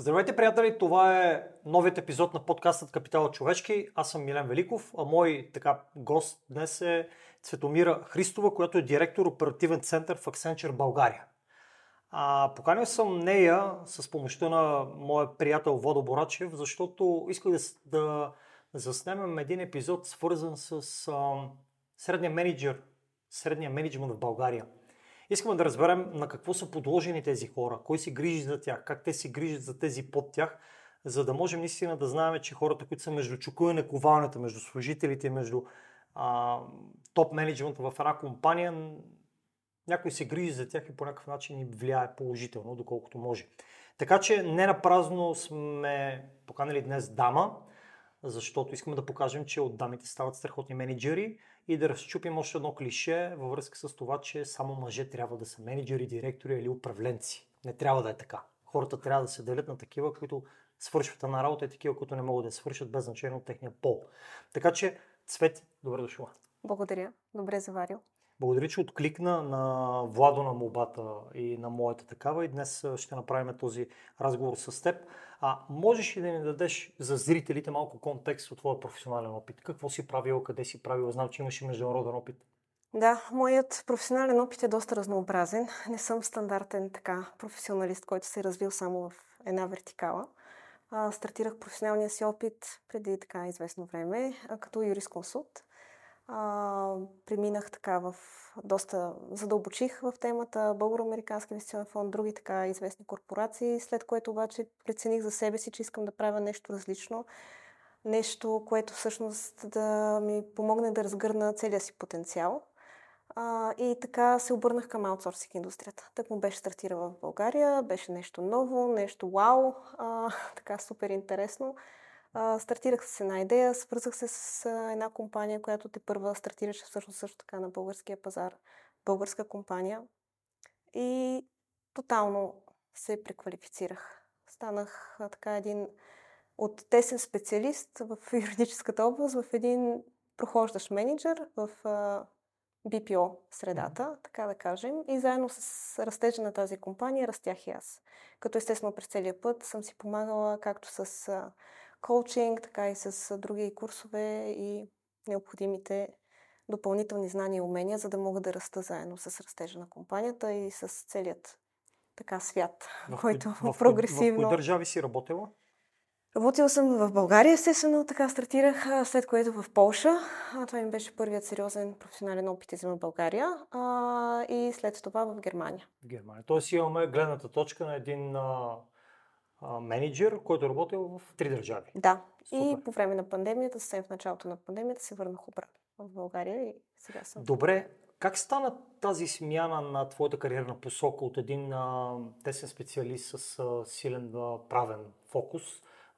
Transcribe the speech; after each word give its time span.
Здравейте, 0.00 0.36
приятели! 0.36 0.78
Това 0.78 1.24
е 1.24 1.42
новият 1.64 1.98
епизод 1.98 2.34
на 2.34 2.40
подкастът 2.40 2.90
Капитала 2.90 3.30
човешки. 3.30 3.88
Аз 3.94 4.10
съм 4.10 4.24
Милен 4.24 4.46
Великов, 4.46 4.92
а 4.98 5.04
мой 5.04 5.50
така 5.54 5.80
гост 5.96 6.44
днес 6.50 6.80
е 6.80 7.08
Цветомира 7.42 8.02
Христова, 8.04 8.54
която 8.54 8.78
е 8.78 8.82
директор 8.82 9.26
оперативен 9.26 9.80
център 9.80 10.16
в 10.16 10.24
Accenture 10.24 10.72
България. 10.72 11.24
А, 12.10 12.52
поканил 12.56 12.86
съм 12.86 13.18
нея 13.18 13.72
с 13.84 14.10
помощта 14.10 14.48
на 14.48 14.84
моя 14.96 15.36
приятел 15.36 15.76
Водо 15.76 16.02
Борачев, 16.02 16.52
защото 16.52 17.26
исках 17.28 17.52
да, 17.86 18.32
да 18.72 18.78
заснемем 18.78 19.38
един 19.38 19.60
епизод, 19.60 20.06
свързан 20.06 20.56
с 20.56 21.08
а, 21.08 21.34
средния 21.96 22.30
менеджер, 22.30 22.82
средния 23.30 23.70
менеджмент 23.70 24.12
в 24.12 24.18
България– 24.18 24.66
Искаме 25.30 25.56
да 25.56 25.64
разберем 25.64 26.10
на 26.14 26.28
какво 26.28 26.54
са 26.54 26.70
подложени 26.70 27.22
тези 27.22 27.46
хора, 27.46 27.80
кой 27.84 27.98
си 27.98 28.10
грижи 28.10 28.42
за 28.42 28.60
тях, 28.60 28.84
как 28.84 29.04
те 29.04 29.12
си 29.12 29.32
грижат 29.32 29.62
за 29.62 29.78
тези 29.78 30.10
под 30.10 30.32
тях, 30.32 30.58
за 31.04 31.24
да 31.24 31.34
можем 31.34 31.60
наистина 31.60 31.96
да 31.96 32.06
знаем, 32.06 32.40
че 32.42 32.54
хората, 32.54 32.86
които 32.86 33.02
са 33.02 33.10
между 33.10 33.38
чукуване 33.38 33.88
ковалнята, 33.88 34.38
между 34.38 34.60
служителите, 34.60 35.30
между 35.30 35.62
топ 37.14 37.32
менеджмента 37.32 37.82
в 37.82 37.94
една 37.98 38.18
компания, 38.18 38.92
някой 39.88 40.10
се 40.10 40.24
грижи 40.24 40.52
за 40.52 40.68
тях 40.68 40.88
и 40.88 40.96
по 40.96 41.04
някакъв 41.04 41.26
начин 41.26 41.56
ни 41.56 41.64
влияе 41.64 42.14
положително, 42.16 42.74
доколкото 42.74 43.18
може. 43.18 43.48
Така 43.98 44.20
че 44.20 44.42
не 44.42 44.66
на 44.66 44.82
празно 44.82 45.34
сме 45.34 46.28
поканали 46.46 46.82
днес 46.82 47.14
дама, 47.14 47.56
защото 48.22 48.74
искаме 48.74 48.96
да 48.96 49.06
покажем, 49.06 49.44
че 49.44 49.60
от 49.60 49.76
дамите 49.76 50.06
стават 50.06 50.34
страхотни 50.34 50.74
менеджери 50.74 51.38
и 51.68 51.78
да 51.78 51.88
разчупим 51.88 52.38
още 52.38 52.58
едно 52.58 52.74
клише 52.74 53.34
във 53.38 53.50
връзка 53.50 53.78
с 53.78 53.96
това, 53.96 54.20
че 54.20 54.44
само 54.44 54.74
мъже 54.74 55.10
трябва 55.10 55.36
да 55.36 55.46
са 55.46 55.62
менеджери, 55.62 56.06
директори 56.06 56.54
или 56.54 56.68
управленци. 56.68 57.48
Не 57.64 57.72
трябва 57.72 58.02
да 58.02 58.10
е 58.10 58.16
така. 58.16 58.42
Хората 58.64 59.00
трябва 59.00 59.22
да 59.22 59.28
се 59.28 59.42
делят 59.42 59.68
на 59.68 59.78
такива, 59.78 60.14
които 60.14 60.42
свършват 60.78 61.22
една 61.22 61.42
работа 61.42 61.64
и 61.64 61.68
такива, 61.68 61.96
които 61.96 62.16
не 62.16 62.22
могат 62.22 62.46
да 62.46 62.52
свършат 62.52 62.90
без 62.90 63.04
значение 63.04 63.36
от 63.36 63.44
техния 63.44 63.72
пол. 63.82 64.04
Така 64.52 64.72
че, 64.72 64.98
Цвети, 65.28 65.62
добре 65.84 66.02
дошла. 66.02 66.30
Благодаря. 66.64 67.12
Добре 67.34 67.60
заварил. 67.60 68.00
Благодаря, 68.40 68.68
че 68.68 68.80
откликна 68.80 69.42
на 69.42 70.02
Владо 70.06 70.42
на 70.42 70.52
молбата 70.52 71.02
и 71.34 71.56
на 71.56 71.70
моята 71.70 72.06
такава 72.06 72.44
и 72.44 72.48
днес 72.48 72.84
ще 72.96 73.14
направим 73.14 73.58
този 73.58 73.88
разговор 74.20 74.56
с 74.56 74.82
теб. 74.82 74.96
А 75.40 75.58
можеш 75.70 76.16
ли 76.16 76.20
да 76.20 76.28
ни 76.28 76.42
дадеш 76.42 76.92
за 76.98 77.16
зрителите 77.16 77.70
малко 77.70 78.00
контекст 78.00 78.50
от 78.50 78.58
твоя 78.58 78.80
професионален 78.80 79.30
опит? 79.30 79.60
Какво 79.60 79.90
си 79.90 80.06
правил, 80.06 80.42
къде 80.42 80.64
си 80.64 80.82
правил? 80.82 81.10
Знам, 81.10 81.28
че 81.28 81.42
имаш 81.42 81.62
и 81.62 81.66
международен 81.66 82.14
опит. 82.14 82.36
Да, 82.94 83.28
моят 83.32 83.84
професионален 83.86 84.40
опит 84.40 84.62
е 84.62 84.68
доста 84.68 84.96
разнообразен. 84.96 85.68
Не 85.88 85.98
съм 85.98 86.22
стандартен 86.22 86.90
така 86.90 87.32
професионалист, 87.38 88.04
който 88.04 88.26
се 88.26 88.40
е 88.40 88.44
развил 88.44 88.70
само 88.70 89.10
в 89.10 89.12
една 89.46 89.66
вертикала. 89.66 90.28
А, 90.90 91.12
стартирах 91.12 91.58
професионалния 91.58 92.10
си 92.10 92.24
опит 92.24 92.80
преди 92.88 93.20
така 93.20 93.48
известно 93.48 93.84
време 93.84 94.34
а, 94.48 94.58
като 94.58 94.82
юрисконсулт 94.82 95.64
а, 96.28 96.94
преминах 97.26 97.70
така 97.70 97.98
в 97.98 98.14
доста 98.64 99.14
задълбочих 99.30 100.00
в 100.00 100.12
темата 100.20 100.74
Българо-Американски 100.76 101.52
инвестиционен 101.52 101.86
фонд, 101.86 102.10
други 102.10 102.34
така 102.34 102.66
известни 102.66 103.06
корпорации, 103.06 103.80
след 103.80 104.04
което 104.04 104.30
обаче 104.30 104.66
прецених 104.84 105.22
за 105.22 105.30
себе 105.30 105.58
си, 105.58 105.70
че 105.70 105.82
искам 105.82 106.04
да 106.04 106.12
правя 106.12 106.40
нещо 106.40 106.72
различно, 106.72 107.24
нещо, 108.04 108.64
което 108.68 108.92
всъщност 108.92 109.70
да 109.70 110.20
ми 110.22 110.44
помогне 110.56 110.90
да 110.90 111.04
разгърна 111.04 111.52
целия 111.52 111.80
си 111.80 111.92
потенциал. 111.98 112.62
А, 113.36 113.74
и 113.78 113.96
така 114.00 114.38
се 114.38 114.52
обърнах 114.52 114.88
към 114.88 115.04
аутсорсинг 115.04 115.54
индустрията. 115.54 116.10
Так 116.14 116.30
му 116.30 116.40
беше 116.40 116.58
стартирала 116.58 117.08
в 117.08 117.20
България, 117.20 117.82
беше 117.82 118.12
нещо 118.12 118.42
ново, 118.42 118.88
нещо 118.88 119.30
вау, 119.30 119.72
а, 119.98 120.30
така 120.56 120.78
супер 120.78 121.10
интересно 121.10 121.76
а, 122.40 122.58
стартирах 122.58 123.08
с 123.08 123.20
една 123.20 123.40
идея, 123.40 123.74
свързах 123.74 124.16
се 124.16 124.28
с 124.28 124.66
а, 124.66 124.92
една 124.92 125.08
компания, 125.10 125.62
която 125.62 125.88
те 125.88 126.00
първа 126.00 126.34
стартираше 126.34 126.84
всъщност 126.84 127.18
също 127.18 127.36
така 127.36 127.60
на 127.60 127.68
българския 127.68 128.22
пазар. 128.22 128.56
Българска 129.04 129.48
компания. 129.48 130.02
И 130.94 131.44
тотално 131.94 132.62
се 132.94 133.24
преквалифицирах. 133.24 134.24
Станах 134.50 135.16
а, 135.20 135.28
така 135.28 135.56
един 135.56 135.88
от 136.58 136.90
тесен 136.90 137.18
специалист 137.18 137.98
в 137.98 138.16
юридическата 138.32 139.04
област, 139.04 139.34
в 139.34 139.54
един 139.54 140.02
прохождащ 140.36 140.90
менеджер 140.90 141.48
в 141.56 141.70
а, 141.84 142.26
BPO 142.86 143.36
средата, 143.50 144.16
така 144.22 144.46
да 144.46 144.54
кажем. 144.54 145.02
И 145.08 145.18
заедно 145.18 145.48
с 145.48 146.06
растежа 146.06 146.42
на 146.42 146.52
тази 146.52 146.76
компания 146.76 147.28
растях 147.28 147.66
и 147.66 147.70
аз. 147.70 148.02
Като 148.40 148.58
естествено 148.58 148.94
през 148.94 149.06
целия 149.06 149.40
път 149.40 149.62
съм 149.62 149.82
си 149.82 149.98
помагала 149.98 150.60
както 150.60 150.88
с 150.90 151.28
а, 151.28 151.52
коучинг, 152.00 152.62
така 152.62 152.90
и 152.90 152.94
с 152.94 153.38
други 153.38 153.74
курсове 153.74 154.50
и 154.50 154.90
необходимите 155.28 156.08
допълнителни 156.68 157.28
знания 157.28 157.58
и 157.58 157.60
умения, 157.60 157.98
за 157.98 158.08
да 158.08 158.18
мога 158.18 158.40
да 158.40 158.54
раста 158.54 158.82
заедно 158.82 159.16
с 159.16 159.40
растежа 159.40 159.78
на 159.78 159.88
компанията 159.90 160.52
и 160.52 160.70
с 160.70 160.88
целият 160.88 161.58
така 162.16 162.40
свят, 162.40 162.88
в, 163.10 163.20
който 163.20 163.50
в, 163.50 163.78
прогресивно... 163.78 164.40
В, 164.40 164.42
в 164.42 164.48
кои 164.48 164.56
държави 164.56 164.86
си 164.86 165.02
работила? 165.02 165.48
Работила 166.36 166.68
съм 166.68 166.88
в 166.88 167.12
България, 167.12 167.52
естествено, 167.52 168.06
така 168.06 168.28
стартирах, 168.28 168.86
след 169.04 169.26
което 169.26 169.52
в 169.52 169.70
Полша. 169.74 170.18
Това 170.66 170.82
ми 170.82 170.90
беше 170.90 171.16
първият 171.16 171.44
сериозен 171.44 171.94
професионален 171.98 172.48
опит 172.48 172.72
извън 172.72 172.98
България. 172.98 173.56
А, 173.70 174.44
и 174.48 174.72
след 174.72 175.02
това 175.02 175.24
в 175.24 175.40
Германия. 175.40 175.86
В 176.04 176.06
Германия. 176.06 176.44
Тоест 176.46 176.72
имаме 176.72 177.06
гледната 177.06 177.48
точка 177.48 177.86
на 177.86 177.94
един 177.94 178.36
а, 178.36 178.76
менеджер, 179.62 180.42
който 180.44 180.66
е 180.66 180.68
работил 180.68 181.02
в 181.02 181.34
три 181.36 181.48
държави. 181.48 181.92
Да. 181.94 182.24
Супер. 182.44 182.80
И 182.80 182.84
по 182.84 182.90
време 182.90 183.14
на 183.14 183.28
пандемията, 183.28 183.80
съвсем 183.80 184.04
в 184.04 184.10
началото 184.10 184.48
на 184.48 184.56
пандемията, 184.56 185.02
се 185.02 185.14
върнах 185.14 185.48
обратно 185.48 185.78
в 185.98 186.08
България 186.08 186.68
и 186.68 186.74
сега 186.98 187.24
съм. 187.24 187.42
Добре. 187.42 187.88
Как 188.18 188.38
стана 188.38 188.76
тази 189.00 189.26
смяна 189.26 189.80
на 189.80 190.08
твоята 190.08 190.38
кариерна 190.38 190.80
посока 190.80 191.24
от 191.24 191.36
един 191.36 191.72
а, 191.72 192.16
тесен 192.44 192.68
специалист 192.68 193.38
с 193.38 193.58
а, 193.58 193.84
силен 193.84 194.32
а, 194.34 194.68
правен 194.68 195.00
фокус 195.30 195.62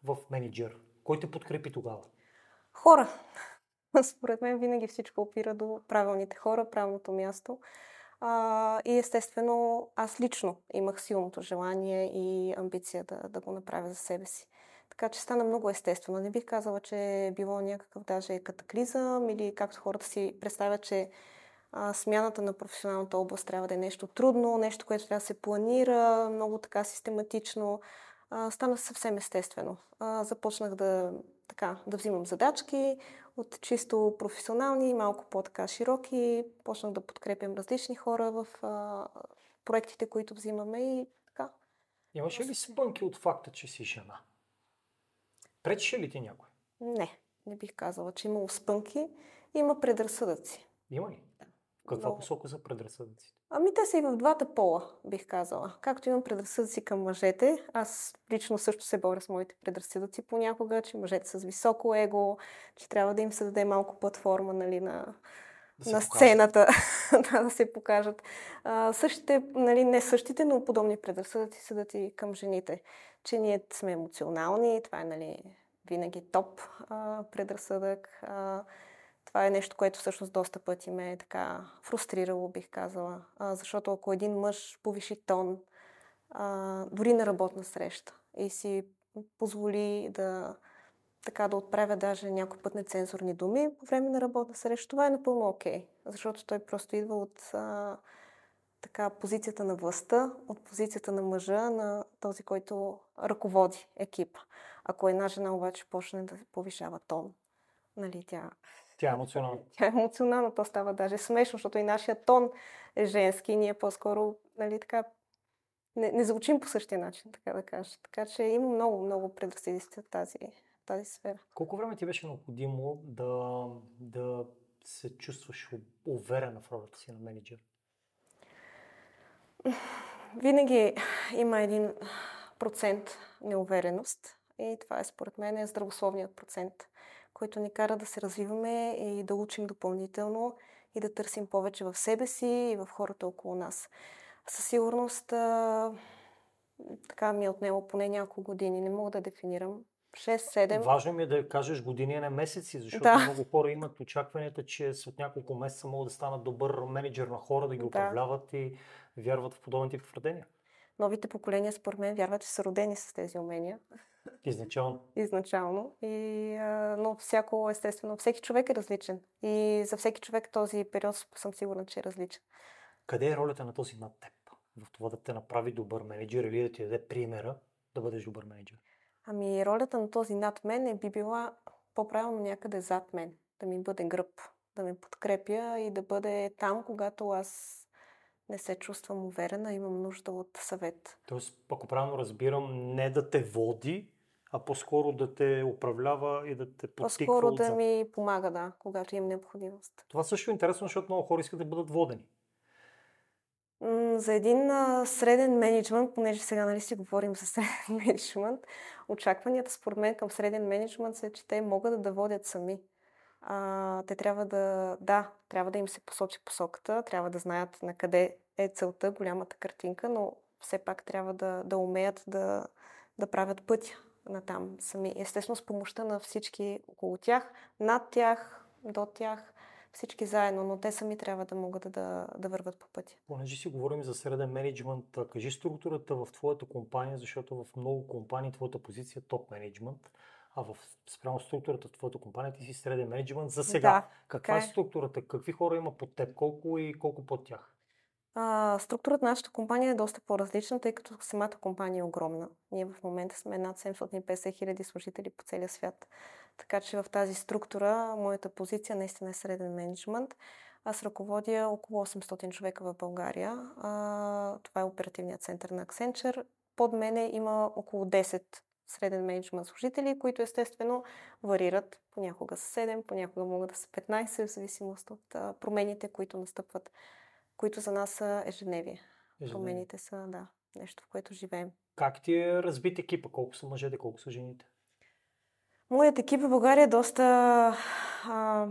в 0.04 0.16
менеджер? 0.30 0.76
Кой 1.04 1.20
те 1.20 1.30
подкрепи 1.30 1.72
тогава? 1.72 2.02
Хора. 2.72 3.08
Според 4.02 4.42
мен 4.42 4.58
винаги 4.58 4.86
всичко 4.86 5.20
опира 5.20 5.54
до 5.54 5.80
правилните 5.88 6.36
хора, 6.36 6.70
правилното 6.70 7.12
място. 7.12 7.58
А, 8.20 8.80
и 8.84 8.98
естествено, 8.98 9.88
аз 9.96 10.20
лично 10.20 10.56
имах 10.74 11.02
силното 11.02 11.42
желание 11.42 12.10
и 12.14 12.54
амбиция 12.56 13.04
да, 13.04 13.28
да 13.28 13.40
го 13.40 13.52
направя 13.52 13.88
за 13.88 13.94
себе 13.94 14.26
си. 14.26 14.48
Така 14.90 15.08
че 15.08 15.20
стана 15.20 15.44
много 15.44 15.70
естествено. 15.70 16.18
Не 16.18 16.30
бих 16.30 16.44
казала, 16.44 16.80
че 16.80 17.26
е 17.26 17.30
било 17.30 17.60
някакъв 17.60 18.04
даже 18.04 18.38
катаклизъм 18.38 19.28
или 19.28 19.54
както 19.54 19.80
хората 19.80 20.06
си 20.06 20.34
представят, 20.40 20.82
че 20.82 21.10
а, 21.72 21.94
смяната 21.94 22.42
на 22.42 22.52
професионалната 22.52 23.18
област 23.18 23.46
трябва 23.46 23.68
да 23.68 23.74
е 23.74 23.78
нещо 23.78 24.06
трудно, 24.06 24.58
нещо, 24.58 24.86
което 24.86 25.06
трябва 25.06 25.20
да 25.20 25.26
се 25.26 25.40
планира 25.40 26.28
много 26.32 26.58
така 26.58 26.84
систематично. 26.84 27.80
А, 28.30 28.50
стана 28.50 28.76
съвсем 28.76 29.16
естествено. 29.16 29.76
А, 29.98 30.24
започнах 30.24 30.74
да, 30.74 31.12
така, 31.48 31.76
да 31.86 31.96
взимам 31.96 32.26
задачки, 32.26 32.98
от 33.40 33.60
чисто 33.60 34.16
професионални, 34.18 34.94
малко 34.94 35.24
по-така 35.30 35.68
широки. 35.68 36.44
Почнах 36.64 36.92
да 36.92 37.00
подкрепям 37.00 37.54
различни 37.54 37.94
хора 37.94 38.30
в 38.30 38.46
а, 38.62 39.06
проектите, 39.64 40.08
които 40.08 40.34
взимаме 40.34 41.00
и 41.00 41.06
така. 41.26 41.50
Имаше 42.14 42.44
ли 42.44 42.54
спънки 42.54 43.04
от 43.04 43.16
факта, 43.16 43.50
че 43.50 43.66
си 43.66 43.84
жена? 43.84 44.20
Пречеше 45.62 45.98
ли 45.98 46.10
ти 46.10 46.20
някой? 46.20 46.48
Не, 46.80 47.18
не 47.46 47.56
бих 47.56 47.74
казала, 47.74 48.12
че 48.12 48.28
има 48.28 48.48
спънки. 48.48 49.08
Има 49.54 49.80
предразсъдъци. 49.80 50.66
Има 50.90 51.10
ли? 51.10 51.22
Каква 51.88 52.08
Но... 52.08 52.16
посока 52.16 52.48
за 52.48 52.62
предразсъдъците? 52.62 53.34
Ами 53.50 53.74
те 53.74 53.86
са 53.86 53.98
и 53.98 54.00
в 54.00 54.16
двата 54.16 54.54
пола, 54.54 54.90
бих 55.04 55.26
казала. 55.26 55.74
Както 55.80 56.08
имам 56.08 56.22
предразсъдъци 56.22 56.84
към 56.84 57.02
мъжете, 57.02 57.64
аз 57.72 58.14
лично 58.32 58.58
също 58.58 58.84
се 58.84 58.98
боря 58.98 59.20
с 59.20 59.28
моите 59.28 59.54
предразсъдъци 59.64 60.22
понякога, 60.22 60.82
че 60.82 60.96
мъжете 60.96 61.28
са 61.28 61.38
с 61.38 61.44
високо 61.44 61.94
его, 61.94 62.38
че 62.76 62.88
трябва 62.88 63.14
да 63.14 63.22
им 63.22 63.32
се 63.32 63.44
даде 63.44 63.64
малко 63.64 63.98
платформа 64.00 64.52
нали, 64.52 64.80
на, 64.80 65.14
да 65.78 65.90
на 65.90 66.00
сцената, 66.00 66.66
да, 67.32 67.42
да 67.42 67.50
се 67.50 67.72
покажат. 67.72 68.22
А, 68.64 68.92
същите, 68.92 69.42
нали, 69.54 69.84
не 69.84 70.00
същите, 70.00 70.44
но 70.44 70.64
подобни 70.64 70.96
предразсъдъци 70.96 71.64
са 71.64 71.74
дати 71.74 72.12
към 72.16 72.34
жените. 72.34 72.82
Че 73.24 73.38
ние 73.38 73.60
сме 73.72 73.92
емоционални, 73.92 74.82
това 74.82 75.00
е 75.00 75.04
нали, 75.04 75.42
винаги 75.88 76.30
топ 76.32 76.60
а, 76.88 77.24
предразсъдък. 77.32 78.08
А, 78.22 78.64
това 79.30 79.46
е 79.46 79.50
нещо, 79.50 79.76
което 79.76 79.98
всъщност 79.98 80.32
доста 80.32 80.58
пъти 80.58 80.90
ме 80.90 81.12
е 81.12 81.16
така 81.16 81.70
фрустрирало, 81.82 82.48
бих 82.48 82.70
казала. 82.70 83.24
А, 83.36 83.54
защото 83.54 83.92
ако 83.92 84.12
един 84.12 84.34
мъж 84.34 84.80
повиши 84.82 85.22
тон, 85.26 85.58
а, 86.30 86.84
дори 86.92 87.12
на 87.12 87.26
работна 87.26 87.64
среща 87.64 88.16
и 88.36 88.50
си 88.50 88.86
позволи 89.38 90.10
да 90.10 90.56
така 91.24 91.48
да 91.48 91.56
отправя 91.56 91.96
даже 91.96 92.30
някой 92.30 92.58
път 92.58 92.74
нецензурни 92.74 93.34
думи 93.34 93.68
по 93.78 93.86
време 93.86 94.08
на 94.08 94.20
работна 94.20 94.54
среща, 94.54 94.88
това 94.88 95.06
е 95.06 95.10
напълно 95.10 95.48
окей. 95.48 95.78
Okay, 95.78 95.86
защото 96.06 96.46
той 96.46 96.58
просто 96.58 96.96
идва 96.96 97.16
от 97.16 97.40
а, 97.54 97.96
така 98.80 99.10
позицията 99.10 99.64
на 99.64 99.74
властта 99.74 100.32
от 100.48 100.64
позицията 100.64 101.12
на 101.12 101.22
мъжа, 101.22 101.70
на 101.70 102.04
този, 102.20 102.42
който 102.42 103.00
ръководи 103.22 103.88
екипа. 103.96 104.40
Ако 104.84 105.08
една 105.08 105.28
жена 105.28 105.54
обаче 105.54 105.90
почне 105.90 106.22
да 106.22 106.38
повишава 106.52 106.98
тон, 106.98 107.34
нали, 107.96 108.24
тя... 108.26 108.50
Тя 109.00 109.10
е 109.10 109.12
емоционална. 109.12 109.58
Тя 109.72 109.84
е 109.84 109.88
емоционална, 109.88 110.54
то 110.54 110.64
става 110.64 110.94
даже 110.94 111.18
смешно, 111.18 111.56
защото 111.56 111.78
и 111.78 111.82
нашия 111.82 112.24
тон 112.24 112.50
е 112.96 113.06
женски, 113.06 113.56
ние 113.56 113.74
по-скоро, 113.74 114.36
нали, 114.58 114.80
така, 114.80 115.04
не, 115.96 116.12
не 116.12 116.24
звучим 116.24 116.60
по 116.60 116.68
същия 116.68 116.98
начин, 116.98 117.32
така 117.32 117.52
да 117.52 117.62
кажа. 117.62 117.90
Така 118.02 118.26
че 118.26 118.42
има 118.42 118.68
много, 118.68 119.04
много 119.06 119.34
предразсъдици 119.34 120.00
в 120.00 120.02
тази, 120.10 120.38
тази 120.86 121.04
сфера. 121.04 121.38
Колко 121.54 121.76
време 121.76 121.96
ти 121.96 122.06
беше 122.06 122.26
необходимо 122.26 123.00
да, 123.04 123.66
да 124.00 124.44
се 124.84 125.18
чувстваш 125.18 125.70
уверена 126.04 126.60
в 126.60 126.72
ролята 126.72 126.98
си 126.98 127.12
на 127.12 127.18
менеджер? 127.18 127.58
Винаги 130.36 130.94
има 131.36 131.60
един 131.60 131.94
процент 132.58 133.18
неувереност 133.40 134.36
и 134.58 134.76
това 134.80 135.00
е 135.00 135.04
според 135.04 135.38
мен 135.38 135.56
е 135.56 135.66
здравословният 135.66 136.36
процент, 136.36 136.89
който 137.40 137.60
ни 137.60 137.70
кара 137.70 137.96
да 137.96 138.06
се 138.06 138.20
развиваме 138.20 138.96
и 138.98 139.22
да 139.22 139.34
учим 139.34 139.66
допълнително 139.66 140.56
и 140.94 141.00
да 141.00 141.14
търсим 141.14 141.46
повече 141.46 141.84
в 141.84 141.94
себе 141.94 142.26
си 142.26 142.46
и 142.46 142.76
в 142.76 142.86
хората 142.86 143.26
около 143.26 143.54
нас. 143.54 143.88
Със 144.46 144.64
сигурност 144.64 145.32
а, 145.32 145.92
така 147.08 147.32
ми 147.32 147.44
е 147.44 147.50
отнело 147.50 147.88
поне 147.88 148.08
няколко 148.08 148.42
години. 148.42 148.80
Не 148.80 148.90
мога 148.90 149.10
да 149.10 149.20
дефинирам 149.20 149.80
6-7. 150.12 150.82
Важно 150.82 151.12
ми 151.12 151.22
е 151.22 151.26
да 151.26 151.48
кажеш 151.48 151.82
години, 151.82 152.14
а 152.14 152.20
не 152.20 152.30
месеци, 152.30 152.80
защото 152.80 153.02
да. 153.02 153.18
много 153.18 153.44
хора 153.50 153.70
имат 153.70 154.00
очакванията, 154.00 154.64
че 154.64 154.92
от 155.06 155.18
няколко 155.18 155.54
месеца 155.54 155.86
могат 155.86 156.06
да 156.06 156.14
станат 156.14 156.44
добър 156.44 156.80
менеджер 156.80 157.26
на 157.26 157.36
хора, 157.36 157.68
да 157.68 157.74
ги 157.74 157.80
да. 157.80 157.86
управляват 157.86 158.52
и 158.52 158.78
вярват 159.16 159.54
в 159.54 159.60
подобен 159.60 159.90
тип 159.90 160.02
твърдения. 160.02 160.46
Новите 160.98 161.28
поколения, 161.28 161.72
според 161.72 161.98
мен, 161.98 162.14
вярват, 162.14 162.42
че 162.42 162.48
са 162.48 162.64
родени 162.64 162.96
с 162.96 163.12
тези 163.12 163.38
умения. 163.38 163.78
Изначално. 164.44 165.08
Изначално. 165.16 165.96
И, 166.02 166.56
а, 166.56 166.96
но 166.98 167.16
всяко, 167.16 167.70
естествено, 167.70 168.16
всеки 168.16 168.40
човек 168.40 168.70
е 168.70 168.74
различен. 168.74 169.20
И 169.42 169.84
за 169.86 169.96
всеки 169.96 170.20
човек 170.20 170.50
този 170.52 170.84
период 170.84 171.26
съм 171.36 171.54
сигурна, 171.54 171.86
че 171.86 172.00
е 172.00 172.02
различен. 172.02 172.42
Къде 173.06 173.30
е 173.30 173.36
ролята 173.36 173.64
на 173.64 173.72
този 173.72 173.96
над 173.96 174.12
теб? 174.20 174.32
В 174.84 174.92
това 174.92 175.08
да 175.08 175.16
те 175.16 175.32
направи 175.32 175.72
добър 175.72 176.02
менеджер 176.02 176.44
или 176.44 176.62
да 176.62 176.72
ти 176.72 176.82
даде 176.82 177.08
примера 177.08 177.58
да 177.94 178.00
бъдеш 178.00 178.24
добър 178.24 178.44
менеджер? 178.44 178.78
Ами 179.24 179.66
ролята 179.66 179.98
на 179.98 180.10
този 180.10 180.34
над 180.34 180.64
мен 180.64 180.86
е 180.86 180.94
би 180.94 181.10
била 181.10 181.56
по-правилно 181.94 182.38
някъде 182.38 182.80
зад 182.80 183.12
мен. 183.12 183.34
Да 183.60 183.66
ми 183.66 183.82
бъде 183.82 184.04
гръб, 184.04 184.40
да 184.76 184.82
ме 184.82 185.00
подкрепя 185.00 185.80
и 185.80 185.90
да 185.90 186.02
бъде 186.02 186.54
там, 186.58 186.82
когато 186.84 187.28
аз 187.30 187.79
не 188.50 188.58
се 188.58 188.74
чувствам 188.74 189.26
уверена, 189.26 189.72
имам 189.72 190.02
нужда 190.02 190.32
от 190.32 190.50
съвет. 190.56 191.18
Тоест, 191.26 191.58
ако 191.70 191.86
правилно 191.86 192.18
разбирам, 192.18 192.94
не 192.94 193.10
да 193.10 193.30
те 193.30 193.42
води, 193.42 194.08
а 194.52 194.58
по-скоро 194.58 195.12
да 195.12 195.34
те 195.34 195.64
управлява 195.66 196.48
и 196.48 196.54
да 196.54 196.66
те 196.76 196.86
подтиква 196.86 197.26
По-скоро 197.26 197.46
отзад. 197.46 197.66
да 197.66 197.74
ми 197.74 198.04
помага, 198.12 198.50
да, 198.50 198.72
когато 198.78 199.16
имам 199.16 199.28
необходимост. 199.28 200.04
Това 200.08 200.24
също 200.24 200.50
е 200.50 200.52
интересно, 200.52 200.84
защото 200.84 201.12
много 201.12 201.26
хора 201.26 201.40
искат 201.40 201.58
да 201.58 201.64
бъдат 201.64 201.90
водени. 201.90 202.26
За 204.14 204.34
един 204.34 204.70
а, 204.70 205.06
среден 205.06 205.58
менеджмент, 205.58 206.14
понеже 206.14 206.40
сега 206.40 206.66
нали 206.66 206.80
си 206.80 206.94
говорим 206.94 207.36
за 207.36 207.46
среден 207.46 207.72
менеджмент, 207.88 208.60
очакванията 209.08 209.70
според 209.70 209.98
мен 209.98 210.14
към 210.14 210.30
среден 210.30 210.66
менеджмент 210.66 211.16
са, 211.16 211.32
че 211.32 211.46
те 211.46 211.60
могат 211.60 212.02
да 212.02 212.12
водят 212.12 212.46
сами. 212.46 212.80
А, 213.52 214.02
те 214.02 214.16
трябва 214.16 214.46
да, 214.46 214.96
да, 215.00 215.30
трябва 215.48 215.70
да 215.70 215.78
им 215.78 215.88
се 215.88 216.00
посочи 216.00 216.38
посоката, 216.44 217.02
трябва 217.02 217.30
да 217.30 217.38
знаят 217.38 217.82
на 217.82 217.94
къде 217.94 218.36
е 218.58 218.68
целта, 218.68 219.10
голямата 219.10 219.56
картинка, 219.56 220.08
но 220.08 220.36
все 220.60 220.78
пак 220.78 221.04
трябва 221.04 221.34
да, 221.34 221.62
да 221.64 221.78
умеят 221.78 222.24
да, 222.26 222.66
да 223.18 223.26
правят 223.26 223.62
пътя 223.66 223.92
на 224.28 224.40
там 224.40 224.76
сами. 224.80 225.14
Естествено 225.16 225.56
с 225.56 225.66
помощта 225.66 226.04
на 226.04 226.20
всички 226.20 226.80
около 226.88 227.16
тях, 227.16 227.52
над 227.80 228.10
тях, 228.10 228.66
до 228.84 229.06
тях, 229.06 229.52
всички 229.92 230.26
заедно, 230.26 230.64
но 230.64 230.76
те 230.76 230.92
сами 230.92 231.18
трябва 231.18 231.44
да 231.44 231.54
могат 231.54 231.92
да, 231.92 232.26
да 232.38 232.48
върват 232.48 232.78
по 232.78 232.88
пътя. 232.88 233.14
Понеже 233.26 233.56
си 233.56 233.68
говорим 233.68 234.02
за 234.02 234.14
среден 234.14 234.52
менеджмент, 234.52 235.18
кажи 235.32 235.50
структурата 235.50 236.14
в 236.14 236.28
твоята 236.32 236.66
компания, 236.66 237.18
защото 237.18 237.64
в 237.64 237.76
много 237.76 238.08
компании 238.08 238.52
твоята 238.52 238.78
позиция 238.78 239.20
е 239.20 239.28
топ 239.28 239.50
менеджмент, 239.50 240.10
а 240.60 240.74
в 240.74 240.76
спрямо 241.10 241.40
структурата 241.40 241.88
в 241.88 241.92
твоята 241.92 242.18
компания 242.18 242.52
ти 242.52 242.64
си 242.64 242.72
среден 242.74 243.08
менеджмент 243.08 243.50
за 243.50 243.64
сега. 243.64 243.90
Да, 243.90 244.06
Каква 244.28 244.56
е, 244.56 244.58
е 244.58 244.62
структурата? 244.62 245.22
Какви 245.22 245.52
хора 245.52 245.76
има 245.76 245.96
под 245.96 246.14
теб? 246.14 246.34
Колко 246.34 246.78
и 246.78 246.94
колко 246.94 247.26
под 247.26 247.44
тях? 247.44 247.74
А, 248.34 248.78
структурата 248.78 249.24
на 249.24 249.30
нашата 249.30 249.50
компания 249.50 249.90
е 249.90 249.94
доста 249.94 250.20
по-различна, 250.20 250.80
тъй 250.80 250.92
като 250.92 251.16
самата 251.20 251.50
компания 251.60 252.00
е 252.00 252.04
огромна. 252.04 252.48
Ние 252.72 252.84
в 252.84 253.02
момента 253.02 253.36
сме 253.36 253.58
над 253.58 253.78
750 253.78 254.54
хиляди 254.54 254.84
служители 254.84 255.30
по 255.30 255.44
целия 255.44 255.68
свят. 255.68 256.08
Така 256.56 256.80
че 256.80 257.02
в 257.02 257.06
тази 257.10 257.34
структура 257.34 258.14
моята 258.18 258.48
позиция 258.48 258.96
наистина 258.96 259.30
е 259.30 259.32
среден 259.32 259.74
менеджмент. 259.74 260.36
Аз 260.84 261.02
ръководя 261.02 261.68
около 261.68 262.06
800 262.06 262.50
човека 262.50 262.84
в 262.84 262.94
България. 262.94 263.70
А, 263.76 264.58
това 264.62 264.80
е 264.80 264.84
оперативният 264.84 265.42
център 265.42 265.70
на 265.70 265.86
Accenture. 265.86 266.44
Под 266.76 266.92
мене 266.92 267.30
има 267.32 267.72
около 267.76 268.04
10 268.04 268.42
среден 268.90 269.24
менеджмент 269.24 269.66
служители, 269.66 270.18
които 270.18 270.42
естествено 270.42 271.04
варират. 271.42 272.00
Понякога 272.14 272.56
са 272.56 272.80
7, 272.80 273.02
понякога 273.02 273.46
могат 273.46 273.70
да 273.70 273.76
са 273.76 273.88
15, 273.88 274.46
в 274.46 274.50
зависимост 274.50 275.10
от 275.10 275.34
а, 275.34 275.54
промените, 275.60 276.08
които 276.08 276.38
настъпват, 276.38 276.92
които 277.56 277.80
за 277.80 277.92
нас 277.92 278.10
са 278.10 278.42
ежедневие. 278.46 279.00
Ежедневие. 279.40 279.52
Промените 279.52 279.98
са, 279.98 280.24
да, 280.28 280.46
нещо, 280.76 281.04
в 281.04 281.08
което 281.10 281.34
живеем. 281.34 281.70
Как 281.96 282.22
ти 282.22 282.34
е 282.34 282.62
разбит 282.62 282.98
екипа? 282.98 283.28
Колко 283.28 283.56
са 283.56 283.66
мъжете, 283.66 283.98
колко 283.98 284.20
са 284.20 284.30
жените? 284.30 284.66
Моят 285.90 286.18
екип 286.18 286.40
в 286.40 286.48
България 286.48 286.84
е 286.84 286.86
доста, 286.86 287.22
а, 288.24 288.66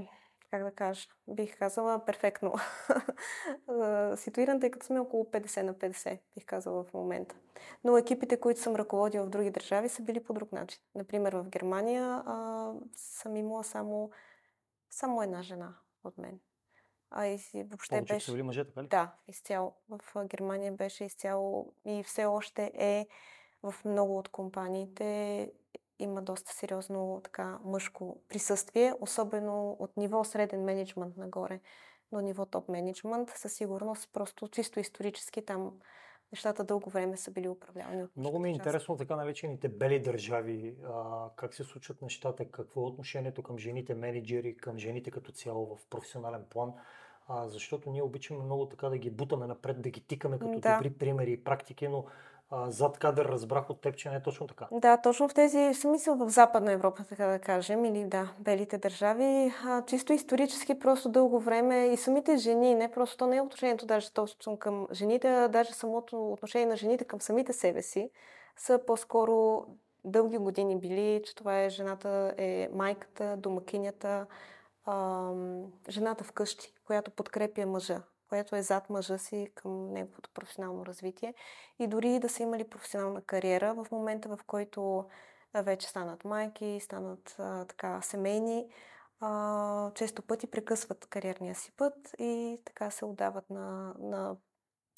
как 0.52 0.64
да 0.64 0.72
кажа, 0.72 1.08
бих 1.28 1.58
казала 1.58 2.06
перфектно 2.06 2.54
ситуиран, 4.16 4.60
тъй 4.60 4.72
като 4.72 4.86
сме 4.86 5.00
около 5.00 5.24
50 5.24 5.62
на 5.62 5.74
50, 5.74 6.20
бих 6.36 6.46
казала 6.46 6.84
в 6.84 6.94
момента. 6.94 7.36
Но 7.84 7.98
екипите, 7.98 8.40
които 8.40 8.60
съм 8.60 8.76
ръководила 8.76 9.26
в 9.26 9.30
други 9.30 9.52
държави, 9.52 9.90
са 9.90 10.02
били 10.02 10.24
по 10.24 10.34
друг 10.34 10.52
начин. 10.52 10.82
Например, 10.96 11.34
в 11.34 11.50
Германия 11.50 12.24
а, 12.26 12.72
съм 12.96 13.36
имала 13.36 13.64
само, 13.64 14.12
само 14.90 15.24
една 15.24 15.42
жена 15.42 15.76
от 16.04 16.18
мен. 16.18 16.40
А 17.12 17.26
и 17.26 17.38
си, 17.38 17.64
въобще 17.64 17.96
Повече 17.96 18.14
беше... 18.14 18.32
били 18.32 18.44
мъже, 18.44 18.66
така 18.66 18.84
ли? 18.84 18.88
Да, 18.88 19.16
изцяло. 19.28 19.76
В 19.90 20.26
Германия 20.26 20.72
беше 20.72 21.04
изцяло 21.04 21.74
и 21.86 22.04
все 22.04 22.26
още 22.26 22.72
е 22.74 23.08
в 23.64 23.76
много 23.86 24.18
от 24.18 24.30
компаниите 24.30 25.52
има 26.00 26.22
доста 26.22 26.54
сериозно 26.54 27.22
така 27.24 27.60
мъжко 27.64 28.18
присъствие, 28.30 28.94
особено 29.02 29.78
от 29.80 29.98
ниво 29.98 30.24
среден 30.24 30.64
менеджмент 30.64 31.18
нагоре 31.18 31.60
до 32.12 32.22
ниво 32.22 32.46
топ 32.46 32.70
менеджмент. 32.70 33.30
Със 33.30 33.54
сигурност, 33.54 34.10
просто 34.14 34.48
чисто 34.48 34.80
исторически 34.80 35.46
там 35.46 35.72
нещата 36.32 36.64
дълго 36.64 36.90
време 36.90 37.18
са 37.18 37.32
били 37.32 37.48
управлявани. 37.48 38.04
Много 38.18 38.40
ми 38.40 38.50
е 38.50 38.52
интересно 38.52 38.98
така 38.98 39.16
наречените 39.16 39.70
бели 39.70 40.00
държави, 40.00 40.76
а, 40.84 41.30
как 41.36 41.54
се 41.54 41.64
случват 41.64 42.02
нещата, 42.02 42.52
какво 42.52 42.82
е 42.82 42.86
отношението 42.86 43.44
към 43.44 43.58
жените 43.58 43.94
менеджери, 43.94 44.58
към 44.58 44.78
жените 44.78 45.12
като 45.12 45.32
цяло 45.32 45.76
в 45.76 45.88
професионален 45.90 46.46
план. 46.50 46.74
А, 47.28 47.48
защото 47.48 47.90
ние 47.90 48.04
обичаме 48.04 48.44
много 48.44 48.66
така 48.66 48.90
да 48.90 48.98
ги 48.98 49.10
бутаме 49.10 49.48
напред, 49.48 49.82
да 49.82 49.90
ги 49.90 50.02
тикаме 50.02 50.40
като 50.40 50.60
да. 50.60 50.76
добри 50.76 50.90
примери 50.94 51.32
и 51.32 51.44
практики, 51.44 51.88
но 51.88 52.06
а, 52.52 52.72
зад 52.72 52.98
кадър 52.98 53.26
разбрах 53.26 53.70
от 53.70 53.82
теб, 53.82 53.96
че 53.96 54.10
не 54.10 54.16
е 54.16 54.22
точно 54.22 54.48
така. 54.48 54.68
Да, 54.72 54.98
точно 54.98 55.30
в 55.30 55.34
тези, 55.34 55.74
смисъл 55.74 56.16
в 56.16 56.30
Западна 56.30 56.72
Европа, 56.72 57.04
така 57.04 57.26
да 57.26 57.40
кажем, 57.40 57.86
или 57.86 58.06
да, 58.06 58.34
белите 58.40 58.78
държави, 58.78 59.54
а, 59.66 59.86
чисто 59.86 60.14
исторически, 60.14 60.80
просто 60.80 61.10
дълго 61.10 61.40
време 61.40 61.88
и 61.88 61.98
самите 61.98 62.38
жени, 62.38 62.76
не 62.76 62.92
просто, 62.92 63.18
то 63.18 63.28
не 63.28 63.38
е 63.38 63.42
отношението 63.42 63.86
даже 63.86 64.12
точно 64.12 64.58
към 64.58 64.88
жените, 64.92 65.28
а 65.28 65.48
даже 65.48 65.74
самото 65.74 66.32
отношение 66.32 66.68
на 66.68 66.76
жените 66.76 67.06
към 67.06 67.22
самите 67.22 67.54
себе 67.54 67.82
си, 67.82 68.10
са 68.58 68.80
по-скоро 68.88 69.66
дълги 70.06 70.38
години 70.38 70.80
били, 70.80 71.22
че 71.26 71.36
това 71.36 71.62
е 71.62 71.70
жената, 71.70 72.34
е 72.38 72.70
майката, 72.74 73.38
домакинята, 73.38 74.26
а, 74.86 75.32
жената 75.90 76.24
вкъщи, 76.24 76.74
която 76.86 77.12
подкрепя 77.12 77.66
мъжа 77.66 78.02
което 78.30 78.56
е 78.56 78.62
зад 78.62 78.90
мъжа 78.90 79.18
си 79.18 79.52
към 79.56 79.94
неговото 79.94 80.30
професионално 80.34 80.86
развитие. 80.86 81.34
И 81.80 81.88
дори 81.88 82.20
да 82.20 82.30
са 82.30 82.44
имали 82.44 82.70
професионална 82.70 83.22
кариера, 83.22 83.74
в 83.74 83.88
момента 83.92 84.30
в 84.30 84.40
който 84.48 85.06
вече 85.54 85.88
станат 85.88 86.26
майки, 86.26 86.80
станат 86.82 87.36
а, 87.40 87.66
така 87.66 88.02
семейни, 88.02 88.68
а, 89.20 89.92
често 89.96 90.22
пъти 90.22 90.48
прекъсват 90.48 91.06
кариерния 91.06 91.56
си 91.56 91.72
път 91.78 92.16
и 92.20 92.62
така 92.66 92.92
се 92.92 93.06
отдават 93.06 93.50
на, 93.50 93.94
на 94.00 94.36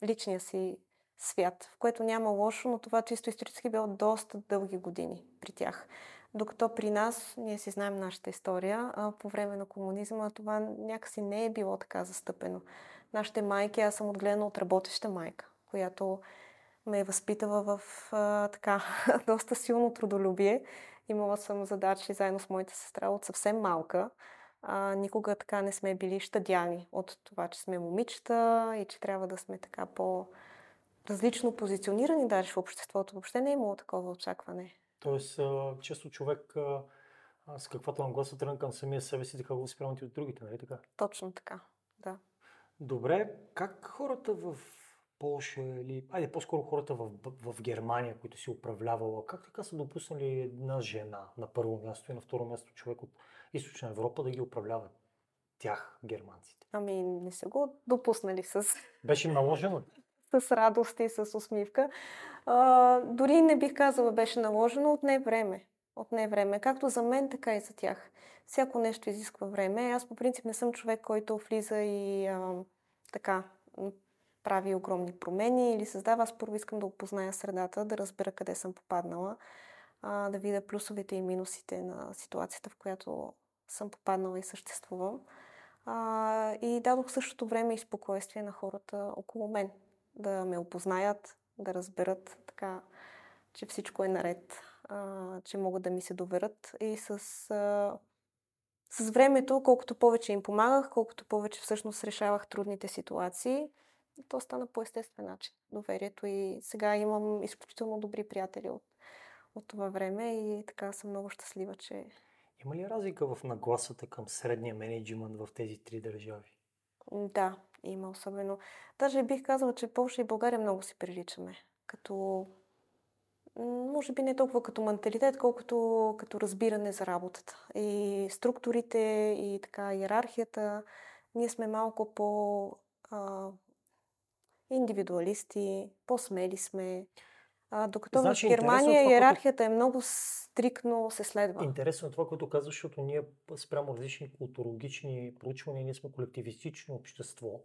личния 0.03 0.39
си 0.39 0.77
свят, 1.17 1.69
в 1.73 1.77
което 1.79 2.03
няма 2.03 2.29
лошо, 2.29 2.69
но 2.69 2.79
това 2.79 3.01
чисто 3.01 3.29
исторически 3.29 3.69
било 3.69 3.87
доста 3.87 4.37
дълги 4.49 4.77
години 4.77 5.25
при 5.41 5.51
тях. 5.51 5.87
Докато 6.33 6.75
при 6.75 6.89
нас, 6.89 7.33
ние 7.37 7.57
си 7.57 7.71
знаем 7.71 7.95
нашата 7.95 8.29
история, 8.29 8.91
а 8.95 9.11
по 9.11 9.29
време 9.29 9.55
на 9.55 9.65
комунизма 9.65 10.29
това 10.29 10.59
някакси 10.59 11.21
не 11.21 11.45
е 11.45 11.49
било 11.49 11.77
така 11.77 12.03
застъпено 12.03 12.61
нашите 13.13 13.41
майки, 13.41 13.81
аз 13.81 13.95
съм 13.95 14.09
отгледана 14.09 14.47
от 14.47 14.57
работеща 14.57 15.09
майка, 15.09 15.49
която 15.69 16.19
ме 16.85 16.99
е 16.99 17.03
възпитала 17.03 17.63
в 17.63 17.81
а, 18.11 18.47
така 18.47 18.83
доста 19.27 19.55
силно 19.55 19.93
трудолюбие. 19.93 20.63
Имала 21.09 21.37
съм 21.37 21.65
задачи 21.65 22.13
заедно 22.13 22.39
с 22.39 22.49
моята 22.49 22.75
сестра 22.75 23.09
от 23.09 23.25
съвсем 23.25 23.59
малка. 23.59 24.09
А, 24.61 24.95
никога 24.95 25.35
така 25.35 25.61
не 25.61 25.71
сме 25.71 25.95
били 25.95 26.19
щадяни 26.19 26.87
от 26.91 27.17
това, 27.23 27.47
че 27.47 27.61
сме 27.61 27.79
момичета 27.79 28.73
и 28.77 28.85
че 28.85 28.99
трябва 28.99 29.27
да 29.27 29.37
сме 29.37 29.57
така 29.57 29.85
по 29.85 30.27
различно 31.09 31.55
позиционирани 31.55 32.27
даже 32.27 32.51
в 32.51 32.57
обществото. 32.57 33.13
Въобще 33.13 33.41
не 33.41 33.49
е 33.49 33.53
имало 33.53 33.75
такова 33.75 34.11
очакване. 34.11 34.75
Тоест, 34.99 35.39
често 35.81 36.09
човек 36.09 36.53
с 37.57 37.67
каквато 37.67 38.03
нагласа 38.03 38.37
тръгна 38.37 38.59
към 38.59 38.73
самия 38.73 39.01
себе 39.01 39.25
си, 39.25 39.37
така 39.37 39.55
го 39.55 39.67
спрямо 39.67 39.91
от 39.91 40.13
другите, 40.13 40.43
нали 40.43 40.57
така? 40.57 40.77
Точно 40.97 41.31
така, 41.31 41.59
да. 41.99 42.17
Добре, 42.81 43.29
как 43.53 43.85
хората 43.85 44.33
в 44.33 44.55
Польша 45.19 45.61
или, 45.61 46.05
айде 46.11 46.31
по-скоро 46.31 46.61
хората 46.61 46.93
в, 46.93 47.09
в 47.41 47.61
Германия, 47.61 48.15
които 48.21 48.37
си 48.37 48.49
управлявала, 48.49 49.25
как 49.25 49.43
така 49.43 49.63
са 49.63 49.75
допуснали 49.75 50.41
една 50.41 50.81
жена 50.81 51.27
на 51.37 51.47
първо 51.47 51.81
място 51.85 52.11
и 52.11 52.15
на 52.15 52.21
второ 52.21 52.45
място 52.45 52.73
човек 52.73 53.03
от 53.03 53.09
източна 53.53 53.89
Европа 53.89 54.23
да 54.23 54.29
ги 54.29 54.41
управляват? 54.41 54.91
Тях, 55.59 55.99
германците. 56.05 56.67
Ами 56.71 57.03
не 57.03 57.31
са 57.31 57.47
го 57.47 57.81
допуснали 57.87 58.43
с... 58.43 58.63
Беше 59.03 59.27
наложено? 59.27 59.81
с 60.39 60.51
радост 60.51 60.99
и 60.99 61.09
с 61.09 61.37
усмивка. 61.37 61.89
А, 62.45 62.99
дори 62.99 63.41
не 63.41 63.55
бих 63.55 63.73
казала 63.73 64.11
беше 64.11 64.39
наложено 64.39 64.93
от 64.93 65.03
не 65.03 65.19
време. 65.19 65.65
От 65.95 66.11
не 66.11 66.27
време. 66.27 66.59
Както 66.59 66.89
за 66.89 67.03
мен, 67.03 67.29
така 67.29 67.55
и 67.55 67.61
за 67.61 67.73
тях. 67.73 68.11
Всяко 68.47 68.79
нещо 68.79 69.09
изисква 69.09 69.47
време. 69.47 69.81
Аз 69.81 70.07
по 70.07 70.15
принцип 70.15 70.45
не 70.45 70.53
съм 70.53 70.73
човек, 70.73 71.01
който 71.01 71.37
влиза 71.37 71.77
и 71.77 72.27
а, 72.27 72.53
така 73.11 73.43
прави 74.43 74.75
огромни 74.75 75.19
промени 75.19 75.73
или 75.73 75.85
създава. 75.85 76.23
Аз 76.23 76.37
първо 76.37 76.55
искам 76.55 76.79
да 76.79 76.85
опозная 76.85 77.33
средата, 77.33 77.85
да 77.85 77.97
разбера 77.97 78.31
къде 78.31 78.55
съм 78.55 78.73
попаднала, 78.73 79.37
а, 80.01 80.29
да 80.29 80.39
видя 80.39 80.67
плюсовете 80.67 81.15
и 81.15 81.21
минусите 81.21 81.81
на 81.81 82.13
ситуацията, 82.13 82.69
в 82.69 82.75
която 82.77 83.33
съм 83.67 83.89
попаднала 83.89 84.39
и 84.39 84.43
съществувам. 84.43 85.21
А, 85.85 86.53
и 86.61 86.79
дадох 86.79 87.11
същото 87.11 87.47
време 87.47 87.73
и 87.73 87.77
спокойствие 87.77 88.43
на 88.43 88.51
хората 88.51 89.13
около 89.17 89.47
мен. 89.47 89.71
Да 90.15 90.45
ме 90.45 90.57
опознаят, 90.57 91.37
да 91.57 91.73
разберат 91.73 92.37
така, 92.47 92.81
че 93.53 93.65
всичко 93.65 94.03
е 94.03 94.07
наред, 94.07 94.61
а, 94.91 95.41
че 95.41 95.57
могат 95.57 95.83
да 95.83 95.89
ми 95.89 96.01
се 96.01 96.13
доверят. 96.13 96.75
И 96.79 96.97
с, 96.97 97.09
а, 97.09 97.97
с 98.89 99.09
времето, 99.09 99.63
колкото 99.63 99.95
повече 99.95 100.33
им 100.33 100.43
помагах, 100.43 100.89
колкото 100.89 101.25
повече 101.25 101.61
всъщност 101.61 102.03
решавах 102.03 102.47
трудните 102.47 102.87
ситуации, 102.87 103.69
то 104.27 104.39
стана 104.39 104.67
по 104.67 104.81
естествен 104.81 105.25
начин. 105.25 105.53
Доверието 105.71 106.27
и 106.27 106.59
сега 106.61 106.95
имам 106.95 107.43
изключително 107.43 107.99
добри 107.99 108.27
приятели 108.27 108.69
от, 108.69 108.83
от 109.55 109.67
това 109.67 109.89
време 109.89 110.37
и 110.37 110.65
така 110.65 110.93
съм 110.93 111.09
много 111.09 111.29
щастлива, 111.29 111.75
че... 111.75 112.05
Има 112.65 112.75
ли 112.75 112.89
разлика 112.89 113.35
в 113.35 113.43
нагласата 113.43 114.07
към 114.07 114.27
средния 114.27 114.75
менеджмент 114.75 115.37
в 115.37 115.49
тези 115.55 115.77
три 115.77 116.01
държави? 116.01 116.57
Да, 117.11 117.55
има 117.83 118.09
особено. 118.09 118.59
Даже 118.99 119.23
бих 119.23 119.43
казала, 119.43 119.75
че 119.75 119.93
Польша 119.93 120.21
и 120.21 120.25
България 120.25 120.59
много 120.59 120.81
си 120.81 120.95
приличаме. 120.99 121.55
Като 121.87 122.47
може 123.59 124.13
би 124.13 124.21
не 124.21 124.35
толкова 124.35 124.63
като 124.63 124.81
менталитет, 124.83 125.37
колкото 125.37 126.15
като 126.17 126.41
разбиране 126.41 126.91
за 126.91 127.05
работата. 127.05 127.67
И 127.75 128.27
структурите, 128.31 129.35
и 129.39 129.59
така 129.63 129.95
иерархията. 129.95 130.83
Ние 131.35 131.49
сме 131.49 131.67
малко 131.67 132.13
по 132.13 132.71
а, 133.09 133.49
индивидуалисти, 134.69 135.89
по-смели 136.07 136.57
сме. 136.57 137.05
А, 137.71 137.87
докато 137.87 138.19
значи, 138.19 138.47
в 138.47 138.49
Германия 138.49 139.03
това, 139.03 139.13
иерархията 139.13 139.65
е 139.65 139.69
много 139.69 139.99
стрикно 140.01 141.11
се 141.11 141.23
следва. 141.23 141.65
Интересно 141.65 142.07
е 142.07 142.11
това, 142.11 142.27
което 142.27 142.49
казваш, 142.49 142.75
защото 142.75 143.01
ние 143.01 143.21
спрямо 143.55 143.93
различни 143.93 144.33
културологични 144.33 145.35
проучвания, 145.39 145.83
ние 145.83 145.93
сме 145.93 146.11
колективистично 146.11 146.95
общество, 146.95 147.61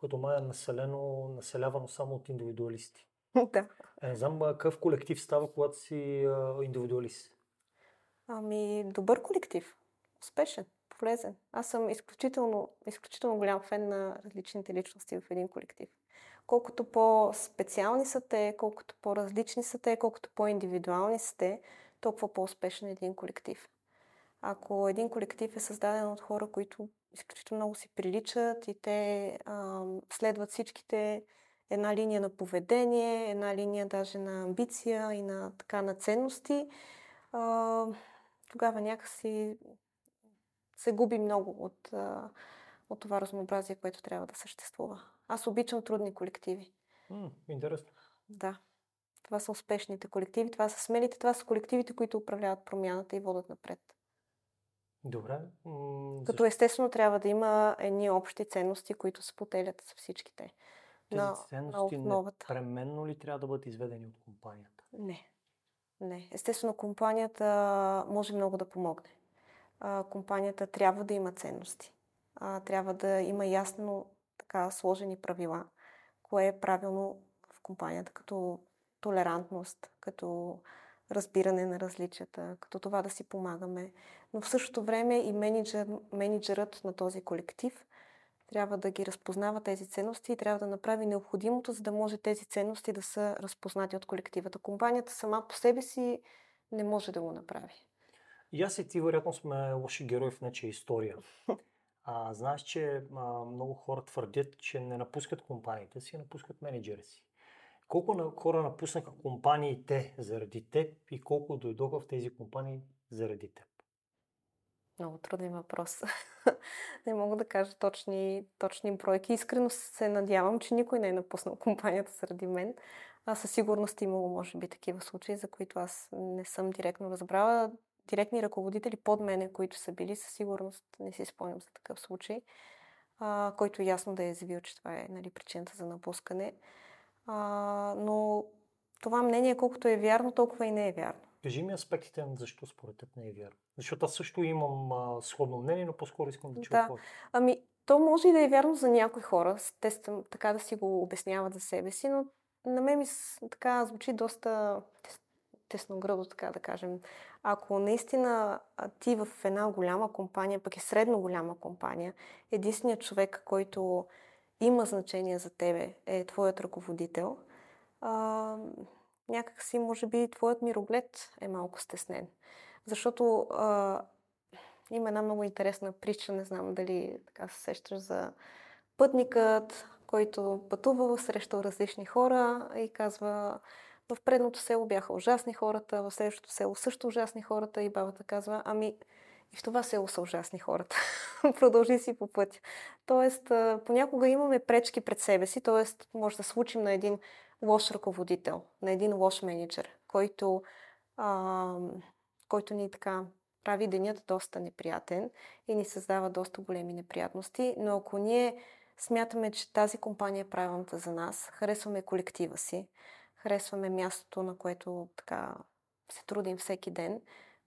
което 0.00 0.18
май 0.18 0.38
е 0.38 0.40
населено, 0.40 1.28
населявано 1.28 1.88
само 1.88 2.14
от 2.14 2.28
индивидуалисти. 2.28 3.08
да. 3.52 3.68
Е, 4.02 4.08
не 4.08 4.16
знам 4.16 4.40
какъв 4.40 4.78
колектив 4.78 5.20
става, 5.20 5.52
когато 5.52 5.78
си 5.78 6.24
а, 6.24 6.54
индивидуалист. 6.62 7.32
Ами, 8.28 8.84
добър 8.86 9.22
колектив. 9.22 9.76
Успешен, 10.22 10.64
полезен. 10.98 11.36
Аз 11.52 11.68
съм 11.68 11.90
изключително, 11.90 12.68
изключително 12.86 13.36
голям 13.36 13.60
фен 13.60 13.88
на 13.88 14.18
различните 14.24 14.74
личности 14.74 15.20
в 15.20 15.30
един 15.30 15.48
колектив 15.48 15.88
колкото 16.46 16.84
по-специални 16.84 18.06
са 18.06 18.20
те, 18.20 18.54
колкото 18.58 18.94
по-различни 19.02 19.62
са 19.62 19.78
те, 19.78 19.96
колкото 19.96 20.30
по-индивидуални 20.34 21.18
са 21.18 21.36
те, 21.36 21.60
толкова 22.00 22.32
по-успешен 22.32 22.88
е 22.88 22.92
един 22.92 23.14
колектив. 23.14 23.68
Ако 24.42 24.88
един 24.88 25.08
колектив 25.08 25.56
е 25.56 25.60
създаден 25.60 26.08
от 26.08 26.20
хора, 26.20 26.46
които 26.46 26.88
изключително 27.12 27.58
много 27.58 27.74
си 27.74 27.88
приличат 27.96 28.68
и 28.68 28.74
те 28.74 29.38
а, 29.44 29.84
следват 30.12 30.50
всичките 30.50 31.24
една 31.70 31.96
линия 31.96 32.20
на 32.20 32.28
поведение, 32.28 33.30
една 33.30 33.56
линия 33.56 33.86
даже 33.86 34.18
на 34.18 34.42
амбиция 34.42 35.12
и 35.12 35.22
на 35.22 35.52
така 35.58 35.82
на 35.82 35.94
ценности, 35.94 36.68
а, 37.32 37.86
тогава 38.50 38.80
някакси 38.80 39.58
се 40.76 40.92
губи 40.92 41.18
много 41.18 41.64
от, 41.64 41.92
а, 41.92 42.30
от 42.90 43.00
това 43.00 43.20
разнообразие, 43.20 43.76
което 43.76 44.02
трябва 44.02 44.26
да 44.26 44.34
съществува. 44.34 45.02
Аз 45.28 45.46
обичам 45.46 45.82
трудни 45.82 46.14
колективи. 46.14 46.72
М, 47.10 47.30
интересно. 47.48 47.92
Да. 48.28 48.58
Това 49.22 49.38
са 49.38 49.52
успешните 49.52 50.08
колективи, 50.08 50.50
това 50.50 50.68
са 50.68 50.84
смелите, 50.84 51.18
това 51.18 51.34
са 51.34 51.44
колективите, 51.44 51.96
които 51.96 52.18
управляват 52.18 52.64
промяната 52.64 53.16
и 53.16 53.20
водят 53.20 53.48
напред. 53.48 53.78
Добре. 55.04 55.38
М- 55.64 56.24
Като 56.26 56.44
естествено 56.44 56.90
трябва 56.90 57.18
да 57.18 57.28
има 57.28 57.76
едни 57.78 58.10
общи 58.10 58.44
ценности, 58.44 58.94
които 58.94 59.22
споделят 59.22 59.80
с 59.80 59.94
всичките. 59.94 60.54
Тези 61.10 61.20
на, 61.20 61.34
ценности 61.34 61.98
на 61.98 62.22
непременно 62.22 63.06
ли 63.06 63.18
трябва 63.18 63.38
да 63.38 63.46
бъдат 63.46 63.66
изведени 63.66 64.06
от 64.06 64.18
компанията? 64.24 64.84
Не. 64.92 65.28
Не. 66.00 66.28
Естествено, 66.32 66.74
компанията 66.74 68.04
може 68.08 68.34
много 68.34 68.56
да 68.56 68.64
помогне. 68.64 69.10
А, 69.80 70.04
компанията 70.10 70.66
трябва 70.66 71.04
да 71.04 71.14
има 71.14 71.32
ценности. 71.32 71.92
А, 72.36 72.60
трябва 72.60 72.94
да 72.94 73.20
има 73.20 73.46
ясно 73.46 74.06
така 74.38 74.70
сложени 74.70 75.16
правила, 75.16 75.64
кое 76.22 76.46
е 76.46 76.60
правилно 76.60 77.20
в 77.52 77.60
компанията, 77.62 78.12
като 78.12 78.58
толерантност, 79.00 79.90
като 80.00 80.58
разбиране 81.10 81.66
на 81.66 81.80
различията, 81.80 82.56
като 82.60 82.78
това 82.78 83.02
да 83.02 83.10
си 83.10 83.24
помагаме. 83.24 83.92
Но 84.34 84.40
в 84.40 84.48
същото 84.48 84.82
време 84.82 85.18
и 85.18 85.32
менеджер, 85.32 85.88
менеджерът 86.12 86.80
на 86.84 86.92
този 86.92 87.20
колектив 87.20 87.86
трябва 88.54 88.78
да 88.78 88.90
ги 88.90 89.06
разпознава 89.06 89.60
тези 89.60 89.86
ценности 89.86 90.32
и 90.32 90.36
трябва 90.36 90.58
да 90.58 90.66
направи 90.66 91.06
необходимото, 91.06 91.72
за 91.72 91.82
да 91.82 91.92
може 91.92 92.16
тези 92.16 92.44
ценности 92.44 92.92
да 92.92 93.02
са 93.02 93.36
разпознати 93.40 93.96
от 93.96 94.06
колективата. 94.06 94.58
Компанията 94.58 95.12
сама 95.12 95.44
по 95.48 95.54
себе 95.54 95.82
си 95.82 96.20
не 96.72 96.84
може 96.84 97.12
да 97.12 97.20
го 97.20 97.32
направи. 97.32 97.86
И 98.52 98.62
аз 98.62 98.78
и 98.78 98.88
ти 98.88 99.00
вероятно 99.00 99.32
сме 99.32 99.72
лоши 99.72 100.06
герои 100.06 100.30
в 100.30 100.40
нечия 100.40 100.68
история. 100.70 101.16
А, 102.06 102.34
знаеш, 102.34 102.62
че 102.62 103.02
а, 103.16 103.44
много 103.44 103.74
хора 103.74 104.04
твърдят, 104.04 104.58
че 104.58 104.80
не 104.80 104.96
напускат 104.96 105.42
компаниите 105.42 106.00
си, 106.00 106.16
напускат 106.16 106.62
менеджери 106.62 107.02
си. 107.02 107.24
Колко 107.88 108.14
на 108.14 108.30
хора 108.30 108.62
напуснаха 108.62 109.10
компаниите 109.22 110.14
заради 110.18 110.70
теб 110.70 110.94
и 111.10 111.20
колко 111.20 111.56
дойдоха 111.56 112.00
в 112.00 112.06
тези 112.06 112.34
компании 112.34 112.82
заради 113.10 113.48
теб? 113.48 113.66
Много 114.98 115.18
труден 115.18 115.52
въпрос. 115.52 116.02
не 117.06 117.14
мога 117.14 117.36
да 117.36 117.44
кажа 117.44 117.74
точни, 117.74 118.46
точни 118.58 118.96
бройки. 118.96 119.32
Искрено 119.32 119.70
се 119.70 120.08
надявам, 120.08 120.58
че 120.58 120.74
никой 120.74 120.98
не 120.98 121.08
е 121.08 121.12
напуснал 121.12 121.56
компанията 121.60 122.12
заради 122.12 122.46
мен. 122.46 122.74
А 123.26 123.34
със 123.34 123.50
сигурност 123.50 124.02
имало, 124.02 124.28
може 124.28 124.58
би, 124.58 124.68
такива 124.68 125.00
случаи, 125.00 125.36
за 125.36 125.48
които 125.48 125.78
аз 125.78 126.08
не 126.12 126.44
съм 126.44 126.70
директно 126.70 127.10
разбрала 127.10 127.70
директни 128.08 128.42
ръководители 128.42 128.96
под 128.96 129.20
мене, 129.20 129.52
които 129.52 129.78
са 129.78 129.92
били, 129.92 130.16
със 130.16 130.32
сигурност 130.32 130.84
не 131.00 131.12
си 131.12 131.24
спомням 131.24 131.60
за 131.60 131.66
такъв 131.74 132.00
случай, 132.00 132.42
а, 133.18 133.52
който 133.58 133.82
ясно 133.82 134.14
да 134.14 134.24
е 134.24 134.34
заявил, 134.34 134.60
че 134.60 134.76
това 134.76 134.94
е 134.94 135.06
нали, 135.10 135.30
причината 135.30 135.76
за 135.76 135.86
напускане. 135.86 136.54
А, 137.26 137.94
но 137.98 138.44
това 139.00 139.22
мнение, 139.22 139.56
колкото 139.56 139.88
е 139.88 139.96
вярно, 139.96 140.32
толкова 140.32 140.66
и 140.66 140.70
не 140.70 140.88
е 140.88 140.92
вярно. 140.92 141.20
Кажи 141.42 141.62
ми 141.62 141.72
аспектите 141.72 142.24
защо 142.38 142.66
според 142.66 142.96
теб 142.96 143.16
не 143.16 143.28
е 143.28 143.32
вярно. 143.32 143.56
Защото 143.76 144.06
аз 144.06 144.14
също 144.14 144.42
имам 144.42 144.92
а, 144.92 145.22
сходно 145.22 145.56
мнение, 145.56 145.84
но 145.84 145.92
по-скоро 145.92 146.28
искам 146.28 146.54
да 146.54 146.60
чуя 146.60 146.88
да. 146.88 146.94
Ами, 147.32 147.62
то 147.86 147.98
може 147.98 148.28
и 148.28 148.32
да 148.32 148.40
е 148.40 148.48
вярно 148.48 148.74
за 148.74 148.88
някои 148.88 149.22
хора, 149.22 149.56
те 149.80 149.90
така 150.30 150.52
да 150.52 150.58
си 150.58 150.76
го 150.76 151.02
обясняват 151.02 151.54
за 151.54 151.60
себе 151.60 151.90
си, 151.90 152.08
но 152.08 152.24
на 152.66 152.80
мен 152.80 152.98
ми 152.98 153.06
така 153.50 153.84
звучи 153.84 154.12
доста 154.12 154.82
тесногръдо, 155.68 156.24
така 156.24 156.50
да 156.50 156.60
кажем. 156.60 157.00
Ако 157.42 157.78
наистина 157.78 158.60
ти 159.00 159.16
в 159.16 159.28
една 159.44 159.70
голяма 159.70 160.12
компания, 160.12 160.60
пък 160.60 160.76
е 160.76 160.80
средно 160.80 161.20
голяма 161.20 161.58
компания, 161.58 162.14
единственият 162.52 163.00
човек, 163.00 163.42
който 163.44 164.06
има 164.60 164.84
значение 164.84 165.38
за 165.38 165.50
тебе, 165.50 165.94
е 166.06 166.24
твоят 166.24 166.60
ръководител, 166.60 167.36
а, 168.00 168.56
някак 169.28 169.62
си, 169.62 169.78
може 169.78 170.06
би, 170.06 170.30
твоят 170.30 170.62
мироглед 170.62 171.30
е 171.40 171.48
малко 171.48 171.80
стеснен. 171.80 172.26
Защото 172.86 173.46
а, 173.50 174.00
има 174.90 175.08
една 175.08 175.22
много 175.22 175.44
интересна 175.44 175.92
притча, 175.92 176.32
не 176.32 176.44
знам 176.44 176.74
дали 176.74 177.18
така 177.26 177.48
се 177.48 177.60
сещаш 177.60 177.98
за 177.98 178.32
пътникът, 178.96 179.86
който 180.06 180.66
пътува, 180.70 181.18
срещал 181.18 181.60
различни 181.60 182.04
хора 182.04 182.68
и 182.76 182.92
казва 182.92 183.60
в 184.12 184.16
предното 184.24 184.58
село 184.58 184.86
бяха 184.86 185.12
ужасни 185.12 185.54
хората, 185.54 186.02
в 186.02 186.10
следващото 186.10 186.50
село 186.50 186.74
също 186.74 187.06
ужасни 187.06 187.42
хората 187.42 187.82
и 187.82 187.90
бабата 187.90 188.24
казва, 188.24 188.62
ами 188.64 188.96
и 189.52 189.56
в 189.56 189.62
това 189.62 189.82
село 189.82 190.08
са 190.08 190.20
ужасни 190.20 190.58
хората. 190.58 190.96
Продължи 191.60 191.98
си 191.98 192.18
по 192.18 192.26
пътя. 192.26 192.60
Тоест, 193.06 193.52
понякога 193.86 194.28
имаме 194.28 194.58
пречки 194.58 195.00
пред 195.00 195.20
себе 195.20 195.46
си, 195.46 195.60
т.е. 195.60 196.06
може 196.18 196.36
да 196.36 196.42
случим 196.42 196.82
на 196.82 196.92
един 196.92 197.18
лош 197.62 197.90
ръководител, 197.90 198.62
на 198.82 198.90
един 198.90 199.16
лош 199.16 199.42
менеджер, 199.42 199.88
който, 200.08 200.62
а, 201.16 201.74
който 202.48 202.74
ни 202.74 202.90
така 202.90 203.24
прави 203.64 203.86
денят 203.86 204.22
доста 204.28 204.60
неприятен 204.60 205.30
и 205.68 205.74
ни 205.74 205.84
създава 205.84 206.30
доста 206.30 206.60
големи 206.60 206.92
неприятности, 206.92 207.74
но 207.78 207.96
ако 207.96 208.18
ние 208.18 208.62
смятаме, 208.98 209.50
че 209.50 209.72
тази 209.72 209.98
компания 209.98 210.40
е 210.40 210.50
правилната 210.50 210.98
за 210.98 211.12
нас, 211.12 211.50
харесваме 211.52 212.02
колектива 212.02 212.56
си, 212.56 212.88
харесваме 213.34 213.90
мястото, 213.90 214.42
на 214.42 214.58
което 214.58 215.08
така 215.16 215.54
се 216.12 216.24
трудим 216.26 216.56
всеки 216.56 216.90
ден, 216.90 217.20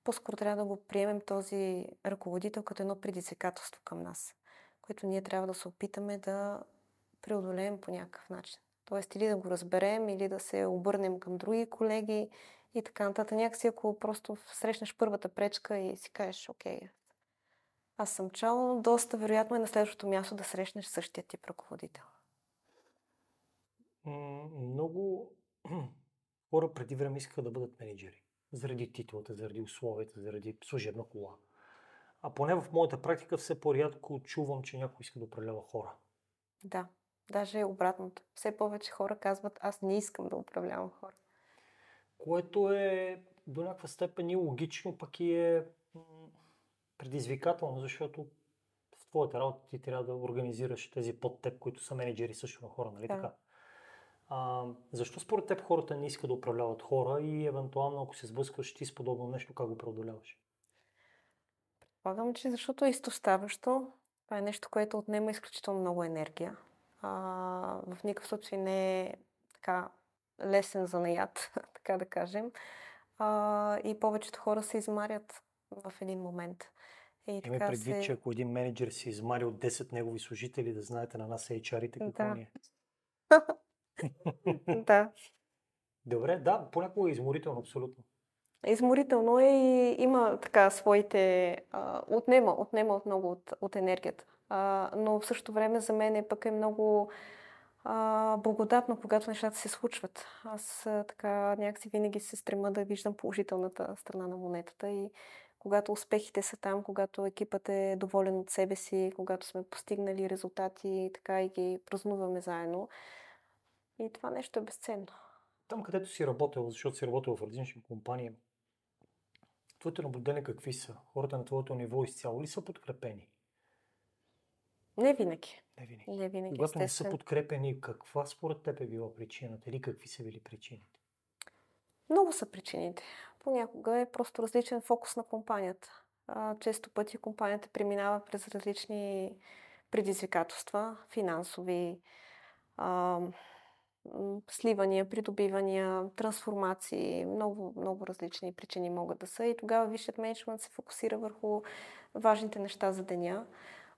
по-скоро 0.04 0.36
трябва 0.36 0.64
да 0.64 0.66
го 0.66 0.84
приемем 0.88 1.22
този 1.22 1.86
ръководител 2.06 2.64
като 2.64 2.84
едно 2.84 3.02
предизвикателство 3.02 3.82
към 3.86 4.04
нас, 4.04 4.36
което 4.82 5.08
ние 5.08 5.22
трябва 5.22 5.48
да 5.48 5.54
се 5.54 5.68
опитаме 5.68 6.18
да 6.18 6.64
преодолеем 7.22 7.82
по 7.82 7.92
някакъв 7.92 8.30
начин. 8.30 8.60
Тоест 8.86 9.16
или 9.16 9.28
да 9.28 9.38
го 9.38 9.50
разберем, 9.50 10.10
или 10.10 10.28
да 10.28 10.40
се 10.40 10.66
обърнем 10.66 11.20
към 11.20 11.38
други 11.38 11.70
колеги 11.70 12.30
и 12.74 12.84
така 12.84 13.08
нататък. 13.08 13.38
Някакси 13.38 13.68
ако 13.68 14.00
просто 14.00 14.36
срещнеш 14.36 14.96
първата 14.98 15.30
пречка 15.30 15.78
и 15.78 15.98
си 15.98 16.10
кажеш, 16.10 16.50
окей, 16.50 16.80
аз 17.98 18.10
съм 18.12 18.30
чал, 18.30 18.68
но 18.68 18.82
доста 18.82 19.18
вероятно 19.18 19.56
е 19.56 19.60
на 19.60 19.68
следващото 19.68 20.08
място 20.08 20.36
да 20.36 20.44
срещнеш 20.44 20.86
същия 20.86 21.24
тип 21.24 21.46
ръководител. 21.46 22.04
Много 24.06 25.32
хора 26.50 26.74
преди 26.74 26.96
време 26.96 27.18
искаха 27.18 27.42
да 27.42 27.52
бъдат 27.52 27.80
менеджери. 27.80 28.24
Заради 28.52 28.94
титулата, 28.94 29.34
заради 29.34 29.62
условията, 29.62 30.22
заради 30.22 30.58
служебна 30.64 31.04
кола. 31.04 31.36
А 32.22 32.34
поне 32.34 32.56
в 32.56 32.72
моята 32.72 33.02
практика 33.02 33.38
все 33.38 33.60
по-рядко 33.60 34.20
чувам, 34.20 34.64
че 34.64 34.78
някой 34.78 34.98
иска 35.02 35.20
да 35.20 35.26
управлява 35.26 35.62
хора. 35.62 35.96
Да, 36.64 36.88
даже 37.32 37.64
обратното. 37.64 38.24
Все 38.36 38.58
повече 38.58 38.92
хора 38.92 39.20
казват, 39.20 39.60
аз 39.62 39.82
не 39.82 39.98
искам 39.98 40.28
да 40.28 40.36
управлявам 40.36 40.90
хора. 40.90 41.14
Което 42.28 42.72
е 42.72 43.22
до 43.48 43.64
някаква 43.64 43.88
степен 43.88 44.30
и 44.30 44.36
логично, 44.36 44.98
пък 44.98 45.20
и 45.20 45.34
е 45.34 45.66
предизвикателно, 46.98 47.80
защото 47.80 48.26
в 48.98 49.08
твоята 49.08 49.40
работа 49.40 49.68
ти 49.70 49.82
трябва 49.82 50.04
да 50.04 50.16
организираш 50.16 50.92
тези 50.92 51.20
под 51.20 51.42
теб, 51.42 51.60
които 51.60 51.84
са 51.84 51.96
менеджери 51.96 52.34
също 52.34 52.66
на 52.66 52.70
хора, 52.70 52.92
нали 52.92 53.08
да. 53.08 53.16
така? 53.16 53.34
А, 54.30 54.66
защо 54.92 55.20
според 55.20 55.46
теб 55.46 55.62
хората 55.62 55.96
не 55.96 56.08
искат 56.08 56.28
да 56.28 56.34
управляват 56.34 56.82
хора 56.82 57.22
и 57.22 57.46
евентуално 57.46 58.02
ако 58.02 58.16
се 58.16 58.28
сблъскваш 58.28 58.74
ти 58.74 58.86
с 58.86 58.96
подобно 58.96 59.28
нещо, 59.28 59.54
как 59.54 59.68
го 59.68 59.78
преодоляваш? 59.78 60.38
Предполагам, 61.80 62.34
че 62.34 62.50
защото 62.50 62.86
е 62.86 62.90
изтощаващо. 62.90 63.92
Това 64.26 64.38
е 64.38 64.42
нещо, 64.42 64.70
което 64.72 64.98
отнема 64.98 65.32
изключително 65.32 65.80
много 65.80 66.04
енергия. 66.04 66.58
А, 67.02 67.10
в 67.88 68.04
никакъв 68.04 68.28
случай 68.28 68.58
не 68.58 69.02
е 69.02 69.14
така 69.54 69.90
лесен 70.46 70.86
за 70.86 71.00
наят, 71.00 71.52
така 71.74 71.98
да 71.98 72.06
кажем. 72.06 72.52
А, 73.18 73.80
и 73.84 74.00
повечето 74.00 74.40
хора 74.40 74.64
се 74.64 74.78
измарят 74.78 75.44
в 75.72 75.94
един 76.02 76.20
момент. 76.20 76.64
И 77.28 77.42
Има 77.46 77.60
предвид, 77.60 77.96
се... 77.96 78.02
че 78.02 78.12
ако 78.12 78.32
един 78.32 78.52
менеджер 78.52 78.90
си 78.90 79.10
измари 79.10 79.46
от 79.46 79.56
10 79.56 79.94
негови 79.94 80.20
служители, 80.20 80.74
да 80.74 80.82
знаете 80.82 81.18
на 81.18 81.28
нас 81.28 81.48
HR-ите 81.48 82.00
какво 82.00 82.24
да. 82.24 82.36
ни 82.36 82.42
е. 82.42 82.50
да. 84.76 85.12
Добре, 86.06 86.38
да, 86.38 86.68
понякога 86.72 87.10
е 87.10 87.12
изморително, 87.12 87.60
абсолютно. 87.60 88.04
Изморително 88.68 89.40
е 89.40 89.50
и 89.50 89.96
има 90.00 90.40
така 90.42 90.70
своите... 90.70 91.58
А, 91.72 92.02
отнема, 92.08 92.52
отнема 92.52 92.96
от 92.96 93.06
много 93.06 93.32
от, 93.32 93.54
от 93.62 93.76
енергията. 93.76 94.26
А, 94.50 94.92
но 94.96 95.20
в 95.20 95.26
същото 95.26 95.54
време 95.54 95.80
за 95.80 95.94
мен 95.94 96.16
е 96.16 96.28
пък 96.28 96.46
е 96.46 96.52
много 96.52 97.12
а, 97.90 98.38
благодатно, 98.38 99.02
когато 99.02 99.30
нещата 99.30 99.58
се 99.58 99.70
случват. 99.70 100.26
Аз 100.44 100.86
а, 100.86 101.04
така 101.04 101.56
някакси 101.56 101.90
винаги 101.90 102.20
се 102.20 102.36
стрема 102.36 102.72
да 102.72 102.84
виждам 102.84 103.14
положителната 103.14 103.96
страна 103.98 104.28
на 104.28 104.38
монетата 104.38 104.90
и 104.90 105.10
когато 105.60 105.92
успехите 105.92 106.42
са 106.42 106.58
там, 106.58 106.84
когато 106.84 107.26
екипът 107.26 107.70
е 107.70 107.96
доволен 107.98 108.40
от 108.40 108.50
себе 108.50 108.76
си, 108.76 109.12
когато 109.16 109.48
сме 109.48 109.64
постигнали 109.64 110.30
резултати 110.30 111.12
така 111.14 111.44
и 111.44 111.50
ги 111.50 111.80
празнуваме 111.86 112.42
заедно. 112.42 112.90
И 114.00 114.14
това 114.14 114.30
нещо 114.30 114.60
е 114.60 114.64
безценно. 114.64 115.08
Там, 115.68 115.84
където 115.84 116.10
си 116.10 116.28
работил, 116.28 116.70
защото 116.70 116.98
си 116.98 117.08
работил 117.08 117.36
в 117.36 117.42
различни 117.42 117.84
компании, 117.84 118.32
твоите 119.80 120.02
наблюдения 120.02 120.44
какви 120.44 120.74
са? 120.74 120.96
Хората 121.14 121.38
на 121.38 121.46
твоето 121.46 121.76
ниво 121.76 122.04
изцяло 122.04 122.42
ли 122.42 122.48
са 122.48 122.62
подкрепени? 122.62 123.30
Не 124.98 125.14
винаги. 125.14 125.62
Не 125.80 125.86
винаги. 125.86 126.06
Не 126.08 126.30
винаги 126.30 126.58
Когато 126.58 126.80
не 126.80 126.90
са 126.90 127.10
подкрепени, 127.10 127.82
каква 127.82 128.26
според 128.26 128.62
теб 128.62 128.82
е 128.82 128.86
била 128.86 129.14
причината 129.14 129.70
или 129.70 129.82
какви 129.82 130.08
са 130.08 130.24
били 130.24 130.40
причините? 130.40 131.00
Много 132.10 132.32
са 132.34 132.52
причините. 132.52 133.04
Понякога 133.40 134.00
е 134.00 134.12
просто 134.12 134.44
различен 134.44 134.82
фокус 134.82 135.16
на 135.16 135.24
компанията. 135.24 136.04
често 136.60 136.90
пъти 136.90 137.18
компанията 137.18 137.70
преминава 137.74 138.26
през 138.26 138.48
различни 138.48 139.36
предизвикателства, 139.92 140.98
финансови, 141.10 142.00
сливания, 144.50 145.10
придобивания, 145.10 146.10
трансформации, 146.16 147.26
много, 147.26 147.74
много 147.78 148.08
различни 148.08 148.54
причини 148.54 148.90
могат 148.90 149.20
да 149.20 149.28
са. 149.28 149.46
И 149.46 149.58
тогава 149.58 149.88
висшият 149.88 150.18
менеджмент 150.18 150.62
се 150.62 150.70
фокусира 150.70 151.18
върху 151.18 151.62
важните 152.14 152.60
неща 152.60 152.92
за 152.92 153.04
деня, 153.04 153.46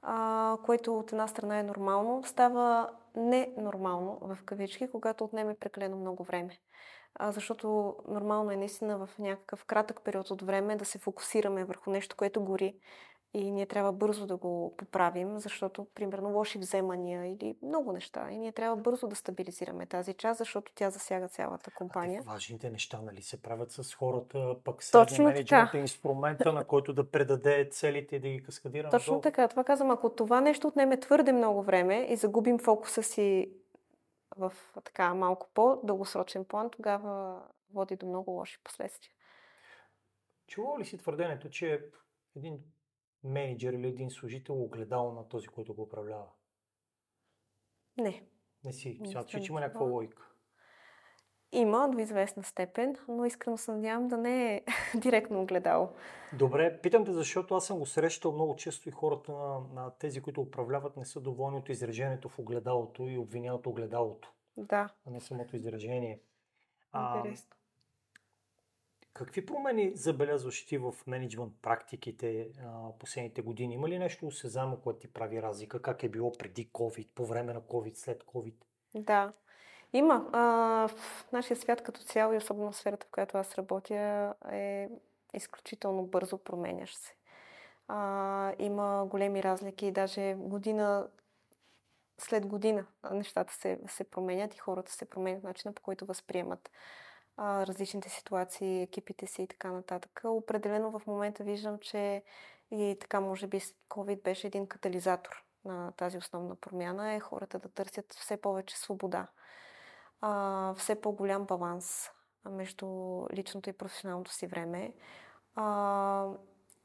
а, 0.01 0.57
което 0.65 0.99
от 0.99 1.11
една 1.11 1.27
страна 1.27 1.59
е 1.59 1.63
нормално, 1.63 2.23
става 2.25 2.89
ненормално 3.15 4.19
в 4.21 4.37
кавички, 4.45 4.91
когато 4.91 5.23
отнеме 5.23 5.55
прекалено 5.55 5.97
много 5.97 6.23
време. 6.23 6.57
А, 7.15 7.31
защото 7.31 7.95
нормално 8.07 8.51
е 8.51 8.57
наистина 8.57 8.97
в 8.97 9.19
някакъв 9.19 9.65
кратък 9.65 10.01
период 10.03 10.31
от 10.31 10.41
време 10.41 10.75
да 10.75 10.85
се 10.85 10.99
фокусираме 10.99 11.65
върху 11.65 11.91
нещо, 11.91 12.15
което 12.15 12.43
гори 12.43 12.75
и 13.33 13.51
ние 13.51 13.65
трябва 13.65 13.91
бързо 13.91 14.27
да 14.27 14.37
го 14.37 14.73
поправим, 14.77 15.39
защото, 15.39 15.87
примерно, 15.95 16.29
лоши 16.29 16.57
вземания 16.57 17.25
или 17.25 17.55
много 17.61 17.91
неща. 17.91 18.31
И 18.31 18.37
ние 18.37 18.51
трябва 18.51 18.77
бързо 18.77 19.07
да 19.07 19.15
стабилизираме 19.15 19.85
тази 19.85 20.13
част, 20.13 20.37
защото 20.37 20.71
тя 20.75 20.89
засяга 20.89 21.27
цялата 21.27 21.71
компания. 21.71 22.21
А 22.25 22.31
важните 22.31 22.69
неща, 22.69 23.01
нали, 23.01 23.21
се 23.21 23.41
правят 23.41 23.71
с 23.71 23.95
хората, 23.95 24.55
пък 24.63 24.83
с 24.83 25.19
менеджмента 25.19 25.77
инструмента, 25.77 26.53
на 26.53 26.63
който 26.63 26.93
да 26.93 27.11
предаде 27.11 27.69
целите 27.71 28.15
и 28.15 28.19
да 28.19 28.29
ги 28.29 28.43
каскадира 28.43 28.89
Точно 28.89 29.13
надолу. 29.13 29.21
така. 29.21 29.47
Това 29.47 29.63
казвам, 29.63 29.91
ако 29.91 30.09
това 30.09 30.41
нещо 30.41 30.67
отнеме 30.67 30.99
твърде 30.99 31.31
много 31.31 31.61
време 31.61 32.07
и 32.09 32.15
загубим 32.15 32.59
фокуса 32.59 33.03
си 33.03 33.51
в 34.37 34.53
така 34.83 35.13
малко 35.13 35.47
по-дългосрочен 35.53 36.45
план, 36.45 36.69
тогава 36.69 37.41
води 37.73 37.95
до 37.95 38.05
много 38.05 38.31
лоши 38.31 38.59
последствия. 38.63 39.11
Чувал 40.47 40.79
ли 40.79 40.85
си 40.85 40.97
твърдението, 40.97 41.49
че 41.49 41.81
един 42.35 42.59
менеджер 43.23 43.73
или 43.73 43.87
един 43.87 44.09
служител 44.09 44.63
огледал 44.63 45.13
на 45.13 45.27
този, 45.27 45.47
който 45.47 45.73
го 45.73 45.81
управлява? 45.81 46.27
Не. 47.97 48.23
Не 48.63 48.73
си. 48.73 48.99
Смяташ, 49.11 49.43
че 49.43 49.51
има 49.51 49.59
някаква 49.59 49.85
логика? 49.85 50.29
Има 51.51 51.89
до 51.89 51.99
известна 51.99 52.43
степен, 52.43 52.95
но 53.07 53.25
искрено 53.25 53.57
се 53.57 53.71
надявам 53.71 54.07
да 54.07 54.17
не 54.17 54.55
е 54.55 54.61
директно 54.95 55.41
огледал. 55.41 55.93
Добре, 56.33 56.81
питам 56.81 57.05
те, 57.05 57.13
защото 57.13 57.55
аз 57.55 57.65
съм 57.65 57.79
го 57.79 57.85
срещал 57.85 58.31
много 58.31 58.55
често 58.55 58.89
и 58.89 58.91
хората 58.91 59.31
на, 59.31 59.59
на 59.73 59.91
тези, 59.97 60.21
които 60.21 60.41
управляват, 60.41 60.97
не 60.97 61.05
са 61.05 61.21
доволни 61.21 61.57
от 61.57 61.69
изражението 61.69 62.29
в 62.29 62.39
огледалото 62.39 63.07
и 63.07 63.17
обвиняват 63.17 63.67
огледалото. 63.67 64.33
Да. 64.57 64.89
А 65.07 65.09
не 65.09 65.19
самото 65.19 65.55
изражение. 65.55 66.21
Интересно. 66.95 67.58
Какви 69.13 69.45
промени 69.45 69.91
забелязваш 69.95 70.65
ти 70.65 70.77
в 70.77 70.93
менеджмент 71.07 71.53
практиките 71.61 72.47
а, 72.63 72.97
последните 72.99 73.41
години? 73.41 73.73
Има 73.73 73.89
ли 73.89 73.99
нещо 73.99 74.27
осезаемо, 74.27 74.77
което 74.77 74.99
ти 74.99 75.13
прави 75.13 75.41
разлика? 75.41 75.81
Как 75.81 76.03
е 76.03 76.09
било 76.09 76.31
преди 76.31 76.67
COVID, 76.69 77.07
по 77.15 77.25
време 77.25 77.53
на 77.53 77.61
COVID, 77.61 77.95
след 77.95 78.23
COVID? 78.23 78.53
Да, 78.95 79.33
има. 79.93 80.29
А, 80.33 80.41
в 80.87 81.27
нашия 81.33 81.57
свят 81.57 81.83
като 81.83 82.01
цяло 82.01 82.33
и 82.33 82.37
особено 82.37 82.71
в 82.71 82.75
сферата, 82.75 83.07
в 83.07 83.11
която 83.11 83.37
аз 83.37 83.55
работя, 83.57 84.33
е 84.51 84.89
изключително 85.33 86.03
бързо 86.03 86.37
променящ 86.37 86.97
се. 86.97 87.15
А, 87.87 88.53
има 88.59 89.05
големи 89.09 89.43
разлики. 89.43 89.91
Даже 89.91 90.33
година 90.33 91.07
след 92.21 92.45
година 92.45 92.85
нещата 93.11 93.53
се, 93.53 93.79
се 93.87 94.03
променят 94.03 94.55
и 94.55 94.57
хората 94.57 94.91
се 94.91 95.05
променят 95.05 95.43
начина 95.43 95.73
по 95.73 95.81
който 95.81 96.05
възприемат 96.05 96.71
а, 97.41 97.67
различните 97.67 98.09
ситуации, 98.09 98.81
екипите 98.81 99.27
си 99.27 99.41
и 99.43 99.47
така 99.47 99.71
нататък. 99.71 100.21
Определено 100.23 100.99
в 100.99 101.07
момента 101.07 101.43
виждам, 101.43 101.79
че 101.79 102.23
и 102.71 102.97
така 103.01 103.19
може 103.19 103.47
би 103.47 103.59
COVID 103.89 104.21
беше 104.21 104.47
един 104.47 104.67
катализатор 104.67 105.45
на 105.65 105.91
тази 105.91 106.17
основна 106.17 106.55
промяна 106.55 107.13
е 107.13 107.19
хората 107.19 107.59
да 107.59 107.69
търсят 107.69 108.13
все 108.13 108.41
повече 108.41 108.77
свобода, 108.77 109.27
а, 110.21 110.73
все 110.77 111.01
по-голям 111.01 111.45
баланс 111.45 112.09
между 112.49 112.87
личното 113.33 113.69
и 113.69 113.73
професионалното 113.73 114.33
си 114.33 114.47
време. 114.47 114.93
А, 115.55 116.27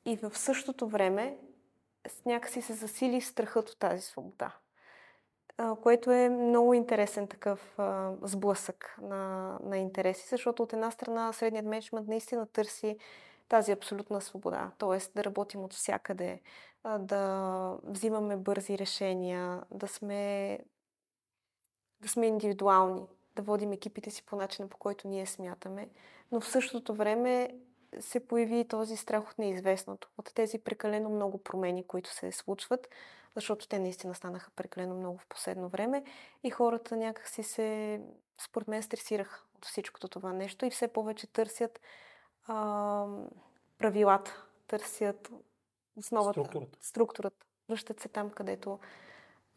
и 0.05 0.17
в 0.17 0.39
същото 0.39 0.89
време 0.89 1.39
някакси 2.27 2.63
се 2.63 2.73
засили 2.73 3.21
страхът 3.21 3.69
от 3.69 3.79
тази 3.79 4.03
свобода 4.03 4.57
което 5.83 6.11
е 6.11 6.29
много 6.29 6.75
интересен 6.75 7.29
такъв 7.29 7.79
сблъсък 8.23 8.97
на, 9.03 9.57
на 9.63 9.79
интереси, 9.79 10.29
защото 10.31 10.63
от 10.63 10.73
една 10.73 10.91
страна 10.91 11.33
средният 11.33 11.67
менеджмент 11.67 12.09
наистина 12.09 12.47
търси 12.47 12.97
тази 13.49 13.73
абсолютна 13.73 14.21
свобода, 14.21 14.71
т.е. 14.79 14.99
да 15.15 15.25
работим 15.25 15.65
от 15.65 15.73
всякъде, 15.73 16.41
да 16.99 17.79
взимаме 17.85 18.37
бързи 18.37 18.79
решения, 18.79 19.63
да 19.71 19.89
сме, 19.89 20.59
да 22.01 22.09
сме 22.09 22.27
индивидуални, 22.27 23.07
да 23.37 23.43
водим 23.43 23.73
екипите 23.73 24.11
си 24.11 24.27
по 24.27 24.37
начина, 24.37 24.69
по 24.69 24.77
който 24.77 25.09
ние 25.09 25.27
смятаме, 25.27 25.89
но 26.33 26.41
в 26.41 26.49
същото 26.49 26.95
време 26.95 27.51
се 28.01 28.27
появи 28.27 28.69
този 28.69 28.97
страх 28.97 29.31
от 29.31 29.39
неизвестното, 29.39 30.09
от 30.19 30.31
тези 30.35 30.59
прекалено 30.59 31.11
много 31.11 31.39
промени, 31.39 31.87
които 31.87 32.11
се 32.11 32.33
случват, 32.33 32.89
защото 33.35 33.69
те 33.69 33.79
наистина 33.79 34.15
станаха 34.15 34.51
прекалено 34.51 34.95
много 34.95 35.19
в 35.19 35.27
последно 35.27 35.69
време 35.69 36.05
и 36.45 36.51
хората 36.51 36.97
някакси 36.97 37.43
се, 37.43 38.01
според 38.41 38.69
мен, 38.69 38.83
стресираха 38.83 39.45
от 39.57 39.65
всичкото 39.65 40.09
това 40.09 40.33
нещо 40.33 40.67
и 40.67 40.71
все 40.71 40.89
повече 40.89 41.27
търсят 41.27 41.81
а, 42.47 43.07
правилата, 43.79 44.47
търсят 44.67 45.33
основата, 45.97 46.33
структурата. 46.33 46.79
структурата. 46.81 47.47
Връщат 47.69 48.01
се 48.01 48.09
там, 48.09 48.31
където, 48.31 48.79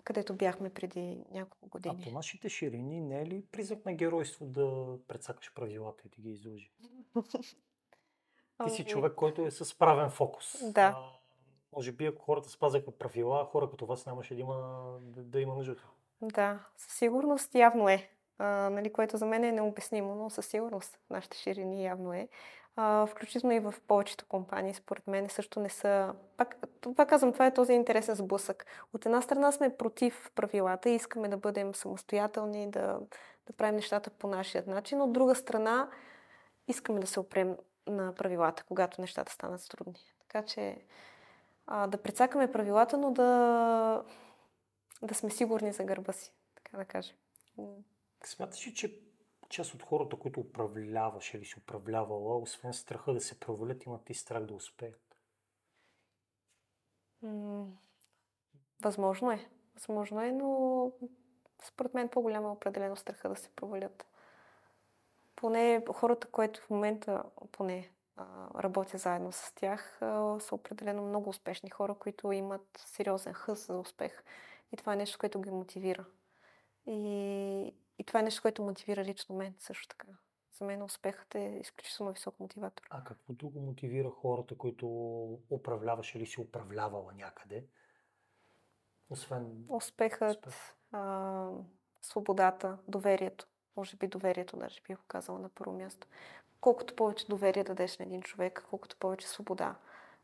където 0.04 0.34
бяхме 0.34 0.70
преди 0.70 1.24
няколко 1.32 1.70
години. 1.70 1.96
А 2.02 2.04
по 2.04 2.12
нашите 2.12 2.50
ширини 2.50 3.02
не 3.02 3.22
е 3.22 3.26
ли 3.26 3.46
признак 3.52 3.86
на 3.86 3.94
геройство 3.94 4.46
да 4.46 4.98
предсакаш 5.08 5.54
правилата 5.54 6.04
и 6.06 6.10
да 6.10 6.22
ги 6.22 6.30
изложи? 6.30 6.72
Ти 8.64 8.70
си 8.70 8.86
човек, 8.86 9.14
който 9.16 9.46
е 9.46 9.52
с 9.52 9.78
правен 9.78 10.10
фокус. 10.10 10.72
Да. 10.72 11.18
Може 11.76 11.92
би, 11.92 12.06
ако 12.06 12.22
хората 12.22 12.50
спазваха 12.50 12.92
правила, 12.92 13.46
хора 13.46 13.70
като 13.70 13.86
вас 13.86 14.06
нямаше 14.06 14.36
да 14.36 14.42
има, 14.42 14.88
да, 15.02 15.22
да 15.22 15.42
има 15.42 15.56
нужда. 15.56 15.76
Да, 16.22 16.60
със 16.78 16.94
сигурност 16.94 17.56
явно 17.56 17.90
е. 17.90 18.10
А, 18.40 18.46
нали, 18.70 18.94
което 18.94 19.18
за 19.18 19.26
мен 19.26 19.44
е 19.44 19.52
необяснимо, 19.52 20.16
но 20.16 20.30
със 20.30 20.46
сигурност 20.46 20.96
в 20.96 21.10
нашите 21.10 21.38
ширини 21.38 21.86
явно 21.86 22.14
е. 22.14 22.28
А, 22.76 23.06
включително 23.06 23.56
и 23.56 23.60
в 23.60 23.74
повечето 23.88 24.26
компании, 24.26 24.74
според 24.74 25.08
мен, 25.08 25.30
също 25.30 25.60
не 25.60 25.70
са... 25.70 26.14
Пак, 26.38 26.58
това 26.82 27.06
казвам, 27.06 27.34
това 27.34 27.46
е 27.46 27.54
този 27.54 27.74
интересен 27.74 28.16
сблъсък. 28.16 28.66
От 28.94 29.06
една 29.06 29.22
страна 29.22 29.52
сме 29.52 29.78
против 29.78 30.32
правилата 30.36 30.90
и 30.90 30.96
искаме 30.96 31.28
да 31.28 31.38
бъдем 31.38 31.76
самостоятелни, 31.76 32.72
да, 32.72 33.00
да 33.48 33.54
правим 33.54 33.76
нещата 33.76 34.10
по 34.10 34.28
нашия 34.28 34.64
начин. 34.68 35.02
От 35.02 35.14
друга 35.14 35.36
страна, 35.36 35.90
искаме 36.68 37.00
да 37.00 37.08
се 37.08 37.20
опрем 37.20 37.58
на 37.88 38.14
правилата, 38.14 38.64
когато 38.68 39.02
нещата 39.02 39.32
станат 39.32 39.70
трудни. 39.70 40.00
Така 40.20 40.46
че 40.46 40.78
а, 41.68 41.88
да 41.88 42.02
прецакаме 42.02 42.52
правилата, 42.52 42.98
но 42.98 43.12
да, 43.12 44.04
да 45.02 45.16
сме 45.16 45.30
сигурни 45.30 45.72
за 45.72 45.84
гърба 45.84 46.14
си, 46.14 46.34
така 46.56 46.78
да 46.78 46.86
кажем. 46.86 47.16
Смяташ 48.24 48.68
ли, 48.68 48.74
че 48.74 49.02
част 49.50 49.74
от 49.74 49.84
хората, 49.84 50.16
които 50.16 50.40
управляваш 50.40 51.34
или 51.34 51.46
си 51.46 51.56
управлявала, 51.60 52.38
освен 52.38 52.74
страха 52.74 53.14
да 53.14 53.22
се 53.22 53.40
провалят, 53.40 53.86
имат 53.86 54.10
и 54.10 54.14
страх 54.14 54.46
да 54.46 54.54
успеят? 54.54 55.08
възможно 58.82 59.32
е. 59.32 59.50
Възможно 59.74 60.22
е, 60.22 60.32
но 60.32 60.92
според 61.64 61.94
мен 61.94 62.10
по-голяма 62.10 62.48
е 62.48 62.52
определено 62.52 62.96
страха 62.96 63.30
да 63.30 63.36
се 63.36 63.50
провалят. 63.50 64.06
Поне 65.36 65.84
хората, 65.94 66.28
които 66.28 66.62
в 66.62 66.70
момента, 66.70 67.24
поне 67.52 67.90
работя 68.56 68.98
заедно 68.98 69.32
с 69.32 69.54
тях, 69.56 69.98
са 70.40 70.50
определено 70.52 71.08
много 71.08 71.30
успешни 71.30 71.70
хора, 71.70 71.96
които 71.96 72.32
имат 72.32 72.68
сериозен 72.78 73.34
хъс 73.34 73.68
за 73.68 73.78
успех. 73.78 74.24
И 74.72 74.78
това 74.78 74.94
е 74.94 74.96
нещо, 74.96 75.20
което 75.20 75.42
ги 75.42 75.52
мотивира. 75.52 76.06
И, 76.88 77.74
и 77.98 78.04
това 78.04 78.20
е 78.20 78.24
нещо, 78.24 78.42
което 78.42 78.64
мотивира 78.64 79.04
лично 79.04 79.36
мен 79.36 79.56
също 79.60 79.88
така. 79.88 80.08
За 80.54 80.66
мен 80.66 80.84
успехът 80.84 81.36
е 81.36 81.60
изключително 81.62 82.12
висок 82.12 82.40
мотиватор. 82.40 82.88
А 82.90 83.04
какво 83.04 83.34
друго 83.34 83.60
мотивира 83.60 84.10
хората, 84.10 84.58
които 84.58 84.88
управляваш 85.50 86.16
или 86.16 86.26
си 86.26 86.42
управлявала 86.42 87.14
някъде? 87.14 87.66
Освен 89.10 89.66
успехът, 89.70 90.48
успех. 90.48 90.76
а, 90.92 91.50
свободата, 92.02 92.78
доверието. 92.88 93.48
Може 93.76 93.98
би 93.98 94.08
доверието 94.08 94.58
даже 94.58 94.82
бих 94.82 94.98
казала 95.08 95.40
на 95.40 95.50
първо 95.50 95.74
място 95.74 96.08
колкото 96.62 96.96
повече 96.96 97.28
доверие 97.28 97.64
дадеш 97.64 98.00
на 98.00 98.06
един 98.06 98.22
човек, 98.22 98.66
колкото 98.70 98.98
повече 98.98 99.28
свобода 99.28 99.76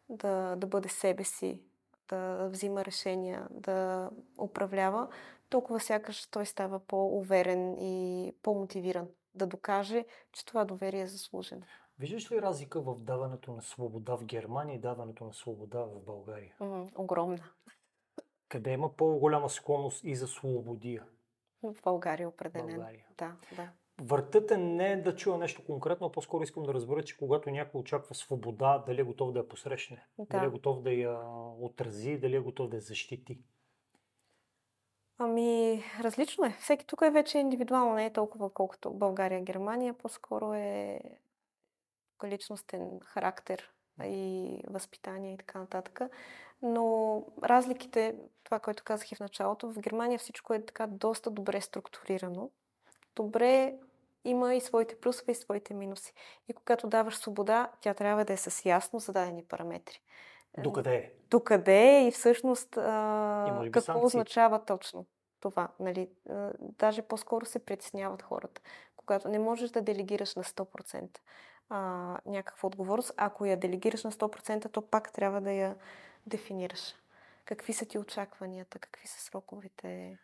да, 0.10 0.56
да 0.56 0.68
бъде 0.68 0.90
себе 0.90 1.24
си, 1.24 1.62
да 2.10 2.50
взима 2.50 2.86
решения, 2.86 3.48
да 3.52 4.10
управлява, 4.40 5.08
толкова 5.50 5.80
сякаш 5.80 6.28
той 6.28 6.46
става 6.46 6.80
по-уверен 6.80 7.78
и 7.80 8.34
по-мотивиран 8.42 9.08
да 9.36 9.48
докаже, 9.48 10.06
че 10.32 10.46
това 10.46 10.66
доверие 10.66 11.02
е 11.02 11.08
заслужено. 11.08 11.62
Виждаш 12.00 12.32
ли 12.32 12.42
разлика 12.42 12.82
в 12.82 12.96
даването 13.00 13.52
на 13.52 13.62
свобода 13.62 14.16
в 14.16 14.26
Германия 14.26 14.76
и 14.76 14.80
даването 14.80 15.26
на 15.26 15.34
свобода 15.34 15.80
в 15.80 16.02
България? 16.06 16.56
М- 16.60 16.88
огромна. 16.96 17.50
Къде 18.50 18.72
има 18.72 18.96
по-голяма 18.96 19.50
склонност 19.50 20.04
и 20.04 20.16
за 20.16 20.28
свободия? 20.28 21.04
В 21.64 21.76
България 21.84 22.30
определено. 22.30 22.68
България. 22.68 23.06
Да, 23.18 23.36
да. 23.56 23.70
Въртът 24.06 24.52
е 24.52 24.58
не 24.58 25.02
да 25.02 25.16
чуя 25.16 25.38
нещо 25.38 25.66
конкретно, 25.66 26.08
а 26.08 26.12
по-скоро 26.12 26.44
искам 26.44 26.64
да 26.64 26.74
разбера, 26.74 27.04
че 27.04 27.18
когато 27.18 27.50
някой 27.50 27.82
очаква 27.82 28.16
свобода, 28.16 28.84
дали 28.88 29.02
е 29.02 29.04
готов 29.04 29.32
да 29.32 29.40
я 29.40 29.48
посрещне, 29.48 30.06
да. 30.18 30.26
дали 30.26 30.46
е 30.46 30.50
готов 30.50 30.82
да 30.82 30.92
я 30.92 31.20
отрази, 31.62 32.18
дали 32.18 32.36
е 32.36 32.40
готов 32.40 32.70
да 32.70 32.76
я 32.76 32.82
защити. 32.82 33.40
Ами, 35.18 35.84
различно 36.02 36.46
е. 36.46 36.56
Всеки 36.60 36.88
тук 36.88 37.02
е 37.02 37.12
вече 37.12 37.38
индивидуално, 37.38 37.94
не 37.94 38.06
е 38.06 38.14
толкова 38.14 38.50
колкото 38.50 38.94
България, 38.94 39.42
Германия. 39.42 39.94
По-скоро 39.94 40.54
е 40.54 41.02
личностен 42.26 43.00
характер 43.00 43.72
и 44.04 44.58
възпитание 44.68 45.34
и 45.34 45.38
така 45.38 45.60
нататък. 45.60 46.02
Но 46.62 47.26
разликите, 47.44 48.16
това, 48.44 48.60
което 48.60 48.84
казах 48.84 49.12
и 49.12 49.16
в 49.16 49.20
началото, 49.20 49.72
в 49.72 49.80
Германия 49.80 50.20
всичко 50.20 50.54
е 50.54 50.66
така 50.66 50.88
доста 50.88 51.32
добре 51.32 51.62
структурирано 51.62 52.50
добре 53.16 53.74
има 54.24 54.56
и 54.56 54.62
своите 54.62 54.96
плюсове 54.96 55.32
и 55.32 55.36
своите 55.36 55.74
минуси. 55.74 56.14
И 56.48 56.54
когато 56.54 56.88
даваш 56.88 57.18
свобода, 57.18 57.72
тя 57.82 57.94
трябва 57.94 58.26
да 58.26 58.34
е 58.34 58.38
с 58.38 58.66
ясно 58.66 59.00
зададени 59.00 59.44
параметри. 59.44 60.02
Докъде 60.58 60.96
е? 60.96 61.12
Докъде 61.30 61.98
е 61.98 62.08
и 62.08 62.12
всъщност 62.12 62.78
а, 62.78 63.62
какво 63.64 63.82
санкции? 63.82 64.06
означава 64.06 64.66
точно 64.66 65.06
това. 65.40 65.68
Нали? 65.80 66.10
А, 66.30 66.52
даже 66.60 67.02
по-скоро 67.02 67.46
се 67.46 67.66
притесняват 67.66 68.22
хората. 68.22 68.62
Когато 68.98 69.30
не 69.30 69.40
можеш 69.40 69.70
да 69.70 69.82
делегираш 69.82 70.36
на 70.36 70.44
100% 70.44 71.18
а, 71.70 72.18
някаква 72.26 72.68
отговорност, 72.68 73.14
ако 73.18 73.46
я 73.46 73.58
делегираш 73.58 74.04
на 74.04 74.12
100%, 74.12 74.72
то 74.72 74.82
пак 74.82 75.12
трябва 75.14 75.42
да 75.42 75.52
я 75.52 75.76
дефинираш. 76.26 76.96
Какви 77.46 77.74
са 77.74 77.86
ти 77.86 77.98
очакванията, 77.98 78.80
какви 78.80 79.08
са 79.08 79.22
сроковете? 79.22 80.18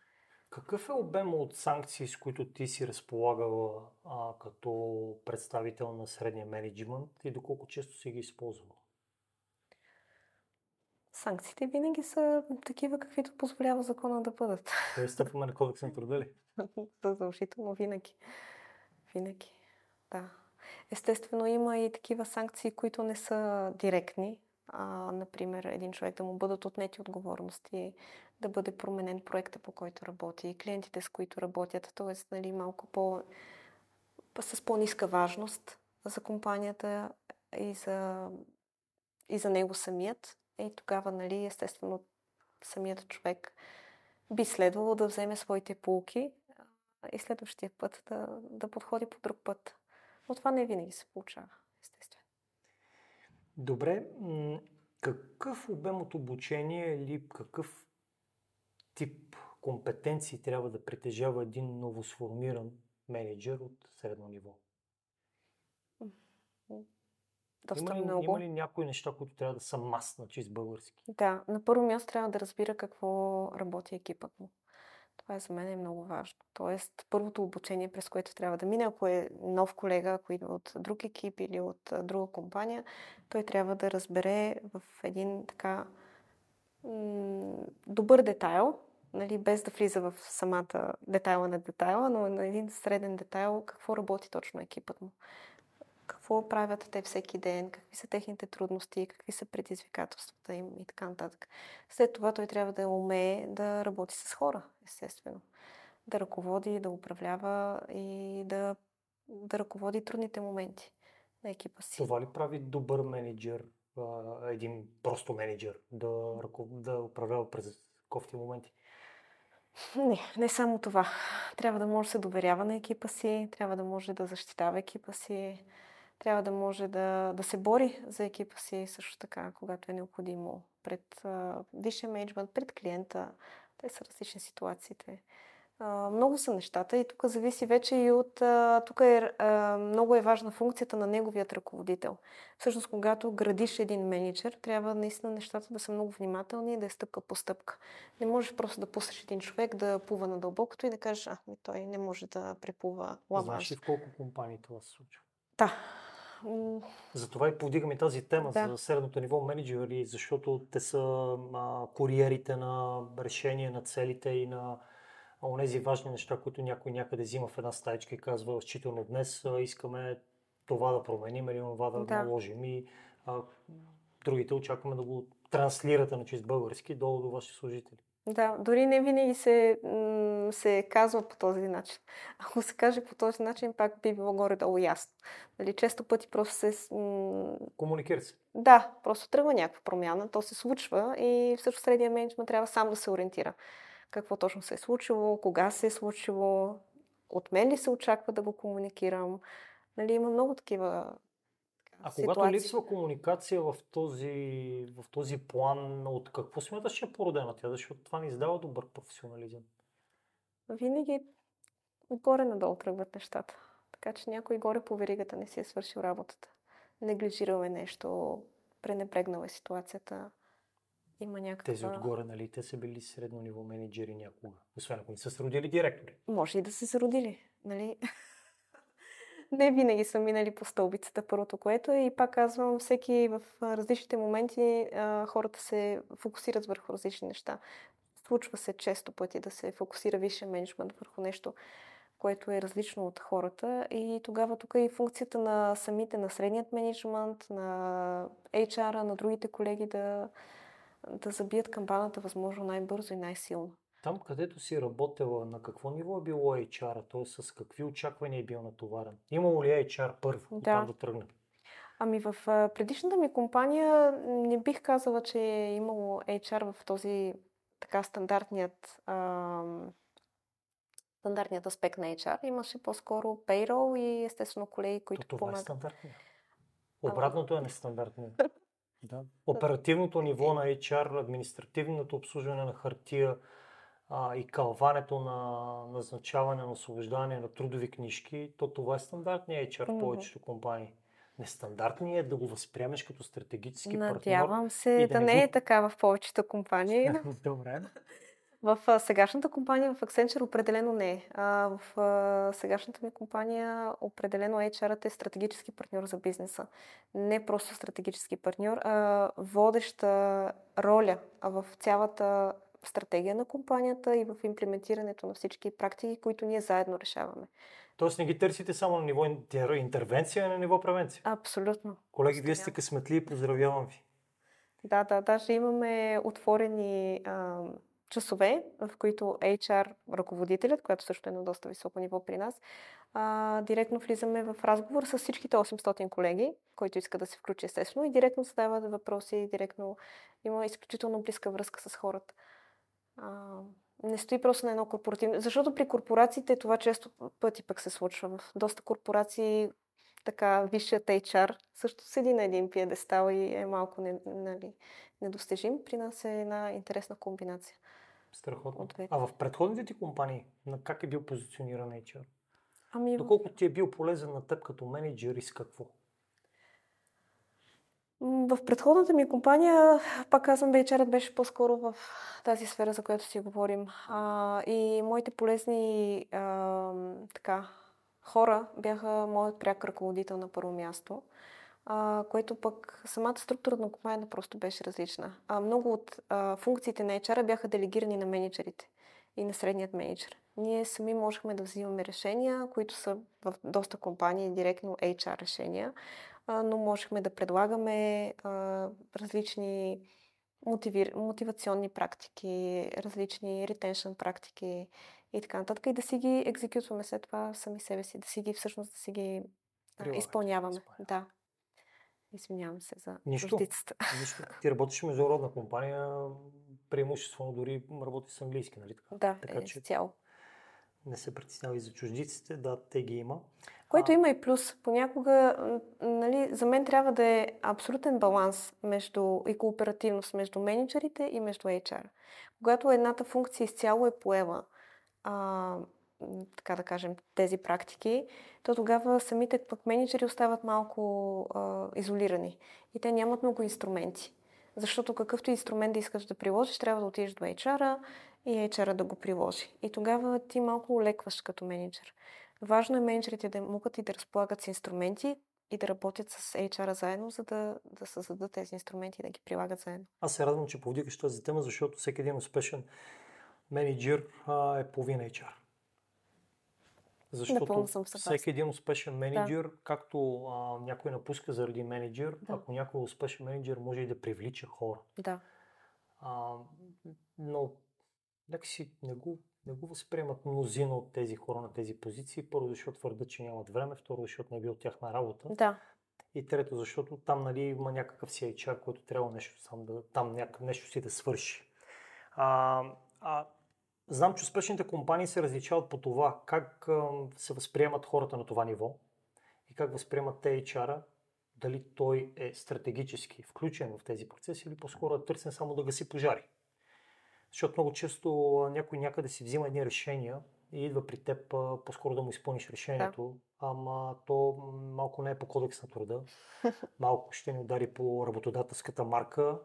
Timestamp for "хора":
104.34-104.62, 378.21-378.67, 474.67-474.99, 481.35-481.61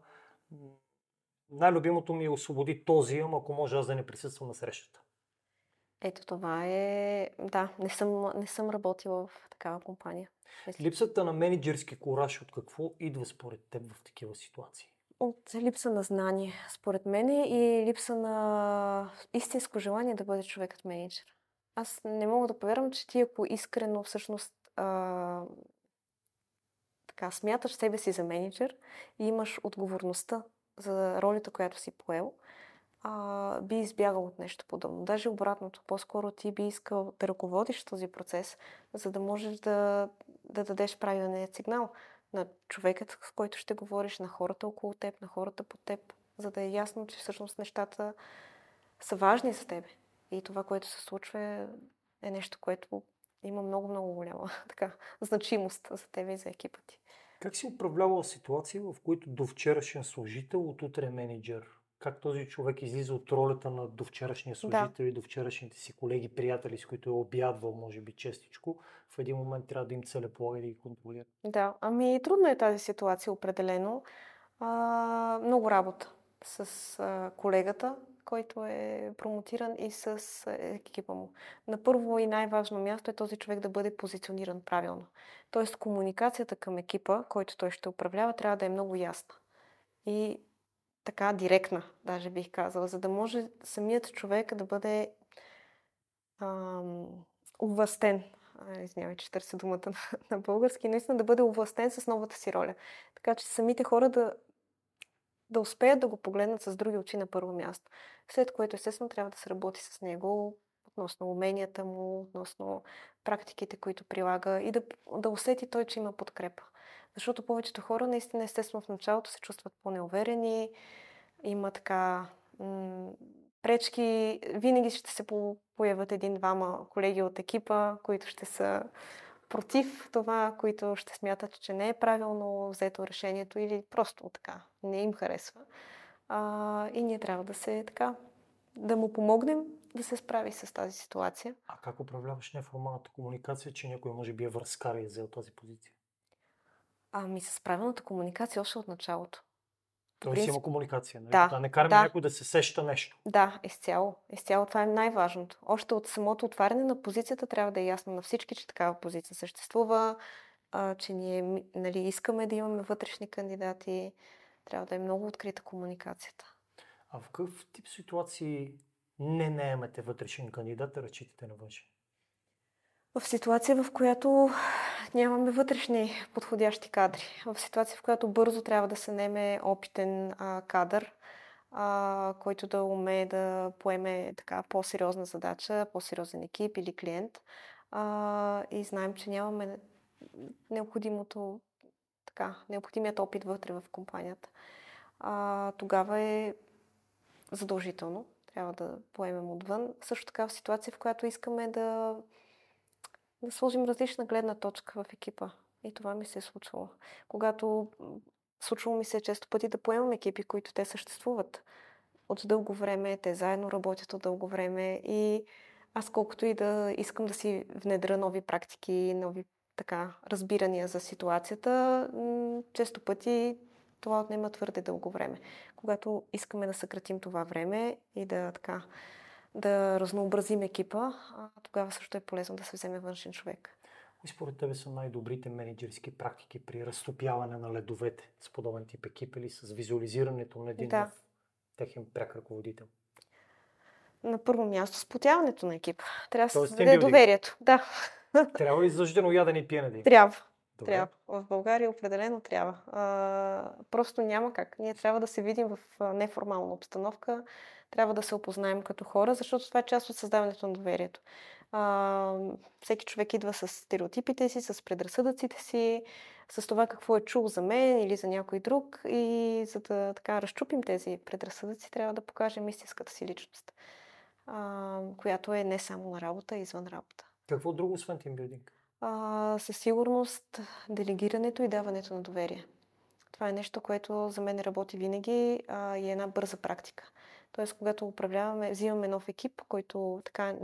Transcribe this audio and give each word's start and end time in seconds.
Най-любимото 1.50 2.14
ми 2.14 2.24
е 2.24 2.30
освободи 2.30 2.84
този, 2.84 3.18
ама 3.18 3.38
ако 3.38 3.52
може 3.52 3.76
аз 3.76 3.86
да 3.86 3.94
не 3.94 4.06
присъствам 4.06 4.48
на 4.48 4.54
срещата. 4.54 5.02
Ето 6.00 6.26
това 6.26 6.66
е... 6.66 7.30
Да, 7.38 7.68
не 7.78 7.88
съм, 7.88 8.32
не 8.36 8.46
съм 8.46 8.70
работила 8.70 9.26
в 9.26 9.48
такава 9.50 9.80
компания. 9.80 10.30
Липсата 10.80 11.24
на 11.24 11.32
менеджерски 11.32 11.96
кораж 11.96 12.42
от 12.42 12.52
какво 12.52 12.92
идва 13.00 13.26
според 13.26 13.60
теб 13.70 13.92
в 13.92 14.02
такива 14.02 14.34
ситуации? 14.34 14.94
от 15.20 15.54
липса 15.54 15.90
на 15.90 16.02
знание, 16.02 16.52
според 16.70 17.06
мен, 17.06 17.30
и 17.30 17.84
липса 17.86 18.14
на 18.14 19.10
истинско 19.34 19.78
желание 19.78 20.14
да 20.14 20.24
бъде 20.24 20.42
човекът 20.42 20.84
менеджер. 20.84 21.24
Аз 21.74 22.00
не 22.04 22.26
мога 22.26 22.46
да 22.46 22.58
повярвам, 22.58 22.90
че 22.90 23.06
ти 23.06 23.20
ако 23.20 23.46
искрено 23.46 24.02
всъщност 24.02 24.54
а, 24.76 25.42
така, 27.06 27.30
смяташ 27.30 27.72
себе 27.72 27.98
си 27.98 28.12
за 28.12 28.24
менеджер 28.24 28.76
и 29.18 29.26
имаш 29.26 29.60
отговорността 29.62 30.42
за 30.76 31.22
ролята, 31.22 31.50
която 31.50 31.80
си 31.80 31.90
поел, 31.90 32.32
а, 33.02 33.60
би 33.60 33.76
избягал 33.76 34.24
от 34.24 34.38
нещо 34.38 34.64
подобно. 34.68 35.04
Даже 35.04 35.28
обратното, 35.28 35.82
по-скоро 35.86 36.30
ти 36.30 36.52
би 36.52 36.66
искал 36.66 37.12
да 37.20 37.28
ръководиш 37.28 37.84
този 37.84 38.06
процес, 38.06 38.58
за 38.94 39.10
да 39.10 39.20
можеш 39.20 39.58
да, 39.58 40.08
да 40.44 40.64
дадеш 40.64 40.98
правилният 40.98 41.54
сигнал 41.54 41.88
на 42.32 42.46
човекът, 42.68 43.18
с 43.22 43.30
който 43.30 43.58
ще 43.58 43.74
говориш, 43.74 44.18
на 44.18 44.28
хората 44.28 44.66
около 44.66 44.94
теб, 44.94 45.20
на 45.22 45.28
хората 45.28 45.62
под 45.62 45.80
теб, 45.80 46.12
за 46.38 46.50
да 46.50 46.62
е 46.62 46.70
ясно, 46.70 47.06
че 47.06 47.18
всъщност 47.18 47.58
нещата 47.58 48.14
са 49.00 49.16
важни 49.16 49.52
за 49.52 49.66
тебе. 49.66 49.88
И 50.30 50.42
това, 50.42 50.64
което 50.64 50.86
се 50.86 51.02
случва 51.02 51.40
е, 52.22 52.30
нещо, 52.30 52.58
което 52.60 53.02
има 53.42 53.62
много-много 53.62 54.14
голяма 54.14 54.50
така, 54.68 54.90
значимост 55.20 55.88
за 55.90 56.06
тебе 56.06 56.32
и 56.32 56.36
за 56.36 56.48
екипа 56.48 56.78
ти. 56.86 57.00
Как 57.44 57.56
си 57.56 57.66
управлявал 57.66 58.22
ситуации, 58.22 58.80
в 58.80 58.94
които 59.04 59.30
до 59.30 59.46
вчерашен 59.46 60.04
служител, 60.04 60.68
от 60.68 60.82
утре 60.82 61.10
менеджер 61.10 61.66
как 61.98 62.20
този 62.20 62.48
човек 62.48 62.82
излиза 62.82 63.14
от 63.14 63.32
ролята 63.32 63.70
на 63.70 63.88
довчерашния 63.88 64.56
служител 64.56 64.90
да. 64.98 65.04
и 65.04 65.12
до 65.12 65.22
вчерашните 65.22 65.76
си 65.76 65.92
колеги, 65.92 66.28
приятели, 66.28 66.78
с 66.78 66.86
които 66.86 67.10
е 67.10 67.12
обядвал, 67.12 67.72
може 67.72 68.00
би, 68.00 68.12
честичко, 68.12 68.78
в 69.10 69.18
един 69.18 69.36
момент 69.36 69.66
трябва 69.66 69.86
да 69.86 69.94
им 69.94 70.02
целеполага 70.02 70.58
и 70.58 70.62
да 70.62 70.68
ги 70.68 70.78
контролира. 70.78 71.24
Да, 71.44 71.74
ами 71.80 72.20
трудно 72.24 72.48
е 72.48 72.58
тази 72.58 72.78
ситуация, 72.78 73.32
определено. 73.32 74.02
А, 74.60 75.40
много 75.42 75.70
работа 75.70 76.12
с 76.44 76.98
а, 76.98 77.30
колегата, 77.36 77.96
който 78.24 78.64
е 78.64 79.12
промотиран 79.18 79.76
и 79.78 79.90
с 79.90 80.20
екипа 80.46 81.14
му. 81.14 81.32
На 81.68 81.82
първо 81.82 82.18
и 82.18 82.26
най-важно 82.26 82.80
място 82.80 83.10
е 83.10 83.14
този 83.14 83.36
човек 83.36 83.60
да 83.60 83.68
бъде 83.68 83.96
позициониран 83.96 84.60
правилно. 84.60 85.06
Тоест 85.50 85.76
комуникацията 85.76 86.56
към 86.56 86.78
екипа, 86.78 87.22
който 87.28 87.56
той 87.56 87.70
ще 87.70 87.88
управлява, 87.88 88.32
трябва 88.32 88.56
да 88.56 88.66
е 88.66 88.68
много 88.68 88.96
ясна. 88.96 89.34
И 90.06 90.40
така 91.04 91.32
директна, 91.32 91.82
даже 92.04 92.30
бих 92.30 92.50
казала, 92.50 92.88
за 92.88 92.98
да 92.98 93.08
може 93.08 93.48
самият 93.62 94.12
човек 94.12 94.54
да 94.54 94.64
бъде 94.64 95.10
ам, 96.40 97.06
увластен. 97.58 98.22
Извинявай, 98.80 99.16
че 99.16 99.30
търся 99.30 99.56
думата 99.56 99.80
на, 99.86 100.18
на 100.30 100.38
български. 100.38 100.88
Наистина 100.88 101.18
да 101.18 101.24
бъде 101.24 101.42
увластен 101.42 101.90
с 101.90 102.06
новата 102.06 102.36
си 102.36 102.52
роля. 102.52 102.74
Така 103.14 103.34
че 103.34 103.46
самите 103.46 103.84
хора 103.84 104.08
да, 104.08 104.32
да 105.54 105.60
успеят 105.60 106.00
да 106.00 106.08
го 106.08 106.16
погледнат 106.16 106.62
с 106.62 106.76
други 106.76 106.98
очи 106.98 107.16
на 107.16 107.26
първо 107.26 107.52
място. 107.52 107.90
След 108.32 108.52
което, 108.52 108.76
естествено, 108.76 109.08
трябва 109.08 109.30
да 109.30 109.38
се 109.38 109.50
работи 109.50 109.82
с 109.82 110.00
него 110.00 110.56
относно 110.86 111.30
уменията 111.30 111.84
му, 111.84 112.20
относно 112.20 112.82
практиките, 113.24 113.76
които 113.76 114.04
прилага 114.04 114.60
и 114.60 114.70
да, 114.70 114.82
да 115.16 115.28
усети 115.28 115.66
той, 115.66 115.84
че 115.84 116.00
има 116.00 116.12
подкрепа. 116.12 116.62
Защото 117.14 117.46
повечето 117.46 117.80
хора 117.80 118.06
наистина, 118.06 118.44
естествено, 118.44 118.82
в 118.82 118.88
началото 118.88 119.30
се 119.30 119.40
чувстват 119.40 119.72
по-неуверени, 119.82 120.70
има 121.42 121.70
така 121.70 122.26
м- 122.58 123.12
пречки. 123.62 124.40
Винаги 124.54 124.90
ще 124.90 125.10
се 125.10 125.24
появят 125.76 126.12
един-двама 126.12 126.86
колеги 126.90 127.22
от 127.22 127.38
екипа, 127.38 127.96
които 128.02 128.26
ще 128.26 128.46
са 128.46 128.82
против 129.54 130.08
това, 130.12 130.54
които 130.58 130.96
ще 130.96 131.14
смятат, 131.14 131.60
че 131.60 131.72
не 131.72 131.88
е 131.88 131.98
правилно 131.98 132.70
взето 132.70 133.06
решението 133.06 133.58
или 133.58 133.84
просто 133.90 134.30
така 134.32 134.62
не 134.82 135.02
им 135.02 135.12
харесва. 135.12 135.60
А, 136.28 136.88
и 136.92 137.02
ние 137.02 137.18
трябва 137.18 137.44
да 137.44 137.54
се 137.54 137.84
така, 137.86 138.14
да 138.76 138.96
му 138.96 139.12
помогнем 139.12 139.64
да 139.94 140.04
се 140.04 140.16
справи 140.16 140.52
с 140.52 140.72
тази 140.72 140.98
ситуация. 140.98 141.54
А 141.66 141.76
как 141.76 142.00
управляваш 142.00 142.52
неформалната 142.52 143.10
комуникация, 143.10 143.72
че 143.72 143.88
някой 143.88 144.12
може 144.12 144.32
би 144.32 144.44
е 144.44 144.48
връзкар 144.48 144.94
и 144.94 145.02
е 145.02 145.06
взел 145.06 145.26
тази 145.26 145.54
позиция? 145.54 145.92
Ами 147.12 147.40
с 147.40 147.60
правилната 147.60 148.02
комуникация 148.02 148.62
още 148.62 148.78
от 148.78 148.88
началото. 148.88 149.42
Тоест 150.24 150.34
принцип... 150.34 150.48
има 150.48 150.62
комуникация, 150.62 151.20
нали? 151.20 151.30
Да, 151.30 151.48
да 151.48 151.60
не 151.60 151.68
караме 151.68 151.88
да. 151.88 152.02
някой 152.02 152.20
да 152.20 152.30
се 152.30 152.44
сеща 152.44 152.82
нещо. 152.82 153.18
Да, 153.26 153.60
изцяло. 153.62 154.14
Изцяло 154.30 154.66
това 154.66 154.82
е 154.82 154.86
най-важното. 154.86 155.58
Още 155.66 155.94
от 155.94 156.06
самото 156.06 156.46
отваряне 156.46 156.84
на 156.84 157.02
позицията 157.02 157.46
трябва 157.46 157.72
да 157.72 157.80
е 157.80 157.84
ясно 157.84 158.12
на 158.12 158.22
всички, 158.22 158.54
че 158.54 158.66
такава 158.66 159.00
позиция 159.00 159.36
съществува, 159.36 160.16
а, 160.72 160.94
че 160.94 161.12
ние 161.12 161.64
нали, 161.74 161.98
искаме 161.98 162.46
да 162.46 162.54
имаме 162.54 162.82
вътрешни 162.82 163.30
кандидати. 163.30 164.12
Трябва 164.64 164.86
да 164.86 164.94
е 164.94 164.98
много 164.98 165.26
открита 165.26 165.62
комуникацията. 165.62 166.44
А 167.10 167.20
в 167.20 167.24
какъв 167.24 167.66
тип 167.72 167.88
ситуации 167.88 168.74
не 169.18 169.50
наемате 169.50 170.02
вътрешен 170.02 170.50
кандидат, 170.50 170.94
да 170.94 171.02
разчитате 171.02 171.46
на 171.46 171.54
външен? 171.54 171.86
В 173.20 173.28
ситуация, 173.28 173.82
в 173.82 173.90
която 173.92 174.50
нямаме 175.14 175.50
вътрешни 175.50 176.12
подходящи 176.34 176.90
кадри. 176.90 177.22
В 177.46 177.60
ситуация, 177.60 177.96
в 177.96 178.02
която 178.02 178.28
бързо 178.28 178.62
трябва 178.62 178.88
да 178.88 178.96
се 178.96 179.12
неме 179.12 179.60
опитен 179.62 180.34
а, 180.38 180.62
кадър, 180.66 181.12
а, 181.72 182.34
който 182.40 182.66
да 182.66 182.82
умее 182.82 183.26
да 183.26 183.72
поеме 183.78 184.34
така 184.36 184.62
по-сериозна 184.68 185.24
задача, 185.24 185.86
по-сериозен 185.92 186.42
екип 186.42 186.76
или 186.76 186.96
клиент. 186.96 187.40
А, 187.90 188.64
и 188.70 188.84
знаем, 188.84 189.14
че 189.14 189.30
нямаме 189.30 189.76
необходимото, 190.70 191.60
така, 192.26 192.54
необходимият 192.68 193.18
опит 193.18 193.44
вътре 193.44 193.72
в 193.72 193.82
компанията. 193.92 194.48
А, 195.20 195.72
тогава 195.72 196.18
е 196.18 196.54
задължително. 197.52 198.26
Трябва 198.54 198.72
да 198.72 198.98
поемем 199.12 199.50
отвън. 199.50 199.88
Също 200.02 200.26
така 200.26 200.48
в 200.48 200.52
ситуация, 200.52 200.92
в 200.92 200.98
която 200.98 201.26
искаме 201.26 201.68
да 201.68 202.16
да 203.42 203.50
сложим 203.50 203.84
различна 203.84 204.24
гледна 204.24 204.54
точка 204.54 205.02
в 205.02 205.12
екипа. 205.12 205.50
И 205.84 205.94
това 205.94 206.14
ми 206.14 206.26
се 206.26 206.38
е 206.38 206.42
случвало. 206.42 206.88
Когато 207.28 207.88
случвало 208.60 208.98
ми 208.98 209.04
се 209.04 209.20
често 209.20 209.48
пъти 209.48 209.68
да 209.68 209.78
поемам 209.78 210.12
екипи, 210.12 210.42
които 210.42 210.74
те 210.74 210.84
съществуват 210.84 211.62
от 212.28 212.42
дълго 212.44 212.72
време, 212.72 213.16
те 213.16 213.34
заедно 213.34 213.70
работят 213.70 214.12
от 214.12 214.22
дълго 214.22 214.48
време 214.48 215.00
и 215.04 215.44
аз 215.94 216.10
колкото 216.10 216.46
и 216.46 216.54
да 216.54 216.94
искам 216.98 217.26
да 217.26 217.34
си 217.34 217.64
внедра 217.74 218.16
нови 218.16 218.40
практики, 218.40 219.14
нови 219.14 219.44
така 219.76 220.14
разбирания 220.30 220.88
за 220.88 221.00
ситуацията, 221.00 222.08
често 222.72 223.00
пъти 223.00 223.58
това 224.00 224.20
отнема 224.20 224.50
твърде 224.50 224.80
дълго 224.80 225.10
време. 225.10 225.40
Когато 225.76 226.22
искаме 226.32 226.66
да 226.66 226.74
съкратим 226.74 227.20
това 227.20 227.44
време 227.44 227.96
и 228.14 228.26
да 228.26 228.52
така 228.52 228.82
да 229.54 230.00
разнообразим 230.00 230.62
екипа, 230.62 231.12
а 231.36 231.48
тогава 231.62 231.92
също 231.92 232.16
е 232.16 232.20
полезно 232.20 232.56
да 232.56 232.64
се 232.64 232.76
вземе 232.76 232.98
външен 232.98 233.32
човек. 233.32 233.78
Кои 234.18 234.30
според 234.30 234.56
тебе 234.56 234.74
са 234.74 234.90
най-добрите 234.90 235.50
менеджерски 235.50 236.18
практики 236.18 236.66
при 236.66 236.86
разтопяване 236.86 237.58
на 237.58 237.72
ледовете 237.72 238.30
с 238.40 238.52
подобен 238.52 238.86
тип 238.86 239.06
екип 239.06 239.36
или 239.36 239.50
с 239.50 239.72
визуализирането 239.72 240.58
на 240.58 240.70
един 240.70 240.88
да. 240.88 241.10
техен 241.76 242.06
пряк 242.14 242.36
ръководител? 242.36 242.86
На 244.22 244.44
първо 244.44 244.64
място 244.64 244.98
спотяването 244.98 245.66
на 245.66 245.74
екипа. 245.74 246.04
Трябва 246.30 246.46
да 246.46 246.50
се 246.50 246.58
създаде 246.58 246.98
доверието. 246.98 247.56
Да. 247.60 247.84
Трябва 248.58 248.82
ли 248.82 248.90
заждено 248.90 249.32
ядене 249.32 249.58
и 249.58 249.68
пиене 249.68 249.90
да 249.90 249.96
има? 249.96 250.04
Трябва. 250.04 250.36
Добре. 250.78 250.92
Трябва. 250.92 251.08
В 251.28 251.44
България 251.48 251.90
определено 251.90 252.40
трябва. 252.40 252.78
А, 252.92 253.70
просто 253.90 254.22
няма 254.22 254.52
как. 254.52 254.78
Ние 254.78 254.94
трябва 254.94 255.20
да 255.20 255.26
се 255.26 255.42
видим 255.42 255.68
в 255.68 255.78
неформална 256.14 256.72
обстановка, 256.72 257.44
трябва 257.90 258.14
да 258.14 258.22
се 258.22 258.34
опознаем 258.34 258.82
като 258.82 259.04
хора, 259.04 259.34
защото 259.34 259.68
това 259.68 259.80
е 259.80 259.86
част 259.86 260.10
от 260.10 260.16
създаването 260.16 260.66
на 260.66 260.72
доверието. 260.72 261.20
А, 261.72 262.34
всеки 262.80 263.06
човек 263.06 263.34
идва 263.34 263.52
с 263.52 263.68
стереотипите 263.68 264.48
си, 264.48 264.60
с 264.60 264.84
предразсъдъците 264.84 265.62
си, 265.62 266.02
с 266.48 266.66
това 266.66 266.86
какво 266.86 267.16
е 267.16 267.24
чул 267.24 267.48
за 267.48 267.62
мен 267.62 268.00
или 268.00 268.16
за 268.16 268.28
някой 268.28 268.60
друг 268.60 269.00
и 269.08 269.64
за 269.66 269.80
да 269.80 270.14
така 270.14 270.42
разчупим 270.42 270.82
тези 270.82 271.18
предразсъдъци, 271.24 271.90
трябва 271.90 272.14
да 272.14 272.20
покажем 272.20 272.68
истинската 272.68 273.12
си 273.12 273.26
личност, 273.26 273.72
а, 274.46 275.00
която 275.16 275.52
е 275.52 275.64
не 275.64 275.78
само 275.78 276.10
на 276.10 276.20
работа, 276.20 276.54
а 276.54 276.58
извън 276.58 276.86
работа. 276.86 277.24
Какво 277.48 277.72
друго 277.72 277.94
освен 277.94 278.18
тимбилдинг? 278.18 278.73
А, 279.06 279.58
със 279.58 279.76
сигурност 279.76 280.60
делегирането 280.88 281.62
и 281.62 281.68
даването 281.68 282.14
на 282.14 282.22
доверие. 282.22 282.66
Това 283.32 283.48
е 283.48 283.52
нещо, 283.52 283.80
което 283.80 284.28
за 284.28 284.40
мен 284.40 284.60
работи 284.60 284.96
винаги 284.96 285.62
а, 285.68 285.96
и 285.96 286.08
е 286.08 286.12
една 286.12 286.26
бърза 286.26 286.56
практика. 286.56 287.10
Тоест, 287.52 287.74
когато 287.74 288.06
управляваме, 288.06 288.70
взимаме 288.70 289.08
нов 289.08 289.28
екип, 289.28 289.62
който 289.68 290.22
така 290.24 290.56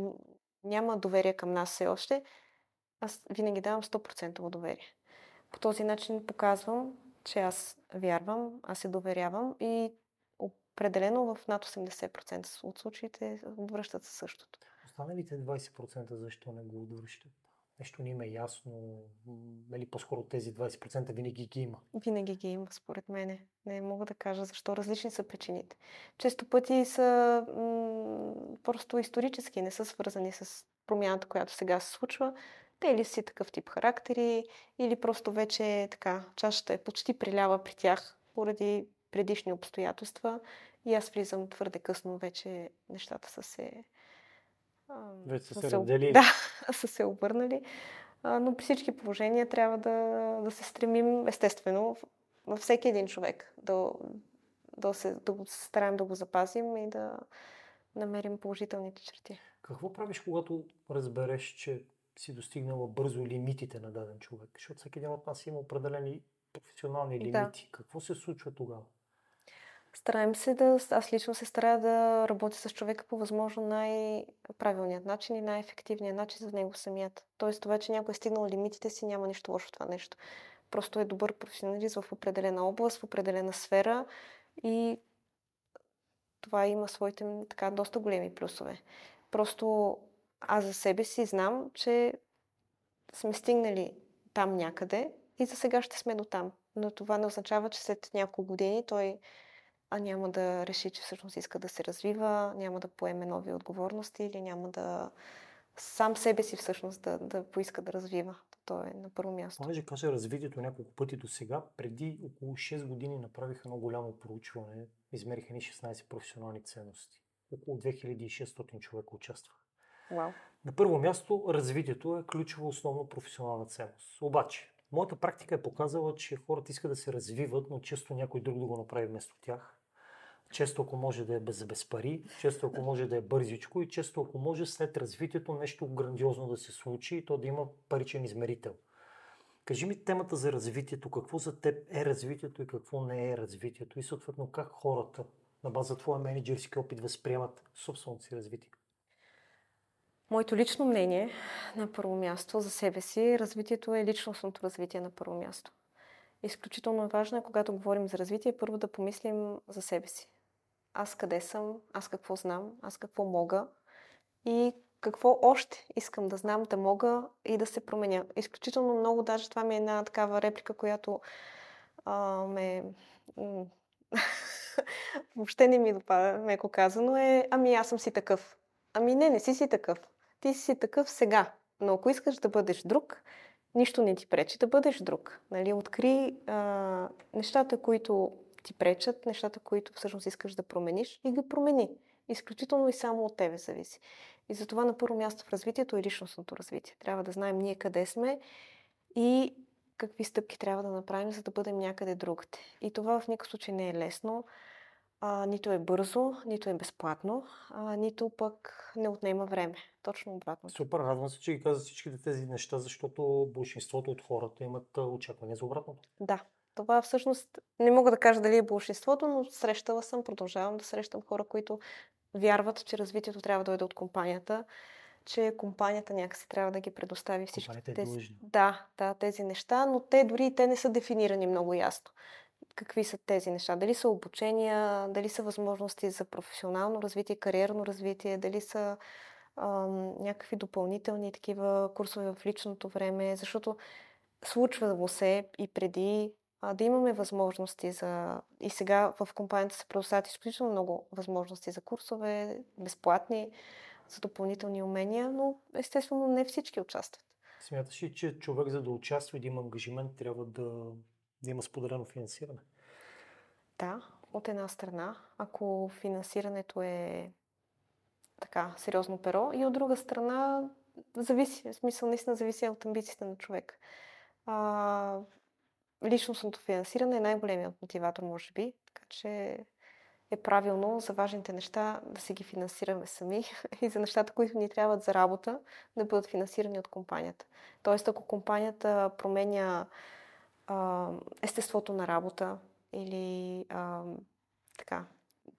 няма 0.65 0.97
доверие 0.97 1.33
към 1.33 1.53
нас 1.53 1.71
все 1.71 1.87
още, 1.87 2.23
аз 3.01 3.23
винаги 3.31 3.61
давам 3.61 3.83
100% 3.83 4.49
доверие. 4.49 4.95
По 5.51 5.61
този 5.61 5.85
начин 5.85 6.27
показвам, 6.27 6.99
че 7.25 7.41
аз 7.41 7.79
вярвам, 7.95 8.61
аз 8.63 8.79
се 8.79 8.89
доверявам 8.89 9.55
и 9.61 9.93
определено 10.39 11.35
в 11.35 11.49
над 11.49 11.65
80% 11.65 12.65
от 12.65 12.79
случаите 12.79 13.43
връщат 13.59 14.05
същото. 14.05 14.59
Останалите 14.87 15.39
20% 15.39 16.15
защо 16.15 16.53
не 16.53 16.63
го 16.63 16.87
връщат? 16.87 17.33
Нещо 17.81 18.03
не 18.03 18.11
им 18.11 18.21
е 18.21 18.27
ясно, 18.27 19.03
или 19.27 19.37
нали, 19.71 19.87
по-скоро 19.87 20.23
тези 20.23 20.55
20% 20.55 21.13
винаги 21.13 21.47
ги 21.47 21.61
има? 21.61 21.79
Винаги 21.95 22.37
ги 22.37 22.49
има, 22.49 22.67
според 22.71 23.09
мене. 23.09 23.41
Не 23.67 23.81
мога 23.81 24.07
да 24.07 24.15
кажа 24.15 24.45
защо. 24.45 24.77
Различни 24.77 25.11
са 25.11 25.23
причините. 25.23 25.77
Често 26.19 26.45
пъти 26.45 26.85
са 26.85 27.45
м- 27.57 28.57
просто 28.63 28.99
исторически, 28.99 29.63
не 29.63 29.71
са 29.71 29.85
свързани 29.85 30.33
с 30.33 30.65
промяната, 30.87 31.27
която 31.27 31.53
сега 31.53 31.81
се 31.81 31.93
случва. 31.93 32.35
Те 32.81 32.89
или 32.89 33.05
си 33.05 33.23
такъв 33.23 33.53
тип 33.53 33.69
характери, 33.69 34.45
или 34.79 34.97
просто 34.97 35.33
вече 35.33 35.89
така, 35.91 36.25
чашата 36.37 36.73
е 36.73 36.79
почти 36.79 37.19
прилява 37.19 37.65
при 37.65 37.75
тях 37.75 38.19
поради 38.35 38.87
предишни 39.11 39.53
обстоятелства 39.53 40.41
и 40.85 40.95
аз 40.95 41.11
влизам 41.11 41.49
твърде 41.49 41.79
късно, 41.79 42.19
вече 42.19 42.71
нещата 42.89 43.31
са 43.31 43.43
се 43.43 43.85
вече 45.27 45.47
са 45.47 45.61
се 45.61 45.71
разделили. 45.71 46.13
Да, 46.13 46.25
са 46.73 46.89
се 46.89 47.05
обърнали. 47.05 47.63
Но 48.25 48.55
при 48.57 48.65
всички 48.65 48.97
положения 48.97 49.49
трябва 49.49 49.79
да, 49.79 49.91
да 50.45 50.51
се 50.51 50.65
стремим, 50.65 51.29
естествено, 51.29 51.97
във 52.47 52.59
всеки 52.59 52.89
един 52.89 53.07
човек 53.07 53.55
да, 53.63 53.91
да, 54.77 54.95
се, 54.95 55.15
да 55.15 55.33
го 55.33 55.47
стараем 55.47 55.97
да 55.97 56.05
го 56.05 56.15
запазим 56.15 56.77
и 56.77 56.91
да 56.91 57.19
намерим 57.97 58.39
положителните 58.39 59.03
черти. 59.03 59.41
Какво 59.63 59.93
правиш, 59.93 60.21
когато 60.21 60.65
разбереш, 60.91 61.43
че 61.43 61.85
си 62.19 62.35
достигнала 62.35 62.89
бързо 62.89 63.27
лимитите 63.27 63.81
на 63.81 63.91
даден 63.91 64.19
човек? 64.19 64.51
Защото 64.55 64.79
всеки 64.79 64.99
един 64.99 65.11
от 65.11 65.27
нас 65.27 65.47
има 65.47 65.59
определени 65.59 66.23
професионални 66.53 67.19
лимити. 67.19 67.65
Да. 67.65 67.71
Какво 67.73 68.01
се 68.01 68.15
случва 68.15 68.51
тогава? 68.51 68.83
Стараем 69.97 70.35
се 70.35 70.55
да, 70.55 70.79
аз 70.91 71.13
лично 71.13 71.35
се 71.35 71.45
старая 71.45 71.79
да 71.81 72.29
работя 72.29 72.57
с 72.57 72.71
човека 72.71 73.05
по 73.05 73.19
възможно 73.19 73.67
най-правилният 73.67 75.05
начин 75.05 75.37
и 75.37 75.41
най-ефективният 75.41 76.17
начин 76.17 76.49
за 76.49 76.57
него 76.57 76.75
самият. 76.75 77.25
Тоест 77.39 77.63
това, 77.63 77.79
че 77.79 77.93
някой 77.93 78.13
е 78.13 78.15
стигнал 78.15 78.47
лимитите 78.47 78.91
си, 78.91 79.07
няма 79.07 79.27
нищо 79.27 79.53
лошо 79.53 79.69
в 79.69 79.73
това 79.73 79.87
нещо. 79.87 80.17
Просто 80.71 81.01
е 81.01 81.05
добър 81.05 81.33
професионалист 81.33 82.01
в 82.01 82.13
определена 82.13 82.69
област, 82.69 82.99
в 82.99 83.05
определена 83.05 83.53
сфера 83.53 84.07
и 84.63 84.99
това 86.41 86.67
има 86.67 86.89
своите 86.89 87.25
така 87.49 87.71
доста 87.71 87.99
големи 87.99 88.35
плюсове. 88.35 88.83
Просто 89.31 89.97
аз 90.41 90.65
за 90.65 90.75
себе 90.75 91.05
си 91.05 91.27
знам, 91.27 91.71
че 91.75 92.13
сме 93.13 93.33
стигнали 93.33 93.95
там 94.35 94.57
някъде 94.57 95.13
и 95.39 95.47
за 95.47 95.57
сега 95.57 95.83
ще 95.83 95.99
сме 95.99 96.15
до 96.15 96.25
там. 96.25 96.53
Но 96.77 96.91
това 96.91 97.19
не 97.19 97.27
означава, 97.27 97.71
че 97.71 97.83
след 97.83 98.11
няколко 98.15 98.43
години 98.43 98.87
той 98.87 99.19
а 99.91 99.99
няма 99.99 100.31
да 100.31 100.67
реши, 100.67 100.91
че 100.91 101.03
всъщност 101.03 101.37
иска 101.37 101.59
да 101.59 101.69
се 101.69 101.85
развива, 101.85 102.55
няма 102.57 102.81
да 102.81 102.89
поеме 102.89 103.27
нови 103.27 103.53
отговорности 103.53 104.25
или 104.25 104.41
няма 104.41 104.69
да 104.69 105.11
сам 105.77 106.17
себе 106.17 106.43
си 106.43 106.57
всъщност 106.57 107.03
да, 107.03 107.19
да 107.19 107.45
поиска 107.45 107.83
да 107.83 107.93
развива. 107.93 108.37
То 108.65 108.85
е 108.85 108.93
на 108.95 109.11
първо 109.11 109.33
място. 109.33 109.63
Понеже 109.63 109.85
каза 109.85 110.13
развитието 110.13 110.61
няколко 110.61 110.93
пъти 110.93 111.17
до 111.17 111.29
сега, 111.29 111.65
преди 111.77 112.19
около 112.25 112.55
6 112.55 112.87
години 112.87 113.19
направиха 113.19 113.61
едно 113.65 113.77
голямо 113.77 114.19
проучване, 114.19 114.87
измериха 115.13 115.55
ни 115.55 115.61
16 115.61 116.09
професионални 116.09 116.65
ценности. 116.65 117.23
Около 117.53 117.79
2600 117.79 118.79
човека 118.81 119.09
участваха. 119.17 119.61
Wow. 120.11 120.33
На 120.65 120.73
първо 120.73 120.99
място 120.99 121.45
развитието 121.49 122.17
е 122.17 122.27
ключова 122.27 122.69
основна 122.69 123.09
професионална 123.09 123.67
ценност. 123.67 124.23
Обаче, 124.23 124.73
моята 124.93 125.17
практика 125.17 125.55
е 125.55 125.63
показала, 125.63 126.15
че 126.15 126.37
хората 126.37 126.73
искат 126.73 126.91
да 126.91 126.97
се 126.97 127.13
развиват, 127.13 127.71
но 127.71 127.81
често 127.81 128.15
някой 128.15 128.41
друг 128.41 128.59
да 128.59 128.67
го 128.67 128.77
направи 128.77 129.07
вместо 129.07 129.37
тях 129.41 129.80
Често 130.53 130.83
ако 130.83 130.97
може 130.97 131.25
да 131.25 131.35
е 131.35 131.41
без, 131.41 131.65
без 131.65 131.89
пари, 131.89 132.23
често 132.41 132.67
ако 132.67 132.83
може 132.83 133.07
да 133.07 133.17
е 133.17 133.21
бързичко 133.21 133.83
и 133.83 133.89
често 133.89 134.21
ако 134.21 134.39
може 134.39 134.67
след 134.67 134.97
развитието 134.97 135.55
нещо 135.55 135.87
грандиозно 135.87 136.49
да 136.49 136.57
се 136.57 136.73
случи 136.73 137.17
и 137.17 137.25
то 137.25 137.39
да 137.39 137.47
има 137.47 137.67
паричен 137.89 138.25
измерител. 138.25 138.75
Кажи 139.65 139.87
ми 139.87 140.05
темата 140.05 140.37
за 140.37 140.53
развитието. 140.53 141.11
Какво 141.11 141.39
за 141.39 141.61
теб 141.61 141.87
е 141.91 142.05
развитието 142.05 142.63
и 142.63 142.67
какво 142.67 143.01
не 143.01 143.31
е 143.31 143.37
развитието? 143.37 143.99
И 143.99 144.03
съответно 144.03 144.51
как 144.51 144.69
хората 144.69 145.25
на 145.65 145.71
база 145.71 145.97
твоя 145.97 146.19
менеджерски 146.19 146.79
опит 146.79 147.01
възприемат 147.01 147.65
собственото 147.75 148.25
си 148.25 148.37
развитие? 148.37 148.71
Моето 150.31 150.57
лично 150.57 150.85
мнение 150.85 151.31
на 151.77 151.93
първо 151.93 152.17
място 152.17 152.61
за 152.61 152.71
себе 152.71 153.01
си, 153.01 153.39
развитието 153.39 153.95
е 153.95 154.05
личностното 154.05 154.63
развитие 154.63 155.01
на 155.01 155.11
първо 155.11 155.39
място. 155.39 155.73
Изключително 156.43 157.09
важно 157.09 157.39
е, 157.39 157.43
когато 157.43 157.73
говорим 157.73 158.09
за 158.09 158.19
развитие, 158.19 158.57
първо 158.57 158.79
да 158.79 158.93
помислим 158.93 159.57
за 159.69 159.83
себе 159.83 160.09
си. 160.09 160.29
Аз 160.95 161.15
къде 161.15 161.41
съм, 161.41 161.77
аз 161.93 162.09
какво 162.09 162.37
знам, 162.37 162.73
аз 162.83 162.97
какво 162.97 163.25
мога 163.25 163.67
и 164.45 164.75
какво 165.01 165.39
още 165.43 165.87
искам 165.97 166.29
да 166.29 166.37
знам, 166.37 166.63
да 166.63 166.77
мога 166.77 167.23
и 167.45 167.57
да 167.57 167.67
се 167.67 167.87
променя. 167.87 168.25
Изключително 168.37 168.95
много, 168.95 169.23
даже 169.23 169.51
това 169.51 169.65
ми 169.65 169.75
е 169.75 169.79
една 169.79 170.05
такава 170.05 170.43
реплика, 170.43 170.75
която 170.75 171.21
а, 172.05 172.45
ме... 172.47 172.85
въобще 175.37 175.69
не 175.69 175.79
ми 175.79 175.93
допада, 175.93 176.39
меко 176.39 176.69
казано 176.69 177.17
е, 177.17 177.49
ами 177.51 177.75
аз 177.75 177.89
съм 177.89 177.99
си 177.99 178.11
такъв. 178.11 178.57
Ами 178.95 179.15
не, 179.15 179.31
не 179.31 179.41
си 179.41 179.55
си 179.55 179.69
такъв. 179.69 179.99
Ти 180.41 180.55
си 180.55 180.79
такъв 180.79 181.11
сега. 181.11 181.53
Но 181.81 181.95
ако 181.95 182.11
искаш 182.11 182.37
да 182.37 182.49
бъдеш 182.49 182.83
друг, 182.83 183.23
нищо 183.75 184.03
не 184.03 184.15
ти 184.15 184.27
пречи 184.27 184.59
да 184.59 184.67
бъдеш 184.67 184.99
друг. 184.99 185.41
Нали? 185.51 185.73
Откри 185.73 186.37
а, 186.47 187.09
нещата, 187.35 187.83
които 187.83 188.33
ти 188.63 188.75
пречат, 188.75 189.27
нещата, 189.27 189.61
които 189.61 189.93
всъщност 189.93 190.27
искаш 190.27 190.55
да 190.55 190.63
промениш 190.63 191.21
и 191.25 191.33
ги 191.33 191.49
промени. 191.49 191.89
Изключително 192.29 192.89
и 192.89 192.93
само 192.93 193.25
от 193.25 193.37
тебе 193.37 193.59
зависи. 193.59 194.01
И 194.49 194.55
затова 194.55 194.85
на 194.85 194.99
първо 194.99 195.17
място 195.17 195.45
в 195.45 195.53
развитието 195.53 195.97
е 195.97 196.03
личностното 196.03 196.57
развитие. 196.57 196.97
Трябва 196.99 197.25
да 197.25 197.33
знаем 197.33 197.59
ние 197.59 197.75
къде 197.75 198.07
сме 198.07 198.41
и 199.17 199.55
какви 199.97 200.25
стъпки 200.25 200.59
трябва 200.59 200.83
да 200.83 200.89
направим, 200.89 201.33
за 201.33 201.43
да 201.43 201.51
бъдем 201.51 201.79
някъде 201.79 202.15
другите. 202.15 202.59
И 202.81 202.93
това 202.93 203.21
в 203.21 203.29
никакъв 203.29 203.51
случай 203.51 203.75
не 203.75 203.89
е 203.89 203.95
лесно. 203.95 204.45
А, 205.21 205.47
нито 205.47 205.73
е 205.73 205.79
бързо, 205.79 206.33
нито 206.47 206.71
е 206.71 206.75
безплатно, 206.75 207.47
а, 207.71 207.97
нито 207.97 208.31
пък 208.31 208.93
не 208.97 209.09
отнема 209.09 209.47
време. 209.47 209.75
Точно 210.03 210.33
обратно. 210.33 210.71
Супер, 210.71 210.99
радвам 210.99 211.29
се, 211.29 211.41
че 211.41 211.53
ги 211.53 211.63
каза 211.63 211.81
всичките 211.81 212.23
тези 212.23 212.47
неща, 212.47 212.79
защото 212.79 213.51
большинството 213.55 214.11
от 214.11 214.23
хората 214.23 214.65
имат 214.65 214.99
очакване 214.99 215.55
за 215.55 215.65
обратното. 215.65 216.09
Да, 216.21 216.45
това 216.75 217.03
всъщност 217.03 217.59
не 217.79 217.91
мога 217.91 218.11
да 218.11 218.17
кажа 218.17 218.41
дали 218.41 218.57
е 218.57 218.63
большинството, 218.63 219.29
но 219.29 219.45
срещала 219.45 220.03
съм, 220.03 220.25
продължавам 220.25 220.77
да 220.77 220.85
срещам 220.85 221.23
хора, 221.23 221.45
които 221.45 221.79
вярват, 222.35 222.87
че 222.87 222.99
развитието 222.99 223.41
трябва 223.41 223.65
да 223.65 223.71
дойде 223.71 223.85
от 223.85 223.95
компанията, 223.95 224.65
че 225.25 225.55
компанията 225.57 226.15
някакси 226.15 226.49
трябва 226.49 226.73
да 226.73 226.81
ги 226.81 226.91
предостави 226.91 227.47
всички 227.47 227.79
е 227.87 227.95
тези, 227.95 228.29
да, 228.43 228.87
да, 228.99 229.15
тези 229.15 229.45
неща, 229.45 229.87
но 229.87 230.01
те 230.01 230.25
дори 230.25 230.47
и 230.47 230.55
те 230.55 230.67
не 230.67 230.77
са 230.77 230.89
дефинирани 230.89 231.47
много 231.47 231.75
ясно. 231.75 232.11
Какви 232.75 233.05
са 233.05 233.19
тези 233.27 233.51
неща? 233.51 233.77
Дали 233.77 233.95
са 233.95 234.09
обучения, 234.09 235.09
дали 235.09 235.29
са 235.29 235.43
възможности 235.43 236.11
за 236.11 236.25
професионално 236.25 237.03
развитие, 237.03 237.37
кариерно 237.37 237.87
развитие, 237.87 238.39
дали 238.39 238.61
са 238.61 238.97
ам, 239.57 240.23
някакви 240.23 240.57
допълнителни 240.57 241.33
такива 241.33 241.91
курсове 241.95 242.33
в 242.33 242.47
личното 242.47 242.89
време, 242.89 243.37
защото 243.37 243.77
случва 244.45 245.09
се 245.09 245.49
и 245.59 245.69
преди 245.69 246.33
а, 246.63 246.75
да 246.75 246.85
имаме 246.85 247.13
възможности 247.13 247.93
за... 247.93 248.41
И 248.61 248.71
сега 248.71 249.13
в 249.21 249.29
компанията 249.35 249.77
се 249.77 249.87
предоставят 249.87 250.29
изключително 250.29 250.73
много 250.73 251.07
възможности 251.13 251.71
за 251.71 251.81
курсове, 251.81 252.63
безплатни, 252.79 253.51
за 254.09 254.21
допълнителни 254.21 254.83
умения, 254.83 255.31
но 255.31 255.59
естествено 255.75 256.29
не 256.29 256.45
всички 256.45 256.81
участват. 256.81 257.25
Смяташ 257.61 258.03
ли, 258.03 258.15
че 258.15 258.39
човек 258.39 258.69
за 258.69 258.83
да 258.83 258.91
участва 258.91 259.39
и 259.39 259.41
да 259.41 259.47
има 259.47 259.61
ангажимент 259.61 260.17
трябва 260.17 260.45
да, 260.45 260.71
да 261.43 261.51
има 261.51 261.63
споделено 261.63 262.05
финансиране? 262.05 262.59
Да, 263.79 264.03
от 264.33 264.49
една 264.49 264.69
страна, 264.69 265.17
ако 265.39 265.91
финансирането 265.95 266.83
е 266.83 267.31
така 268.41 268.75
сериозно 268.77 269.19
перо 269.19 269.51
и 269.55 269.65
от 269.65 269.73
друга 269.73 269.97
страна 269.97 270.71
зависи, 271.17 271.73
в 271.73 271.75
смисъл 271.75 272.09
наистина 272.09 272.37
зависи 272.37 272.69
от 272.69 272.87
амбициите 272.87 273.25
на 273.25 273.37
човек. 273.37 273.79
А, 274.47 275.19
личностното 276.05 276.61
финансиране 276.61 277.17
е 277.17 277.21
най-големият 277.21 277.83
мотиватор, 277.83 278.23
може 278.23 278.53
би, 278.53 278.73
така 278.87 279.03
че 279.09 279.59
е 280.31 280.37
правилно 280.37 281.01
за 281.01 281.13
важните 281.13 281.53
неща 281.53 282.01
да 282.05 282.21
си 282.21 282.33
ги 282.33 282.45
финансираме 282.45 283.07
сами 283.07 283.45
и 283.83 283.89
за 283.89 283.99
нещата, 283.99 284.33
които 284.33 284.59
ни 284.59 284.69
трябват 284.69 285.03
за 285.03 285.15
работа, 285.15 285.61
да 285.97 286.05
бъдат 286.05 286.27
финансирани 286.27 286.79
от 286.79 286.89
компанията. 286.89 287.47
Тоест, 287.83 288.09
ако 288.09 288.27
компанията 288.27 289.11
променя 289.19 289.87
а, 290.67 291.09
естеството 291.43 291.93
на 291.93 292.07
работа 292.07 292.59
или 292.93 293.67
а, 293.69 294.03
така, 294.79 295.05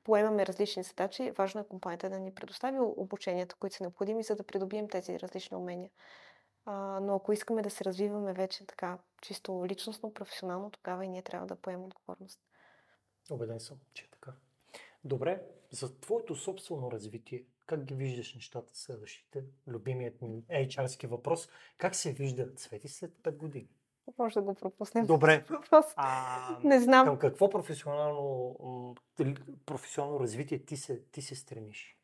поемаме 0.03 0.45
различни 0.45 0.83
задачи, 0.83 1.31
важно 1.31 1.61
е 1.61 1.67
компанията 1.67 2.09
да 2.09 2.19
ни 2.19 2.33
предостави 2.33 2.77
обученията, 2.79 3.55
които 3.59 3.75
са 3.75 3.83
необходими, 3.83 4.23
за 4.23 4.35
да 4.35 4.43
придобием 4.43 4.87
тези 4.87 5.19
различни 5.19 5.57
умения. 5.57 5.89
А, 6.65 6.99
но 6.99 7.15
ако 7.15 7.33
искаме 7.33 7.61
да 7.61 7.69
се 7.69 7.85
развиваме 7.85 8.33
вече 8.33 8.65
така, 8.65 8.97
чисто 9.21 9.65
личностно, 9.65 10.13
професионално, 10.13 10.71
тогава 10.71 11.05
и 11.05 11.09
ние 11.09 11.21
трябва 11.21 11.47
да 11.47 11.55
поемем 11.55 11.85
отговорност. 11.85 12.39
Обеден 13.31 13.59
съм, 13.59 13.77
че 13.93 14.05
е 14.05 14.09
така. 14.11 14.33
Добре, 15.03 15.41
за 15.71 15.99
твоето 15.99 16.35
собствено 16.35 16.91
развитие, 16.91 17.43
как 17.65 17.83
ги 17.83 17.93
виждаш 17.93 18.35
нещата 18.35 18.69
следващите? 18.73 19.43
Любимият 19.67 20.21
ми 20.21 20.43
HR-ски 20.49 21.07
въпрос. 21.07 21.49
Как 21.77 21.95
се 21.95 22.13
вижда 22.13 22.53
Цвети 22.55 22.87
след 22.87 23.11
5 23.11 23.35
години? 23.37 23.69
Може 24.17 24.33
да 24.33 24.41
го 24.41 24.53
пропуснем. 24.53 25.05
Добре. 25.05 25.45
Въпрос. 25.49 25.85
А, 25.95 26.59
не 26.63 26.79
знам. 26.79 27.05
Към 27.05 27.19
какво 27.19 27.49
професионално, 27.49 28.95
професионално 29.65 30.19
развитие 30.19 30.59
ти 30.59 30.77
се, 30.77 31.01
ти 31.11 31.21
се 31.21 31.35
стремиш? 31.35 31.97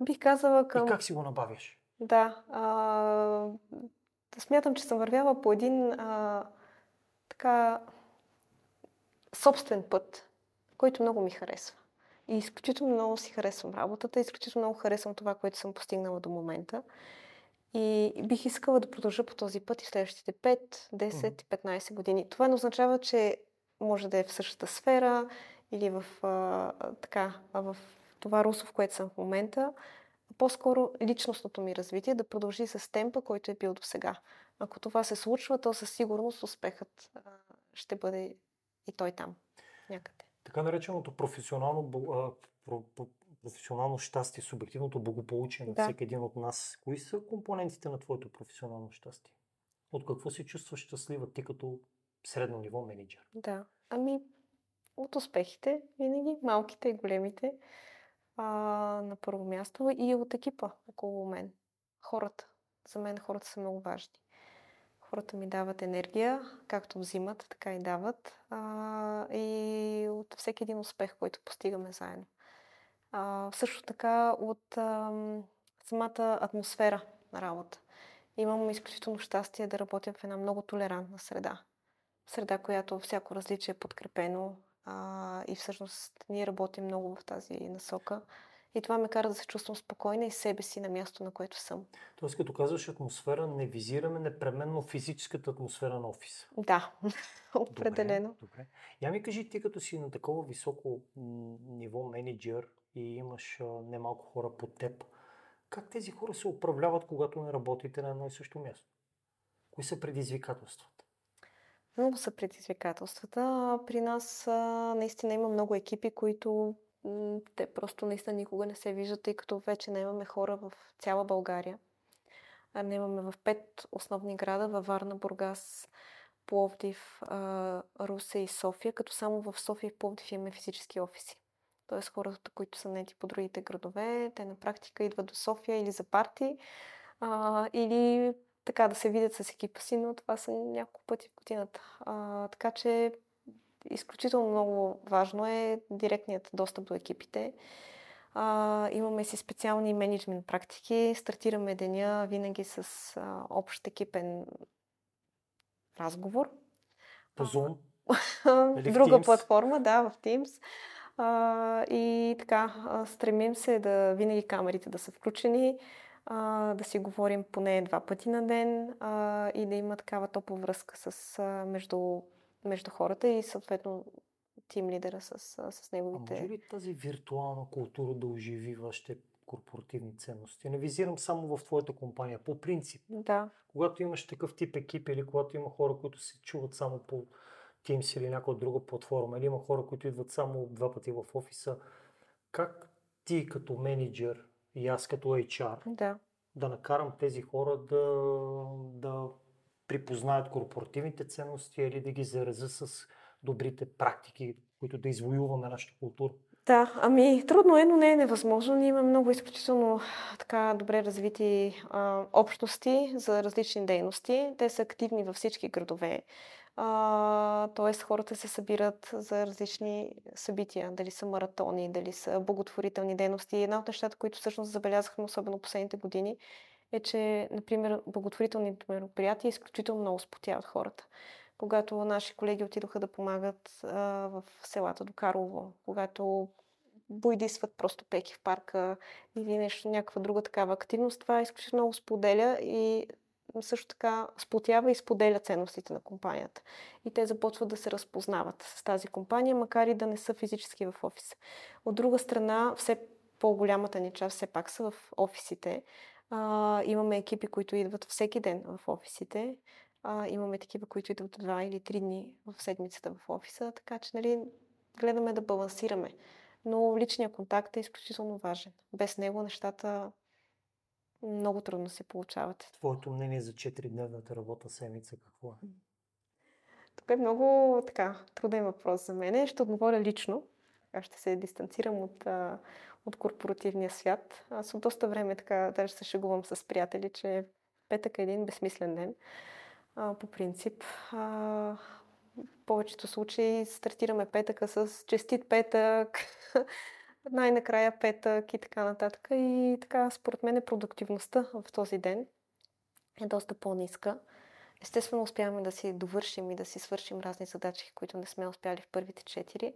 Бих 0.00 0.18
казала 0.18 0.68
към... 0.68 0.86
И 0.86 0.90
как 0.90 1.02
си 1.02 1.12
го 1.12 1.22
набавяш? 1.22 1.79
Да. 2.00 2.42
А, 2.50 3.46
смятам, 4.38 4.74
че 4.74 4.84
съм 4.84 4.98
вървяла 4.98 5.42
по 5.42 5.52
един 5.52 6.00
а, 6.00 6.44
така 7.28 7.80
собствен 9.34 9.82
път, 9.90 10.28
който 10.78 11.02
много 11.02 11.20
ми 11.20 11.30
харесва. 11.30 11.76
И 12.28 12.38
изключително 12.38 12.94
много 12.94 13.16
си 13.16 13.32
харесвам 13.32 13.74
работата, 13.74 14.20
изключително 14.20 14.66
много 14.66 14.78
харесвам 14.78 15.14
това, 15.14 15.34
което 15.34 15.58
съм 15.58 15.72
постигнала 15.72 16.20
до 16.20 16.28
момента. 16.28 16.82
И 17.74 18.12
бих 18.24 18.46
искала 18.46 18.80
да 18.80 18.90
продължа 18.90 19.24
по 19.24 19.34
този 19.34 19.60
път 19.60 19.82
и 19.82 19.84
в 19.84 19.88
следващите 19.88 20.32
5, 20.32 20.58
10 20.94 21.42
и 21.42 21.44
15 21.44 21.94
години. 21.94 22.28
Това 22.28 22.48
не 22.48 22.54
означава, 22.54 22.98
че 22.98 23.36
може 23.80 24.08
да 24.08 24.18
е 24.18 24.24
в 24.24 24.32
същата 24.32 24.66
сфера 24.66 25.28
или 25.72 25.90
в, 25.90 26.04
а, 26.22 26.72
така, 27.00 27.34
в 27.54 27.76
това 28.20 28.44
русло, 28.44 28.66
в 28.66 28.72
което 28.72 28.94
съм 28.94 29.08
в 29.08 29.16
момента. 29.16 29.72
По-скоро 30.38 30.92
личностното 31.02 31.62
ми 31.62 31.76
развитие 31.76 32.14
да 32.14 32.28
продължи 32.28 32.66
с 32.66 32.92
темпа, 32.92 33.22
който 33.22 33.50
е 33.50 33.54
бил 33.54 33.74
до 33.74 33.82
сега. 33.82 34.20
Ако 34.58 34.80
това 34.80 35.04
се 35.04 35.16
случва, 35.16 35.58
то 35.58 35.74
със 35.74 35.90
сигурност 35.90 36.42
успехът 36.42 37.10
а, 37.14 37.20
ще 37.74 37.96
бъде 37.96 38.36
и 38.86 38.92
той 38.92 39.12
там, 39.12 39.36
някъде. 39.90 40.24
Така 40.44 40.62
нареченото 40.62 41.16
професионално 41.16 41.90
професионално 43.42 43.98
щастие, 43.98 44.42
субективното 44.42 45.00
благополучие 45.00 45.66
на 45.66 45.74
да. 45.74 45.82
всеки 45.82 46.04
един 46.04 46.22
от 46.22 46.36
нас, 46.36 46.78
кои 46.84 46.98
са 46.98 47.20
компонентите 47.28 47.88
на 47.88 47.98
твоето 47.98 48.32
професионално 48.32 48.90
щастие? 48.90 49.34
От 49.92 50.06
какво 50.06 50.30
се 50.30 50.44
чувстваш 50.44 50.80
щастлива 50.80 51.32
ти 51.32 51.44
като 51.44 51.80
средно 52.26 52.58
ниво 52.58 52.86
менеджер? 52.86 53.20
Да, 53.34 53.64
ами 53.90 54.20
от 54.96 55.16
успехите, 55.16 55.82
винаги, 55.98 56.36
малките 56.42 56.88
и 56.88 56.92
големите, 56.92 57.52
а, 58.40 58.44
на 59.02 59.16
първо 59.16 59.44
място 59.44 59.90
и 59.98 60.14
от 60.14 60.34
екипа 60.34 60.70
около 60.88 61.26
мен. 61.26 61.52
Хората. 62.00 62.46
За 62.88 62.98
мен 62.98 63.18
хората 63.18 63.46
са 63.46 63.60
много 63.60 63.80
важни. 63.80 64.14
Хората 65.00 65.36
ми 65.36 65.48
дават 65.48 65.82
енергия, 65.82 66.40
както 66.68 66.98
взимат, 66.98 67.46
така 67.48 67.74
и 67.74 67.78
дават. 67.78 68.34
А, 68.50 69.26
и 69.32 70.08
от 70.08 70.34
всеки 70.38 70.62
един 70.62 70.78
успех, 70.78 71.16
който 71.18 71.40
постигаме 71.44 71.92
заедно. 71.92 72.26
А, 73.12 73.50
също 73.54 73.82
така 73.82 74.36
от 74.38 74.76
а, 74.76 75.12
самата 75.84 76.38
атмосфера 76.40 77.00
на 77.32 77.42
работа. 77.42 77.80
Имам 78.36 78.70
изключително 78.70 79.18
щастие 79.18 79.66
да 79.66 79.78
работя 79.78 80.12
в 80.12 80.24
една 80.24 80.36
много 80.36 80.62
толерантна 80.62 81.18
среда. 81.18 81.62
Среда, 82.26 82.58
която 82.58 82.98
всяко 82.98 83.34
различие 83.34 83.72
е 83.72 83.78
подкрепено 83.78 84.56
а, 84.84 85.44
и 85.48 85.56
всъщност 85.56 86.24
ние 86.28 86.46
работим 86.46 86.84
много 86.84 87.14
в 87.14 87.24
тази 87.24 87.54
насока. 87.60 88.22
И 88.74 88.80
това 88.80 88.98
ме 88.98 89.08
кара 89.08 89.28
да 89.28 89.34
се 89.34 89.46
чувствам 89.46 89.76
спокойна 89.76 90.24
и 90.24 90.30
себе 90.30 90.62
си 90.62 90.80
на 90.80 90.88
място, 90.88 91.24
на 91.24 91.30
което 91.30 91.58
съм. 91.58 91.86
Тоест, 92.16 92.36
като 92.36 92.52
казваш 92.52 92.88
атмосфера, 92.88 93.46
не 93.46 93.66
визираме 93.66 94.20
непременно 94.20 94.82
физическата 94.82 95.50
атмосфера 95.50 96.00
на 96.00 96.08
офиса. 96.08 96.48
Да, 96.56 96.92
определено. 97.54 98.28
Добре, 98.28 98.40
добре. 98.40 98.66
Я 99.00 99.10
ми 99.10 99.22
кажи, 99.22 99.48
ти 99.48 99.60
като 99.60 99.80
си 99.80 99.98
на 99.98 100.10
такова 100.10 100.44
високо 100.44 101.00
ниво 101.66 102.02
менеджер 102.02 102.68
и 102.94 103.00
имаш 103.00 103.58
немалко 103.84 104.26
хора 104.26 104.56
под 104.58 104.74
теб, 104.74 105.04
как 105.70 105.90
тези 105.90 106.10
хора 106.10 106.34
се 106.34 106.48
управляват, 106.48 107.06
когато 107.06 107.42
не 107.42 107.52
работите 107.52 108.02
на 108.02 108.10
едно 108.10 108.26
и 108.26 108.30
също 108.30 108.58
място? 108.60 108.86
Кои 109.70 109.84
са 109.84 110.00
предизвикателствата? 110.00 110.89
Много 111.96 112.16
са 112.16 112.30
предизвикателствата. 112.30 113.78
При 113.86 114.00
нас 114.00 114.46
наистина 114.96 115.34
има 115.34 115.48
много 115.48 115.74
екипи, 115.74 116.10
които 116.10 116.74
те 117.56 117.66
просто 117.66 118.06
наистина 118.06 118.36
никога 118.36 118.66
не 118.66 118.74
се 118.74 118.92
виждат, 118.92 119.22
тъй 119.22 119.34
като 119.34 119.58
вече 119.58 119.90
не 119.90 120.00
имаме 120.00 120.24
хора 120.24 120.56
в 120.56 120.72
цяла 120.98 121.24
България. 121.24 121.78
А 122.74 122.82
не 122.82 122.94
имаме 122.94 123.22
в 123.22 123.34
пет 123.44 123.86
основни 123.92 124.36
града, 124.36 124.68
във 124.68 124.86
Варна, 124.86 125.16
Бургас, 125.16 125.88
Пловдив, 126.46 127.20
Русе 128.00 128.38
и 128.38 128.48
София, 128.48 128.92
като 128.92 129.12
само 129.12 129.40
в 129.40 129.60
София 129.60 129.88
и 129.88 129.98
Пловдив 129.98 130.32
имаме 130.32 130.50
физически 130.50 131.00
офиси. 131.00 131.36
Тоест 131.86 132.08
хората, 132.08 132.50
които 132.50 132.78
са 132.78 132.88
нети 132.88 133.14
по 133.14 133.26
другите 133.26 133.60
градове, 133.60 134.32
те 134.34 134.44
на 134.44 134.54
практика 134.54 135.04
идват 135.04 135.26
до 135.26 135.34
София 135.34 135.80
или 135.80 135.90
за 135.90 136.04
парти, 136.04 136.58
а, 137.20 137.68
или 137.72 138.34
така 138.70 138.88
да 138.88 138.94
се 138.94 139.10
видят 139.10 139.34
с 139.34 139.50
екипа 139.50 139.80
си, 139.80 139.96
но 139.96 140.14
това 140.14 140.36
са 140.36 140.50
няколко 140.50 141.00
пъти 141.06 141.28
в 141.28 141.34
годината. 141.36 141.80
А, 142.00 142.48
така 142.48 142.70
че 142.70 143.12
изключително 143.90 144.50
много 144.50 145.00
важно 145.04 145.46
е 145.46 145.80
директният 145.90 146.50
достъп 146.52 146.84
до 146.84 146.94
екипите. 146.94 147.52
А, 148.34 148.88
имаме 148.92 149.24
си 149.24 149.36
специални 149.36 149.94
менеджмент 149.94 150.46
практики. 150.46 151.14
Стартираме 151.16 151.74
деня 151.74 152.26
винаги 152.30 152.64
с 152.64 152.86
а, 153.16 153.42
общ 153.50 153.86
екипен 153.86 154.46
разговор. 156.00 156.50
По 157.36 157.44
Zoom? 157.44 157.76
Друга 158.92 159.18
Teams? 159.18 159.24
платформа, 159.24 159.80
да, 159.80 160.02
в 160.02 160.12
Teams. 160.22 160.62
А, 161.16 161.84
и 161.84 162.36
така, 162.38 162.74
стремим 163.06 163.54
се 163.54 163.78
да 163.78 164.14
винаги 164.14 164.46
камерите 164.46 164.90
да 164.90 164.98
са 164.98 165.12
включени, 165.12 165.78
а, 166.26 166.74
да 166.74 166.84
си 166.84 166.98
говорим 166.98 167.44
поне 167.52 167.82
два 167.82 168.00
пъти 168.00 168.28
на 168.28 168.46
ден 168.46 168.94
а, 169.00 169.48
и 169.54 169.66
да 169.66 169.74
има 169.74 169.96
такава 169.96 170.28
топла 170.28 170.56
връзка 170.56 170.96
с, 170.96 171.38
а, 171.38 171.64
между, 171.64 172.22
между 172.64 172.90
хората 172.90 173.28
и 173.28 173.42
съответно 173.42 174.04
тим 174.68 174.90
лидера 174.90 175.20
с, 175.20 175.38
с 175.70 175.92
неговите... 175.92 176.34
А 176.34 176.40
може 176.40 176.48
ли 176.48 176.60
тази 176.70 176.92
виртуална 176.92 177.66
култура 177.70 178.14
да 178.14 178.26
оживи 178.26 178.74
вашите 178.74 179.18
корпоративни 179.46 180.18
ценности? 180.18 180.70
Не 180.70 180.78
визирам 180.78 181.18
само 181.18 181.56
в 181.56 181.64
твоята 181.64 181.92
компания, 181.92 182.38
по 182.38 182.60
принцип. 182.60 183.02
Да. 183.08 183.50
Когато 183.68 184.02
имаш 184.02 184.26
такъв 184.26 184.56
тип 184.56 184.76
екип 184.76 185.08
или 185.08 185.26
когато 185.26 185.56
има 185.56 185.70
хора, 185.70 185.96
които 186.00 186.18
се 186.18 186.40
чуват 186.40 186.74
само 186.74 186.98
по 186.98 187.26
Teams 187.84 188.18
или 188.18 188.28
някоя 188.28 188.58
друга 188.58 188.86
платформа, 188.86 189.38
или 189.38 189.46
има 189.46 189.58
хора, 189.58 189.86
които 189.86 190.08
идват 190.08 190.30
само 190.30 190.66
два 190.66 190.92
пъти 190.92 191.10
в 191.10 191.24
офиса, 191.34 191.78
как 192.50 192.88
ти 193.24 193.46
като 193.46 193.74
менеджер 193.74 194.49
и 194.74 194.88
аз 194.88 195.06
като 195.06 195.28
HR 195.28 195.78
да, 195.86 196.18
да 196.56 196.68
накарам 196.68 197.12
тези 197.18 197.42
хора 197.42 197.76
да, 197.76 198.24
да 198.82 199.28
припознаят 199.88 200.50
корпоративните 200.50 201.24
ценности 201.24 201.82
или 201.82 202.00
да 202.00 202.12
ги 202.12 202.24
заразя 202.24 202.68
с 202.68 203.06
добрите 203.42 203.86
практики, 203.86 204.56
които 204.80 204.98
да 204.98 205.08
извоюваме 205.08 205.68
нашата 205.68 205.98
култура? 206.00 206.32
Да, 206.66 206.92
ами 207.02 207.46
трудно 207.46 207.78
е, 207.78 207.84
но 207.84 207.96
не 207.96 208.12
е 208.12 208.16
невъзможно. 208.16 208.74
Ние 208.74 208.88
имаме 208.88 209.08
много 209.08 209.30
изключително 209.30 210.00
така 210.38 210.74
добре 210.78 211.04
развити 211.04 211.74
а, 211.90 212.24
общности 212.32 213.12
за 213.16 213.44
различни 213.44 213.86
дейности. 213.86 214.54
Те 214.58 214.68
са 214.68 214.82
активни 214.82 215.24
във 215.24 215.36
всички 215.36 215.68
градове. 215.68 216.22
Тоест 217.74 218.02
хората 218.02 218.36
се 218.36 218.48
събират 218.48 219.10
за 219.12 219.46
различни 219.46 220.12
събития, 220.34 220.90
дали 220.92 221.10
са 221.10 221.26
маратони, 221.26 221.92
дали 221.92 222.12
са 222.12 222.40
благотворителни 222.40 223.16
дейности. 223.16 223.56
И 223.56 223.62
една 223.62 223.78
от 223.78 223.86
нещата, 223.86 224.16
които 224.16 224.38
всъщност 224.38 224.72
забелязахме, 224.72 225.24
особено 225.24 225.58
последните 225.58 225.96
години, 225.96 226.36
е, 226.92 227.00
че, 227.00 227.48
например, 227.50 228.02
благотворителните 228.06 228.86
мероприятия 228.88 229.48
изключително 229.48 230.00
много 230.00 230.18
спотяват 230.18 230.64
хората. 230.64 231.06
Когато 231.58 232.04
наши 232.04 232.36
колеги 232.36 232.64
отидоха 232.64 233.00
да 233.00 233.06
помагат 233.06 233.70
а, 233.84 233.98
в 234.28 234.42
селата 234.62 235.04
до 235.04 235.12
Карлово, 235.12 235.72
когато 235.84 236.48
бойдисват 237.10 237.74
просто 237.76 238.04
пеки 238.04 238.34
в 238.34 238.40
парка 238.44 238.96
или 239.36 239.58
нещо, 239.58 239.88
някаква 239.88 240.22
друга 240.22 240.42
такава 240.42 240.72
активност, 240.72 241.20
това 241.20 241.40
изключително 241.40 241.82
много 241.82 241.94
споделя 241.94 242.58
и 242.62 243.06
също 243.60 243.88
така 243.88 244.28
сплотява 244.38 244.90
и 244.90 244.94
споделя 244.94 245.38
ценностите 245.38 245.92
на 245.92 246.00
компанията. 246.00 246.62
И 247.04 247.10
те 247.10 247.26
започват 247.26 247.68
да 247.68 247.76
се 247.76 247.90
разпознават 247.90 248.62
с 248.62 248.84
тази 248.84 249.08
компания, 249.08 249.56
макар 249.56 249.86
и 249.86 249.94
да 249.94 250.06
не 250.06 250.16
са 250.16 250.34
физически 250.34 250.86
в 250.86 250.94
офиса. 251.02 251.36
От 251.84 251.94
друга 251.94 252.18
страна, 252.18 252.74
все 252.76 253.00
по-голямата 253.38 254.00
ни 254.00 254.12
част 254.12 254.36
все 254.36 254.46
пак 254.46 254.70
са 254.70 254.90
в 254.90 255.12
офисите. 255.16 255.82
А, 256.30 256.82
имаме 256.84 257.16
екипи, 257.16 257.46
които 257.46 257.76
идват 257.76 258.04
всеки 258.04 258.40
ден 258.40 258.62
в 258.66 258.80
офисите. 258.88 259.56
А, 260.02 260.28
имаме 260.28 260.58
такива, 260.58 260.86
които 260.86 261.12
идват 261.12 261.36
два 261.38 261.62
или 261.62 261.80
три 261.80 262.00
дни 262.00 262.28
в 262.46 262.62
седмицата 262.62 263.10
в 263.10 263.30
офиса. 263.30 263.72
Така 263.76 263.98
че, 263.98 264.10
нали, 264.14 264.40
гледаме 265.00 265.32
да 265.32 265.40
балансираме. 265.40 266.10
Но 266.64 266.98
личният 266.98 267.32
контакт 267.32 267.76
е 267.76 267.80
изключително 267.80 268.36
важен. 268.36 268.72
Без 268.92 269.18
него 269.18 269.42
нещата 269.42 270.12
много 271.22 271.60
трудно 271.60 271.88
се 271.88 272.04
получават. 272.04 272.70
Твоето 272.72 273.10
мнение 273.10 273.40
за 273.40 273.52
4-дневната 273.52 274.36
работа 274.36 274.70
седмица 274.70 275.16
какво 275.16 275.48
е? 275.48 275.66
Тук 276.96 277.10
е 277.10 277.16
много 277.16 277.82
така 277.86 278.16
труден 278.34 278.64
въпрос 278.64 279.06
за 279.06 279.14
мен. 279.14 279.46
Ще 279.46 279.62
отговоря 279.62 280.00
лично. 280.00 280.42
Аз 280.92 281.04
ще 281.04 281.20
се 281.20 281.36
дистанцирам 281.36 281.94
от, 281.94 282.26
от 283.06 283.16
корпоративния 283.16 283.90
свят. 283.90 284.44
Аз 284.50 284.74
от 284.74 284.80
доста 284.80 285.08
време 285.08 285.36
така, 285.36 285.72
даже 285.76 285.92
се 285.92 286.04
шегувам 286.04 286.44
с 286.44 286.64
приятели, 286.68 287.10
че 287.10 287.44
петък 287.88 288.18
е 288.18 288.22
един 288.22 288.46
безсмислен 288.46 288.94
ден. 288.94 289.14
А, 289.96 290.14
по 290.14 290.26
принцип. 290.26 290.84
А, 291.12 291.18
в 292.36 292.64
повечето 292.66 293.06
случаи 293.06 293.66
стартираме 293.66 294.26
петъка 294.26 294.68
с 294.68 295.04
честит 295.06 295.48
петък, 295.48 296.18
най-накрая 297.32 297.98
петък 298.00 298.54
и 298.54 298.58
така 298.58 298.84
нататък. 298.84 299.28
И 299.30 299.78
така, 299.80 300.10
според 300.10 300.42
мен, 300.42 300.62
продуктивността 300.66 301.44
в 301.54 301.62
този 301.72 301.98
ден 301.98 302.26
е 303.20 303.26
доста 303.26 303.54
по-ниска. 303.54 304.18
Естествено, 304.82 305.22
успяваме 305.22 305.62
да 305.62 305.72
си 305.72 305.92
довършим 305.92 306.50
и 306.50 306.56
да 306.56 306.64
си 306.64 306.78
свършим 306.78 307.20
разни 307.20 307.46
задачи, 307.46 307.92
които 307.94 308.18
не 308.18 308.26
сме 308.26 308.46
успяли 308.46 308.80
в 308.80 308.88
първите 308.92 309.24
четири. 309.24 309.74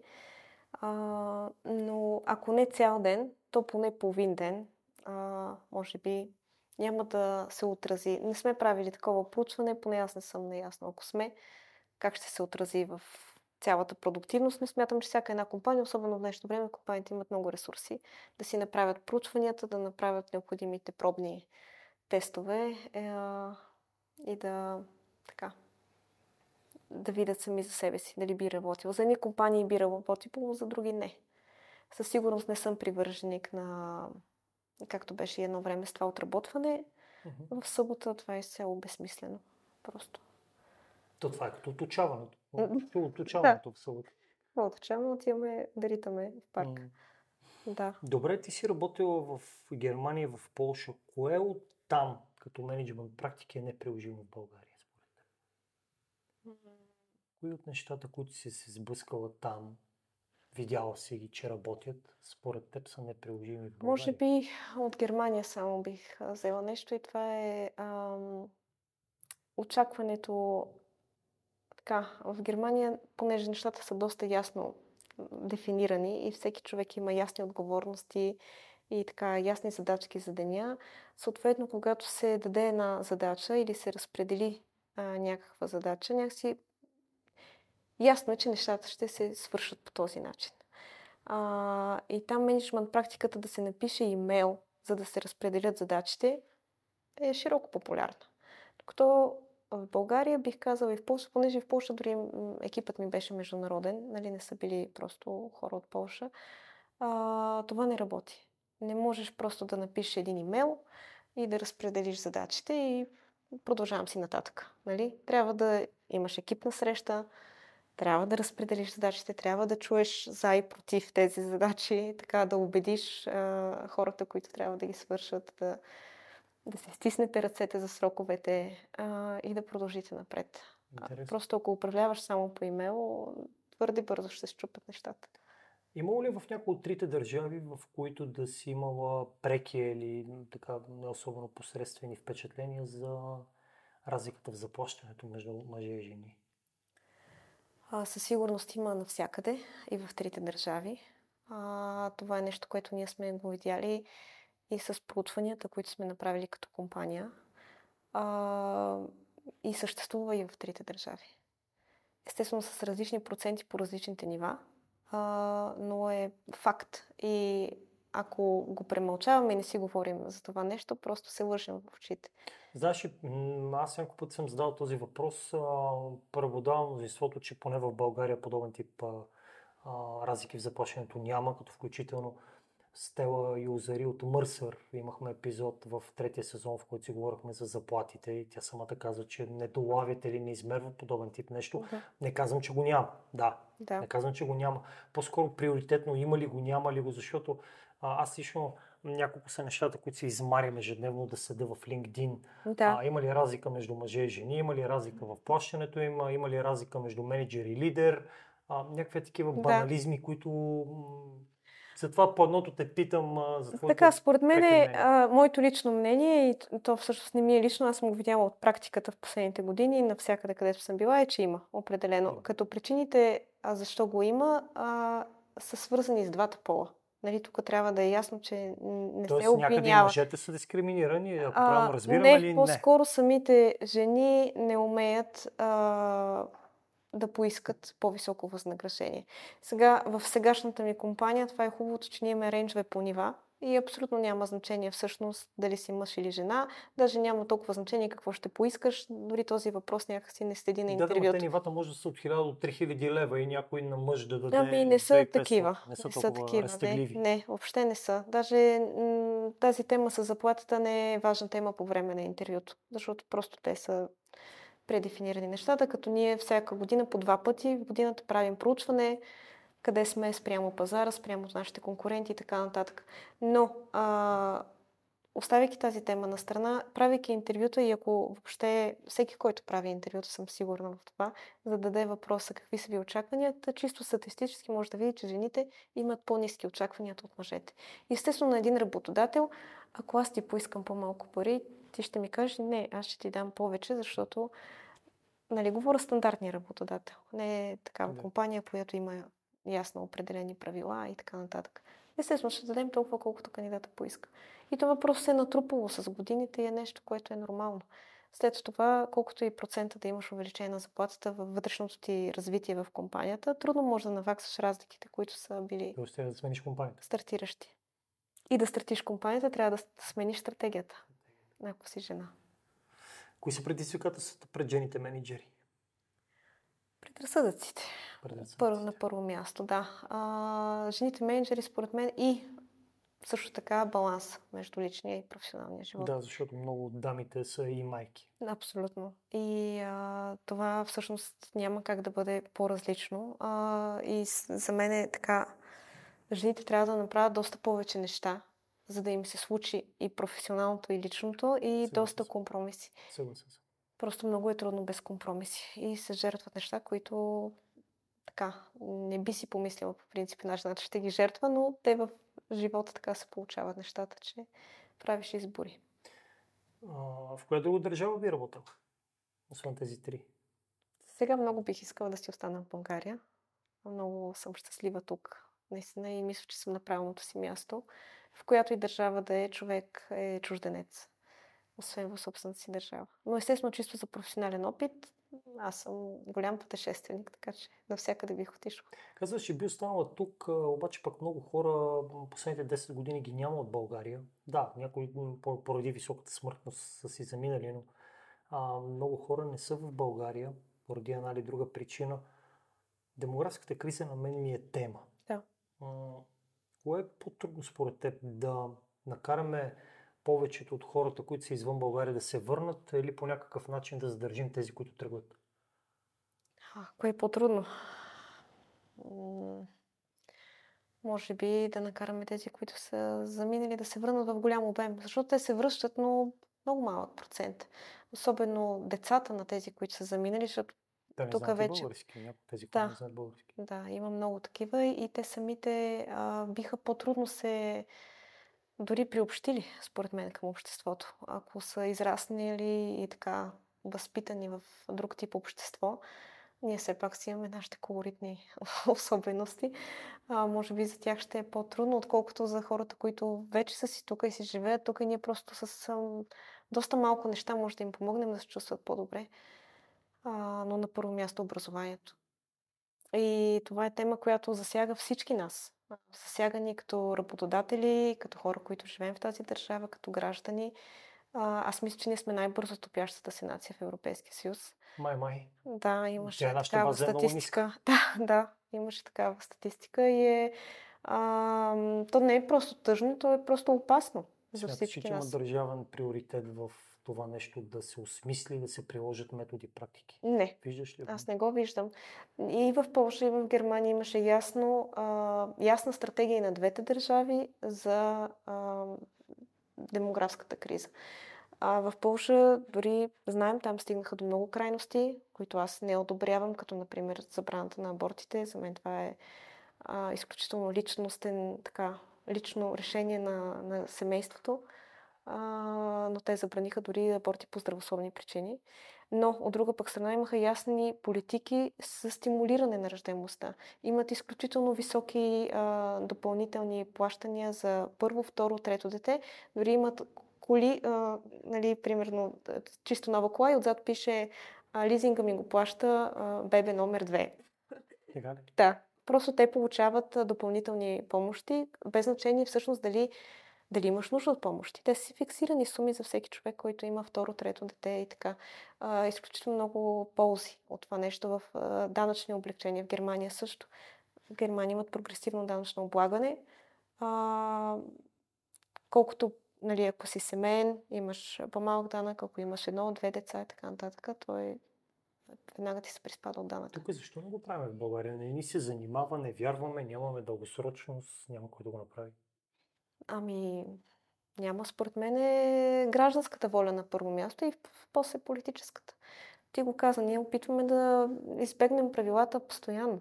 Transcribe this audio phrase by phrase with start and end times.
[0.72, 0.88] А,
[1.64, 4.66] но ако не цял ден, то поне половин ден,
[5.04, 6.28] а, може би
[6.78, 8.20] няма да се отрази.
[8.22, 10.88] Не сме правили такова проучване, поне аз не съм наясно.
[10.88, 11.34] Ако сме,
[11.98, 13.02] как ще се отрази в
[13.64, 17.52] цялата продуктивност, но смятам, че всяка една компания, особено в днешно време, компаниите имат много
[17.52, 18.00] ресурси
[18.38, 21.46] да си направят проучванията, да направят необходимите пробни
[22.08, 23.00] тестове е,
[24.26, 24.80] и да
[25.26, 25.52] така
[26.90, 28.92] да видят сами за себе си дали би работил.
[28.92, 31.16] За едни компании би работил, за други не.
[31.94, 34.08] Със сигурност не съм привърженик на,
[34.88, 36.84] както беше едно време с това отработване.
[37.26, 37.62] Mm-hmm.
[37.62, 39.40] В събота това е изцяло безсмислено.
[39.82, 40.20] Просто.
[41.18, 42.38] То това е като отучаването.
[42.94, 43.76] Отучаването да.
[43.76, 44.10] събота.
[44.56, 46.68] Отучаваме, отиваме да ритаме в парк.
[46.68, 46.88] Mm.
[47.74, 47.94] Да.
[48.02, 49.42] Добре, ти си работила в
[49.72, 50.94] Германия, в Польша.
[51.14, 55.24] Кое от там, като менеджмент практики, е неприложимо в България, според теб?
[56.48, 56.54] Mm.
[57.40, 59.76] Кои от нещата, които си се сблъскала там,
[60.54, 63.90] видяла си ги, че работят, според теб са неприложими в България?
[63.90, 64.48] Може би
[64.78, 68.48] от Германия само бих взела нещо и това е ам,
[69.56, 70.66] очакването
[71.84, 74.74] така, в Германия, понеже нещата са доста ясно
[75.32, 78.36] дефинирани и всеки човек има ясни отговорности
[78.90, 80.76] и така ясни задачки за деня.
[81.16, 84.62] Съответно, когато се даде една задача или се разпредели
[84.96, 86.56] а, някаква задача, някакси
[88.00, 90.52] ясно е, че нещата ще се свършат по този начин.
[91.26, 96.40] А, и там менеджмент практиката да се напише имейл, за да се разпределят задачите,
[97.20, 98.26] е широко популярна.
[98.78, 99.36] Докато
[99.70, 102.16] в България бих казала и в Польша, понеже в Польша дори
[102.60, 106.30] екипът ми беше международен, нали, не са били просто хора от Польша,
[107.00, 108.48] а, това не работи.
[108.80, 110.78] Не можеш просто да напишеш един имейл
[111.36, 113.06] и да разпределиш задачите и
[113.64, 114.70] продължавам си нататък.
[114.86, 115.14] Нали?
[115.26, 117.24] Трябва да имаш екипна среща,
[117.96, 123.26] трябва да разпределиш задачите, трябва да чуеш за и против тези задачи, така да убедиш
[123.26, 125.78] а, хората, които трябва да ги свършат, да,
[126.66, 130.60] да се стиснете ръцете за сроковете а, и да продължите напред.
[130.96, 133.28] А, просто ако управляваш само по имейл,
[133.70, 135.28] твърде бързо ще се щупят нещата.
[135.94, 140.78] Имало ли в някои от трите държави, в които да си имала преки или така
[140.88, 143.36] не особено посредствени впечатления за
[144.08, 146.36] разликата в заплащането между мъже и жени?
[147.90, 149.58] А, със сигурност има навсякъде
[149.90, 151.00] и в трите държави.
[151.48, 154.04] А, това е нещо, което ние сме го видяли
[154.70, 157.30] и с проучванията, които сме направили като компания.
[158.12, 158.98] А,
[159.64, 161.36] и съществува и в трите държави.
[162.26, 164.58] Естествено с различни проценти по различните нива,
[165.10, 167.08] а, но е факт.
[167.22, 167.70] И
[168.12, 172.30] ако го премълчаваме и не си говорим за това нещо, просто се вършим в очите.
[172.74, 173.08] Знаеш,
[173.72, 175.50] аз няколко път съм задал този въпрос.
[176.32, 179.12] Преводавам мнозинството, че поне в България подобен тип а,
[179.84, 179.90] а,
[180.26, 182.36] разлики в заплащането няма, като включително
[182.94, 184.76] Стела Юзари от Мърсър.
[184.92, 189.28] Имахме епизод в третия сезон, в който си говорихме за заплатите и тя самата каза,
[189.28, 191.84] че не долавят или не измерва подобен тип нещо.
[191.90, 192.02] Да.
[192.20, 193.08] Не казвам, че го няма.
[193.34, 193.58] Да.
[193.80, 194.00] да.
[194.00, 194.82] Не казвам, че го няма.
[195.12, 197.58] По-скоро приоритетно има ли го, няма ли го, защото
[198.00, 198.74] а, аз лично
[199.04, 202.36] няколко са нещата, които се измарям ежедневно да седа в LinkedIn.
[202.66, 202.98] Да.
[203.00, 204.58] А, има ли разлика между мъже и жени?
[204.58, 206.20] Има ли разлика в плащането им?
[206.30, 208.26] Има ли разлика между менеджер и лидер?
[208.68, 210.22] А, някакви такива банализми, да.
[210.22, 210.50] които
[211.96, 215.92] затова по едното те питам а, за твоето Така, според мен е а, моето лично
[215.92, 219.16] мнение, и то всъщност не ми е лично, аз съм го видяла от практиката в
[219.16, 222.30] последните години, навсякъде където съм била, е, че има определено.
[222.30, 222.42] Има.
[222.42, 225.24] Като причините, а защо го има, а,
[225.60, 226.88] са свързани с двата пола.
[227.22, 229.74] Нали, тук трябва да е ясно, че не Тоест, се обвинява.
[229.74, 232.54] някъде мъжете са дискриминирани, ако правилно разбирам не, не?
[232.54, 236.44] по-скоро самите жени не умеят а,
[237.14, 239.26] да поискат по-високо възнаграждение.
[239.62, 243.34] Сега, в сегашната ми компания, това е хубавото, че ние имаме рейнджове по нива
[243.64, 246.68] и абсолютно няма значение всъщност дали си мъж или жена.
[246.96, 249.06] Даже няма толкова значение какво ще поискаш.
[249.10, 251.20] Дори този въпрос някакси не следи на интервюто.
[251.20, 253.96] Да, да, те нивата може да са от 1000 до 3000 лева и някой на
[253.96, 255.78] мъж да даде Ами не са такива.
[255.88, 256.68] Не са, не са такива.
[256.82, 258.24] Не, не, въобще не са.
[258.28, 263.24] Даже м- тази тема с заплатата не е важна тема по време на интервюто, защото
[263.30, 264.08] просто те са
[264.86, 269.20] предефинирани нещата, като ние всяка година по два пъти в годината правим проучване,
[269.82, 273.06] къде сме спрямо пазара, спрямо нашите конкуренти и така нататък.
[273.40, 274.62] Но, а,
[275.34, 280.48] оставяйки тази тема на страна, правейки интервюта и ако въобще всеки, който прави интервюта, съм
[280.48, 281.32] сигурна в това,
[281.66, 286.66] зададе въпроса какви са ви очакванията, чисто статистически може да види, че жените имат по-низки
[286.66, 287.74] очаквания от мъжете.
[288.10, 289.50] Естествено, на един работодател,
[289.94, 291.60] ако аз ти поискам по-малко пари,
[291.94, 294.50] ти ще ми кажеш, не, аз ще ти дам повече, защото
[295.50, 297.16] нали, говоря стандартния работодател.
[297.32, 298.20] Не е такава да.
[298.20, 299.24] компания, която има
[299.66, 301.82] ясно определени правила и така нататък.
[302.18, 304.28] Естествено, ще дадем толкова, колкото кандидата поиска.
[304.70, 307.80] И това просто се е натрупало с годините и е нещо, което е нормално.
[308.32, 312.86] След това, колкото и процента да имаш увеличение на заплатата във вътрешното ти развитие в
[312.92, 317.04] компанията, трудно може да наваксаш разликите, които са били да, да смениш компанията.
[317.04, 317.74] стартиращи.
[318.50, 321.04] И да стартиш компанията, трябва да смениш стратегията,
[321.70, 322.28] ако си жена.
[323.40, 325.48] Кои са предизвикателствата пред жените менеджери?
[327.00, 327.82] Предразсъдъците.
[328.58, 329.90] Първо, на първо място, да.
[330.02, 332.44] А, жените менеджери, според мен, и
[333.26, 336.06] също така баланс между личния и професионалния живот.
[336.06, 338.28] Да, защото много от дамите са и майки.
[338.46, 339.14] Абсолютно.
[339.32, 343.36] И а, това всъщност няма как да бъде по-различно.
[343.40, 345.54] А, и за мен е така,
[346.32, 348.42] жените трябва да направят доста повече неща,
[348.88, 351.90] за да им се случи и професионалното, и личното, и Съгласен.
[351.92, 352.92] доста компромиси.
[353.10, 353.62] Съгласен съм.
[353.98, 355.80] Просто много е трудно без компромиси.
[355.80, 357.52] И се жертват неща, които
[358.26, 362.08] така, не би си помислила по принцип на че ще ги жертва, но те в
[362.52, 364.46] живота така се получават нещата, че
[364.98, 365.80] правиш избори.
[366.88, 366.92] А,
[367.36, 368.62] в коя друга държава би работил?
[369.50, 370.24] Освен тези три.
[371.06, 373.18] Сега много бих искала да си остана в България.
[373.84, 375.50] Много съм щастлива тук.
[375.70, 377.82] Наистина и мисля, че съм на правилното си място.
[378.34, 381.08] В която и държава да е, човек е чужденец,
[381.78, 383.06] освен в собствената си държава.
[383.26, 385.14] Но естествено, чисто за професионален опит,
[385.58, 388.86] аз съм голям пътешественик, така че навсякъде бих отишла.
[389.14, 393.70] Казваш, че би останала тук, обаче пък много хора последните 10 години ги няма от
[393.70, 394.22] България.
[394.46, 395.12] Да, някои
[395.64, 397.82] поради високата смъртност са си заминали, но
[398.50, 400.52] а, много хора не са в България
[400.86, 402.20] поради една или друга причина.
[403.16, 405.00] Демографската криза на мен ми е тема.
[405.28, 405.42] Да.
[406.84, 408.18] Кое е по-трудно според теб?
[408.22, 408.66] Да
[409.06, 409.74] накараме
[410.24, 414.08] повечето от хората, които са извън България, да се върнат или по някакъв начин да
[414.08, 415.38] задържим тези, които тръгват?
[416.74, 417.64] А, кое е по-трудно?
[421.04, 424.96] може би да накараме тези, които са заминали, да се върнат в голям обем.
[425.00, 426.32] Защото те се връщат, но
[426.66, 427.68] много малък процент.
[428.12, 430.74] Особено децата на тези, които са заминали, защото
[431.16, 431.82] да, не тук вече.
[431.82, 433.54] Български, някои тези, да, не знаят български.
[433.58, 437.84] Да, има много такива и те самите а, биха по-трудно се
[438.78, 441.16] дори приобщили, според мен, към обществото.
[441.26, 443.50] Ако са израснали и така
[443.84, 446.00] възпитани в друг тип общество,
[446.62, 448.40] ние все пак си имаме нашите колоритни
[448.88, 449.72] особености.
[450.28, 454.06] А, може би за тях ще е по-трудно, отколкото за хората, които вече са си
[454.06, 456.24] тук и си живеят тук и ние просто с а,
[456.72, 459.28] доста малко неща може да им помогнем да се чувстват по-добре.
[460.24, 462.16] А, но на първо място образованието.
[463.16, 465.72] И това е тема, която засяга всички нас.
[466.12, 470.72] Засяга ни като работодатели, като хора, които живеем в тази държава, като граждани.
[471.34, 474.74] Аз мисля, че ние сме най-бързо топящата се нация в Европейския съюз.
[474.98, 475.48] Май, май.
[475.66, 477.74] Да, имаше Тя такава е статистика.
[477.86, 480.52] Да, да, имаше такава статистика и е...
[481.04, 481.74] А,
[482.12, 485.24] то не е просто тъжно, то е просто опасно за всички че нас.
[485.24, 486.70] има държавен приоритет в
[487.04, 490.20] това нещо да се осмисли, да се приложат методи, практики?
[490.22, 490.56] Не.
[490.64, 491.04] Виждаш ли?
[491.06, 491.90] Аз не го виждам.
[492.38, 498.28] И в Польша, и в Германия имаше ясно, а, ясна стратегия на двете държави за
[498.46, 498.84] а,
[499.78, 500.88] демографската криза.
[501.60, 506.74] А в Польша, дори знаем, там стигнаха до много крайности, които аз не одобрявам, като
[506.74, 508.46] например забраната на абортите.
[508.46, 509.16] За мен това е
[509.80, 511.98] а, изключително личностен, така,
[512.30, 514.62] лично решение на, на семейството
[515.26, 515.38] а,
[516.10, 518.58] но те забраниха дори аборти по здравословни причини.
[519.12, 521.72] Но от друга пък страна имаха ясни политики
[522.02, 523.54] за стимулиране на ръждаемостта.
[523.82, 529.20] Имат изключително високи а, допълнителни плащания за първо, второ, трето дете.
[529.56, 530.02] Дори имат
[530.40, 532.34] коли, а, нали, примерно
[532.84, 534.30] чисто нова кола и отзад пише
[534.72, 537.34] а, лизинга ми го плаща а, бебе номер две.
[538.56, 538.78] Да.
[539.06, 543.08] Просто те получават допълнителни помощи, без значение всъщност дали
[543.70, 544.84] дали имаш нужда от помощи.
[544.84, 548.36] Те са си фиксирани суми за всеки човек, който има второ, трето дете и така.
[548.80, 552.84] А, изключително много ползи от това нещо в а, данъчни облегчения.
[552.84, 553.68] В Германия също.
[554.30, 556.38] В Германия имат прогресивно данъчно облагане.
[556.98, 557.76] А,
[558.90, 563.70] колкото, нали, ако си семейен, имаш по-малък данък, ако имаш едно, две деца и така
[563.70, 564.58] нататък, той
[565.58, 566.72] веднага ти се приспада от данъка.
[566.72, 568.16] Тук защо не го правим в България?
[568.16, 572.10] Не ни се занимава, не вярваме, нямаме дългосрочност, няма кой да го направи.
[573.08, 573.66] Ами,
[574.38, 577.52] няма според мен е гражданската воля на първо място и
[577.92, 578.94] после политическата.
[579.52, 583.00] Ти го каза, ние опитваме да избегнем правилата постоянно.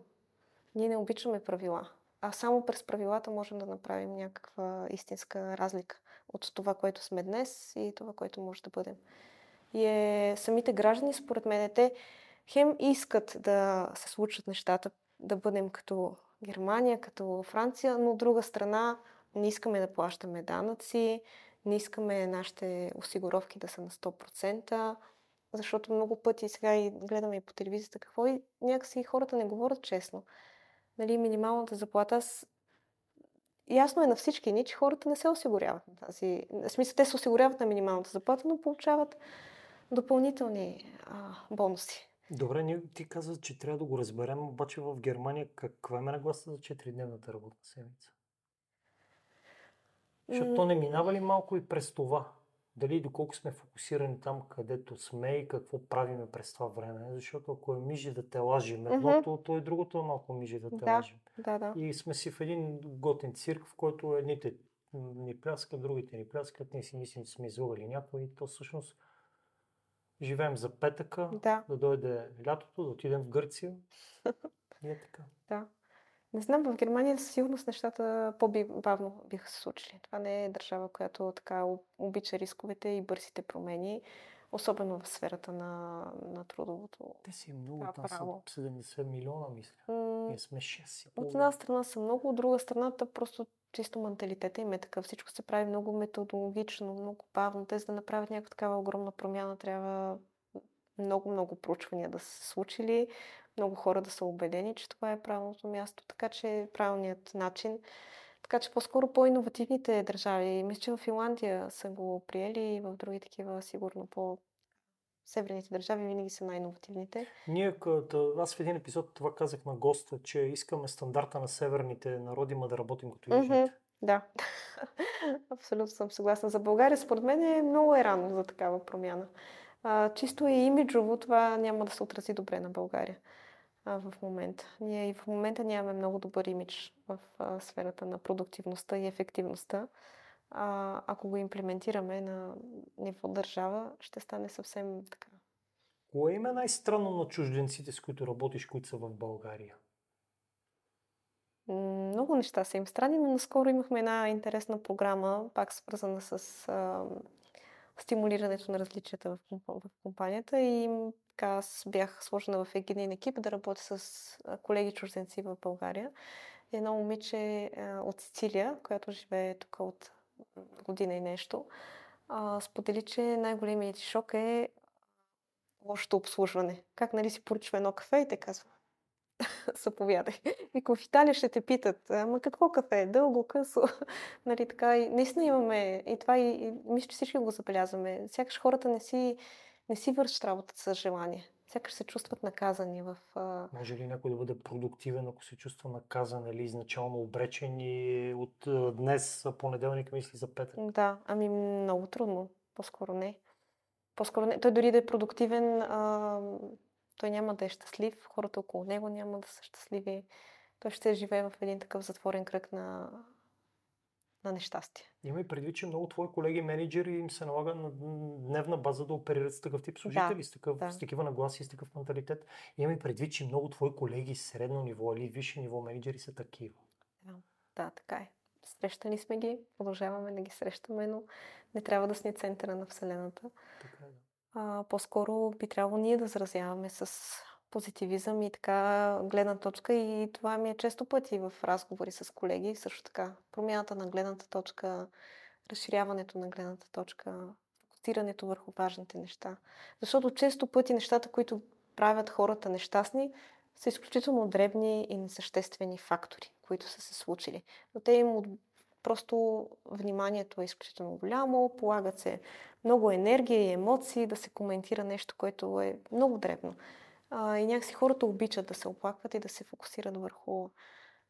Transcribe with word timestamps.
Ние 0.76 0.90
не 0.90 0.98
обичаме 0.98 1.44
правила. 1.44 1.90
А 2.22 2.32
само 2.32 2.66
през 2.66 2.84
правилата 2.84 3.32
можем 3.32 3.60
да 3.60 3.66
направим 3.66 4.16
някаква 4.16 4.88
истинска 4.90 5.58
разлика 5.58 6.00
от 6.34 6.52
това, 6.54 6.74
което 6.74 7.04
сме 7.04 7.24
днес 7.24 7.74
и 7.76 7.94
това, 7.96 8.14
което 8.14 8.42
може 8.42 8.64
да 8.64 8.70
бъдем. 8.70 8.96
И 9.74 9.86
е, 9.86 10.36
самите 10.38 10.74
граждани, 10.74 11.14
според 11.14 11.46
мен, 11.46 11.72
те 11.76 11.94
хем 12.48 12.76
искат 12.80 13.38
да 13.40 13.90
се 13.96 14.10
случат 14.10 14.48
нещата, 14.48 14.92
да 15.20 15.36
бъдем 15.36 15.70
като 15.70 16.16
Германия, 16.44 17.02
като 17.02 17.44
Франция, 17.44 17.98
но 17.98 18.12
от 18.12 18.18
друга 18.18 18.44
страна 18.44 18.98
не 19.36 19.48
искаме 19.48 19.80
да 19.80 19.94
плащаме 19.94 20.44
данъци, 20.44 21.22
не 21.66 21.76
искаме 21.76 22.28
нашите 22.28 22.92
осигуровки 22.96 23.60
да 23.60 23.68
са 23.68 23.82
на 23.82 23.90
100%, 23.90 24.96
защото 25.54 25.94
много 25.94 26.22
пъти 26.22 26.50
сега 26.50 26.76
и 26.76 26.92
гледаме 26.92 27.36
и 27.36 27.42
по 27.42 27.54
телевизията 27.54 28.00
какво 28.00 28.28
и 28.28 28.42
някакси 28.62 29.04
хората 29.04 29.38
не 29.38 29.46
говорят 29.46 29.82
честно. 29.82 30.24
Нали, 30.98 31.18
минималната 31.18 31.76
заплата 31.76 32.22
с... 32.22 32.48
Ясно 33.70 34.04
е 34.04 34.08
на 34.08 34.16
всички 34.16 34.52
ни, 34.52 34.66
че 34.66 34.76
хората 34.76 35.10
не 35.10 35.16
се 35.16 35.30
осигуряват 35.30 35.88
на 35.88 35.96
тази... 35.96 36.44
В 36.52 36.70
смисъл, 36.70 36.94
те 36.96 37.06
се 37.06 37.16
осигуряват 37.16 37.60
на 37.60 37.66
минималната 37.66 38.10
заплата, 38.10 38.48
но 38.48 38.62
получават 38.62 39.18
допълнителни 39.92 40.96
а, 41.06 41.36
бонуси. 41.52 42.10
Добре, 42.32 42.64
ние 42.64 42.82
ти 42.94 43.10
казват, 43.10 43.42
че 43.42 43.60
трябва 43.60 43.78
да 43.78 43.86
го 43.86 43.98
разберем, 43.98 44.40
обаче 44.40 44.82
в 44.82 44.96
Германия 44.96 45.48
каква 45.56 46.00
е 46.00 46.02
нагласа 46.02 46.52
за 46.52 46.58
4-дневната 46.58 47.28
работна 47.28 47.60
седмица? 47.64 48.12
Защото 50.30 50.54
то 50.54 50.66
не 50.66 50.76
минава 50.76 51.14
ли 51.14 51.20
малко 51.20 51.58
и 51.58 51.68
през 51.68 51.94
това? 51.94 52.32
Дали 52.76 53.02
доколко 53.02 53.36
сме 53.36 53.52
фокусирани 53.52 54.22
там, 54.22 54.42
където 54.50 54.98
сме 54.98 55.32
и 55.32 55.48
какво 55.48 55.88
правиме 55.88 56.32
през 56.32 56.54
това 56.54 56.68
време? 56.68 57.14
Защото 57.14 57.52
ако 57.52 57.76
е 57.76 57.80
мижи 57.80 58.14
да 58.14 58.30
те 58.30 58.40
лажим 58.40 58.88
едното, 58.88 59.30
mm-hmm. 59.30 59.46
то 59.46 59.58
е 59.58 59.62
другото 59.62 60.00
е 60.00 60.02
малко 60.02 60.34
мижи 60.34 60.60
да 60.60 60.70
те 60.70 60.86
да, 60.86 60.94
лажим. 60.94 61.20
Да, 61.38 61.60
да. 61.60 61.74
И 61.76 61.94
сме 61.94 62.14
си 62.14 62.32
в 62.32 62.42
един 62.42 62.80
готен 62.84 63.34
цирк, 63.34 63.66
в 63.66 63.76
който 63.76 64.16
едните 64.16 64.56
ни 64.94 65.42
пляскат, 65.42 65.82
другите 65.82 66.18
ни 66.18 66.28
пляскат, 66.28 66.74
ние 66.74 66.84
си 66.84 66.98
мислим, 66.98 67.26
че 67.26 67.32
сме 67.32 67.48
излъгали 67.48 67.88
някой 67.88 68.22
и 68.22 68.36
то 68.36 68.48
всъщност 68.48 68.98
живеем 70.22 70.58
за 70.58 70.70
петъка, 70.70 71.30
да. 71.44 71.64
да 71.70 71.78
дойде 71.78 72.30
лятото, 72.48 72.84
да 72.84 72.90
отидем 72.90 73.22
в 73.22 73.30
Гърция. 73.30 73.76
И 74.84 74.90
е 74.90 75.00
така. 75.02 75.24
Да. 75.50 75.68
Не 76.34 76.42
знам, 76.42 76.64
в 76.64 76.76
Германия 76.76 77.18
със 77.18 77.32
сигурност 77.32 77.68
нещата 77.68 78.34
по-бавно 78.40 79.22
биха 79.30 79.50
се 79.50 79.62
случили. 79.62 80.00
Това 80.02 80.20
не 80.20 80.46
е 80.46 80.50
държава, 80.50 80.90
която 80.90 81.34
така 81.36 81.66
обича 81.98 82.40
рисковете 82.40 82.90
и 82.90 83.02
бързите 83.02 83.42
промени, 83.42 84.02
особено 84.52 85.00
в 85.00 85.08
сферата 85.08 85.52
на, 85.52 86.04
на 86.26 86.44
трудовото. 86.44 87.16
Те 87.24 87.32
си 87.32 87.54
много, 87.54 87.86
там 87.96 88.08
са 88.08 88.16
70 88.16 89.04
милиона, 89.04 89.46
мисля. 89.50 89.94
Ние 90.28 90.38
сме 90.38 90.58
6. 90.58 91.08
От 91.16 91.26
една 91.26 91.52
страна 91.52 91.84
са 91.84 92.00
много, 92.00 92.30
от 92.30 92.36
друга 92.36 92.60
страна 92.60 92.92
просто 93.14 93.46
чисто 93.72 94.00
менталитета 94.00 94.62
им 94.62 94.74
е 94.74 94.78
такъв. 94.78 95.06
Всичко 95.06 95.32
се 95.32 95.42
прави 95.42 95.66
много 95.66 95.94
методологично, 95.98 96.94
много 96.94 97.26
бавно. 97.34 97.66
Те 97.66 97.80
за 97.80 97.86
да 97.86 97.92
направят 97.92 98.30
някаква 98.30 98.50
такава 98.50 98.78
огромна 98.78 99.12
промяна 99.12 99.58
трябва 99.58 100.18
много, 100.98 101.32
много 101.32 101.56
проучвания 101.56 102.10
да 102.10 102.20
са 102.20 102.26
се 102.26 102.48
случили, 102.48 103.08
много 103.58 103.76
хора 103.76 104.02
да 104.02 104.10
са 104.10 104.26
убедени, 104.26 104.76
че 104.76 104.90
това 104.90 105.12
е 105.12 105.22
правилното 105.22 105.68
място, 105.68 106.04
така 106.08 106.30
че 106.30 106.48
е 106.48 106.68
правилният 106.74 107.32
начин. 107.34 107.80
Така 108.44 108.60
че 108.60 108.72
по-скоро 108.72 109.08
по-инновативните 109.08 110.04
държави, 110.04 110.64
мисля, 110.64 110.82
че 110.82 110.92
в 110.92 110.98
Финландия 110.98 111.72
са 111.72 111.90
го 111.90 112.24
приели 112.28 112.60
и 112.60 112.82
в 112.82 112.96
други 112.96 113.20
такива, 113.20 113.62
сигурно 113.62 114.06
по 114.06 114.38
северните 115.26 115.70
държави 115.72 116.08
винаги 116.08 116.30
са 116.30 116.46
най-инновативните. 116.46 117.28
Ние, 117.48 117.72
като, 117.72 118.34
аз 118.38 118.56
в 118.56 118.60
един 118.60 118.76
епизод 118.76 119.14
това 119.14 119.36
казах 119.36 119.66
на 119.66 119.76
госта, 119.76 120.20
че 120.24 120.40
искаме 120.40 120.88
стандарта 120.88 121.40
на 121.40 121.48
северните 121.48 122.20
народи, 122.20 122.56
ма 122.56 122.68
да 122.68 122.78
работим 122.78 123.12
като 123.12 123.36
южните. 123.36 123.54
Mm-hmm. 123.54 123.72
Да, 124.02 124.22
абсолютно 125.50 125.88
съм 125.88 126.12
съгласна. 126.12 126.50
За 126.50 126.60
България, 126.60 126.98
според 126.98 127.24
мен, 127.24 127.44
е 127.44 127.62
много 127.62 127.96
е 127.96 128.04
рано 128.04 128.36
за 128.36 128.44
такава 128.44 128.86
промяна. 128.86 129.28
А, 129.84 130.14
чисто 130.14 130.48
и 130.48 130.54
имиджово 130.54 131.18
това 131.18 131.58
няма 131.58 131.86
да 131.86 131.92
се 131.92 132.04
отрази 132.04 132.34
добре 132.34 132.60
на 132.60 132.70
България 132.70 133.18
а, 133.86 133.98
в 133.98 134.14
момента. 134.22 134.78
Ние 134.82 135.10
и 135.10 135.14
в 135.14 135.28
момента 135.28 135.64
нямаме 135.64 135.94
много 135.94 136.20
добър 136.20 136.46
имидж 136.46 136.94
в 137.08 137.20
а, 137.40 137.60
сферата 137.60 138.06
на 138.06 138.18
продуктивността 138.18 138.98
и 138.98 139.08
ефективността. 139.08 139.88
А, 140.52 141.02
ако 141.08 141.30
го 141.30 141.38
имплементираме 141.38 142.22
на 142.22 142.56
ниво 142.98 143.28
държава, 143.28 143.92
ще 144.00 144.20
стане 144.20 144.50
съвсем 144.50 145.06
така. 145.12 145.28
Кое 146.12 146.34
има 146.34 146.54
най-странно 146.54 147.12
на 147.12 147.28
чужденците, 147.28 147.92
с 147.92 148.00
които 148.00 148.28
работиш, 148.28 148.66
които 148.66 148.88
са 148.88 148.98
в 148.98 149.10
България? 149.10 149.76
Много 151.68 152.36
неща 152.36 152.64
са 152.64 152.78
им 152.78 152.88
странни, 152.88 153.18
но 153.18 153.32
наскоро 153.32 153.70
имахме 153.70 154.00
една 154.00 154.30
интересна 154.30 154.84
програма, 154.84 155.50
пак 155.54 155.74
свързана 155.74 156.22
с 156.22 156.68
а, 156.70 157.06
стимулирането 158.00 158.72
на 158.72 158.80
различията 158.80 159.38
в, 159.52 159.82
компанията 160.04 160.60
и 160.60 160.90
така, 161.30 161.48
аз 161.48 161.84
бях 161.88 162.24
сложена 162.24 162.66
в 162.66 162.76
един 162.76 163.12
екип 163.12 163.42
да 163.42 163.52
работя 163.52 163.98
с 163.98 164.38
колеги 164.62 164.92
чужденци 164.92 165.42
в 165.42 165.58
България. 165.62 166.12
Едно 166.72 166.94
момиче 166.94 167.72
от 167.80 168.22
Сицилия, 168.22 168.78
която 168.84 169.12
живее 169.12 169.56
тук 169.56 169.80
от 169.80 170.12
година 170.84 171.14
и 171.14 171.22
нещо, 171.22 171.66
сподели, 172.62 173.02
че 173.02 173.22
най-големият 173.22 173.98
шок 173.98 174.34
е 174.34 174.70
лошото 175.86 176.18
обслужване. 176.18 176.84
Как 176.96 177.14
нали 177.14 177.30
си 177.30 177.46
поръчва 177.46 177.78
едно 177.78 177.92
кафе 177.92 178.18
и 178.18 178.28
те 178.28 178.38
казва, 178.38 178.70
заповядай. 179.84 180.34
И 180.76 180.82
в 180.88 180.98
Италия 181.06 181.34
ще 181.34 181.50
те 181.50 181.62
питат, 181.62 182.12
ама 182.12 182.40
какво 182.40 182.72
кафе? 182.72 183.06
Дълго, 183.06 183.48
късо? 183.48 183.82
нали, 184.46 184.68
така, 184.68 184.98
и 184.98 185.10
наистина 185.10 185.46
имаме, 185.46 186.04
и 186.08 186.18
това 186.20 186.38
и, 186.38 186.50
и 186.50 186.74
мисля, 186.86 187.08
че 187.08 187.16
всички 187.16 187.38
го 187.38 187.52
забелязваме. 187.52 188.26
Сякаш 188.28 188.60
хората 188.60 188.90
не 188.90 189.00
си, 189.00 189.38
не 189.90 189.96
си 189.96 190.12
вършат 190.12 190.46
работата 190.46 190.80
с 190.80 190.94
желание. 190.94 191.46
Сякаш 191.68 191.94
се 191.94 192.04
чувстват 192.04 192.44
наказани 192.44 193.02
в... 193.02 193.18
А... 193.36 193.68
Може 193.74 193.96
ли 193.98 194.08
някой 194.08 194.32
да 194.32 194.38
бъде 194.38 194.60
продуктивен, 194.60 195.28
ако 195.28 195.44
се 195.44 195.58
чувства 195.58 195.90
наказан 195.90 196.48
или 196.48 196.64
изначално 196.64 197.22
обречен 197.22 197.80
и 197.80 198.34
от 198.34 198.96
днес, 198.96 199.46
понеделник, 199.58 200.12
мисли 200.12 200.38
за 200.38 200.54
петък? 200.54 200.92
Да, 200.92 201.18
ами 201.26 201.50
много 201.50 202.08
трудно. 202.08 202.50
По-скоро 202.76 203.14
не. 203.14 203.38
По-скоро 204.16 204.46
не. 204.46 204.60
Той 204.60 204.72
дори 204.72 204.92
да 204.92 204.98
е 204.98 205.06
продуктивен, 205.06 205.82
а, 205.82 206.40
той 207.18 207.32
няма 207.32 207.56
да 207.56 207.66
е 207.66 207.70
щастлив, 207.70 208.26
хората 208.26 208.60
около 208.60 208.84
него 208.84 209.10
няма 209.10 209.40
да 209.40 209.48
са 209.48 209.64
щастливи. 209.64 210.26
Той 210.80 210.92
ще 210.92 211.14
живее 211.14 211.44
в 211.44 211.54
един 211.62 211.80
такъв 211.80 212.06
затворен 212.06 212.46
кръг 212.46 212.72
на, 212.72 213.10
на 214.44 214.52
нещастие. 214.52 215.06
Има 215.24 215.42
и 215.42 215.48
предвид, 215.48 215.76
че 215.76 215.86
много 215.86 216.10
твои 216.10 216.28
колеги 216.28 216.62
менеджери 216.62 217.12
им 217.12 217.30
се 217.30 217.46
налага 217.46 217.76
на 217.76 217.92
дневна 217.92 218.78
база 218.78 219.06
да 219.06 219.14
оперират 219.14 219.54
с 219.54 219.62
такъв 219.62 219.82
тип 219.82 220.00
служители, 220.00 220.38
да, 220.38 220.44
с, 220.44 220.52
такъв, 220.52 220.78
да. 220.78 220.92
с 220.92 221.00
такива 221.00 221.24
нагласи, 221.24 221.64
с 221.64 221.70
такъв 221.70 221.96
менталитет. 221.96 222.46
Има 222.78 222.94
и 222.94 223.00
предвид, 223.00 223.32
че 223.32 223.46
много 223.46 223.70
твои 223.70 223.96
колеги 223.96 224.36
средно 224.36 224.84
ниво 224.84 225.14
или 225.14 225.28
висше 225.28 225.60
ниво 225.62 225.82
менеджери 225.82 226.20
са 226.20 226.34
такива. 226.34 226.80
Да, 227.24 227.34
да 227.76 227.90
така 227.90 228.16
е. 228.16 228.32
Срещани 228.66 229.18
сме 229.18 229.38
ги, 229.38 229.60
продължаваме 229.78 230.32
да 230.32 230.42
ги 230.42 230.52
срещаме, 230.52 231.08
но 231.08 231.24
не 231.76 231.82
трябва 231.82 232.08
да 232.08 232.16
сме 232.16 232.34
центъра 232.34 232.76
на 232.76 232.86
Вселената. 232.86 233.50
Така 233.82 234.04
е, 234.04 234.08
да 234.08 234.33
а, 234.56 234.84
по-скоро 234.90 235.52
би 235.60 235.68
трябвало 235.68 235.98
ние 235.98 236.18
да 236.18 236.28
заразяваме 236.28 236.90
с 236.90 237.12
позитивизъм 237.72 238.42
и 238.42 238.52
така 238.52 239.20
гледна 239.24 239.56
точка 239.56 239.94
и 239.94 240.30
това 240.34 240.58
ми 240.58 240.70
е 240.70 240.78
често 240.78 241.06
пъти 241.06 241.40
в 241.40 241.54
разговори 241.64 242.12
с 242.12 242.34
колеги. 242.34 242.76
Също 242.76 243.04
така 243.04 243.32
промяната 243.52 243.96
на 243.96 244.08
гледната 244.08 244.50
точка, 244.50 245.08
разширяването 245.72 246.38
на 246.38 246.50
гледната 246.50 246.88
точка, 246.92 247.54
фокусирането 248.04 248.48
върху 248.48 248.72
важните 248.78 249.18
неща. 249.18 249.58
Защото 250.02 250.32
често 250.32 250.68
пъти 250.68 250.94
нещата, 250.94 251.30
които 251.30 251.62
правят 251.96 252.30
хората 252.30 252.70
нещастни, 252.70 253.32
са 253.76 253.90
изключително 253.90 254.48
дребни 254.48 255.08
и 255.10 255.18
несъществени 255.18 255.98
фактори, 255.98 256.52
които 256.62 256.90
са 256.90 257.02
се 257.02 257.14
случили. 257.14 257.64
Но 257.96 258.02
те 258.02 258.12
им 258.12 258.42
просто 259.04 259.68
вниманието 259.86 260.62
е 260.62 260.66
изключително 260.66 261.18
голямо, 261.18 261.76
полагат 261.78 262.20
се 262.20 262.42
много 262.84 263.12
енергия 263.12 263.62
и 263.62 263.72
емоции 263.72 264.28
да 264.28 264.36
се 264.36 264.50
коментира 264.50 265.04
нещо, 265.04 265.36
което 265.38 265.82
е 265.82 266.00
много 266.12 266.38
дребно. 266.38 266.76
А, 267.30 267.58
и 267.58 267.66
някакси 267.66 267.94
хората 267.94 268.26
обичат 268.26 268.66
да 268.66 268.74
се 268.74 268.88
оплакват 268.88 269.34
и 269.34 269.40
да 269.40 269.50
се 269.50 269.64
фокусират 269.64 270.18
върху 270.18 270.70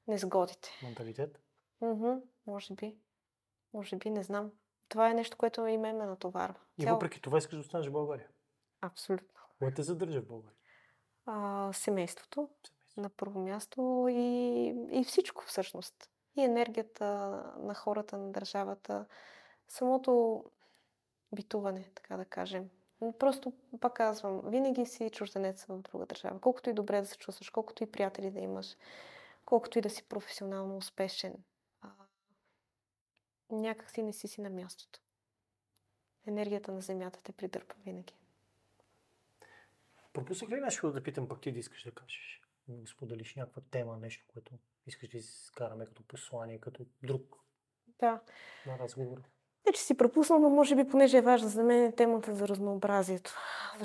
незгодите. 0.08 0.70
Менталитет? 0.84 1.40
Мхм, 1.82 2.14
може 2.48 2.74
би. 2.74 2.98
Може 3.74 3.96
би, 3.96 4.10
не 4.10 4.24
знам. 4.24 4.52
Това 4.90 5.10
е 5.10 5.14
нещо, 5.14 5.38
което 5.38 5.68
и 5.68 5.78
мен 5.78 5.98
ме 5.98 6.06
натоварва. 6.06 6.60
И 6.78 6.84
Цял... 6.84 6.94
въпреки 6.94 7.22
това 7.22 7.38
искаш 7.38 7.56
да 7.56 7.62
останеш 7.62 7.88
в 7.88 7.92
България? 7.92 8.28
Абсолютно. 8.82 9.42
Кое 9.60 9.74
те 9.74 9.84
задържа 9.84 10.22
в 10.22 10.28
България? 10.28 10.58
А, 11.26 11.74
семейството. 11.74 12.36
семейството. 12.36 12.74
На 12.98 13.10
първо 13.10 13.40
място 13.40 14.08
и, 14.10 14.68
и 14.92 15.04
всичко 15.04 15.44
всъщност. 15.46 16.10
И 16.36 16.42
енергията 16.42 17.06
на 17.60 17.74
хората, 17.74 18.18
на 18.18 18.32
държавата. 18.32 19.06
Самото 19.68 20.44
битуване, 21.36 21.90
така 21.96 22.18
да 22.18 22.26
кажем. 22.26 22.70
Просто, 23.20 23.54
пак 23.82 23.94
казвам, 23.94 24.42
винаги 24.46 24.86
си 24.86 25.10
чужденец 25.10 25.66
в 25.66 25.78
друга 25.78 26.06
държава. 26.06 26.40
Колкото 26.40 26.70
и 26.70 26.74
добре 26.74 27.02
да 27.02 27.08
се 27.08 27.18
чувстваш, 27.18 27.50
колкото 27.50 27.84
и 27.84 27.92
приятели 27.92 28.32
да 28.32 28.40
имаш, 28.40 28.78
колкото 29.46 29.80
и 29.80 29.82
да 29.82 29.90
си 29.90 30.04
професионално 30.04 30.78
успешен, 30.78 31.34
а, 31.82 31.90
някак 33.50 33.92
си 33.92 34.04
не 34.04 34.14
си 34.14 34.28
си 34.28 34.42
на 34.42 34.50
мястото. 34.50 35.00
Енергията 36.28 36.72
на 36.72 36.82
земята 36.82 37.20
те 37.24 37.32
придърпа 37.32 37.76
винаги. 37.86 38.14
Пропуснах 40.14 40.52
ли 40.52 40.62
нещо 40.62 40.92
да 40.92 41.04
питам, 41.04 41.28
пък 41.28 41.42
ти 41.42 41.52
да 41.52 41.60
искаш 41.60 41.84
да 41.84 41.92
кажеш? 41.92 42.43
Да 42.68 42.88
споделиш 42.88 43.36
някаква 43.36 43.62
тема, 43.72 43.98
нещо, 43.98 44.26
което 44.28 44.52
искаш 44.86 45.10
да 45.10 45.18
изкараме 45.18 45.86
като 45.86 46.04
послание, 46.04 46.60
като 46.60 46.86
друг 47.04 47.38
да. 48.00 48.22
на 48.68 48.80
разговора? 48.80 49.22
Не, 49.66 49.74
че 49.74 49.82
си 49.82 49.98
пропуснал, 49.98 50.40
но 50.40 50.50
може 50.50 50.76
би, 50.76 50.88
понеже 50.88 51.18
е 51.18 51.22
важна 51.22 51.50
за 51.50 51.64
мен 51.64 51.86
е 51.86 51.96
темата 51.96 52.36
за 52.36 52.48
разнообразието. 52.48 53.34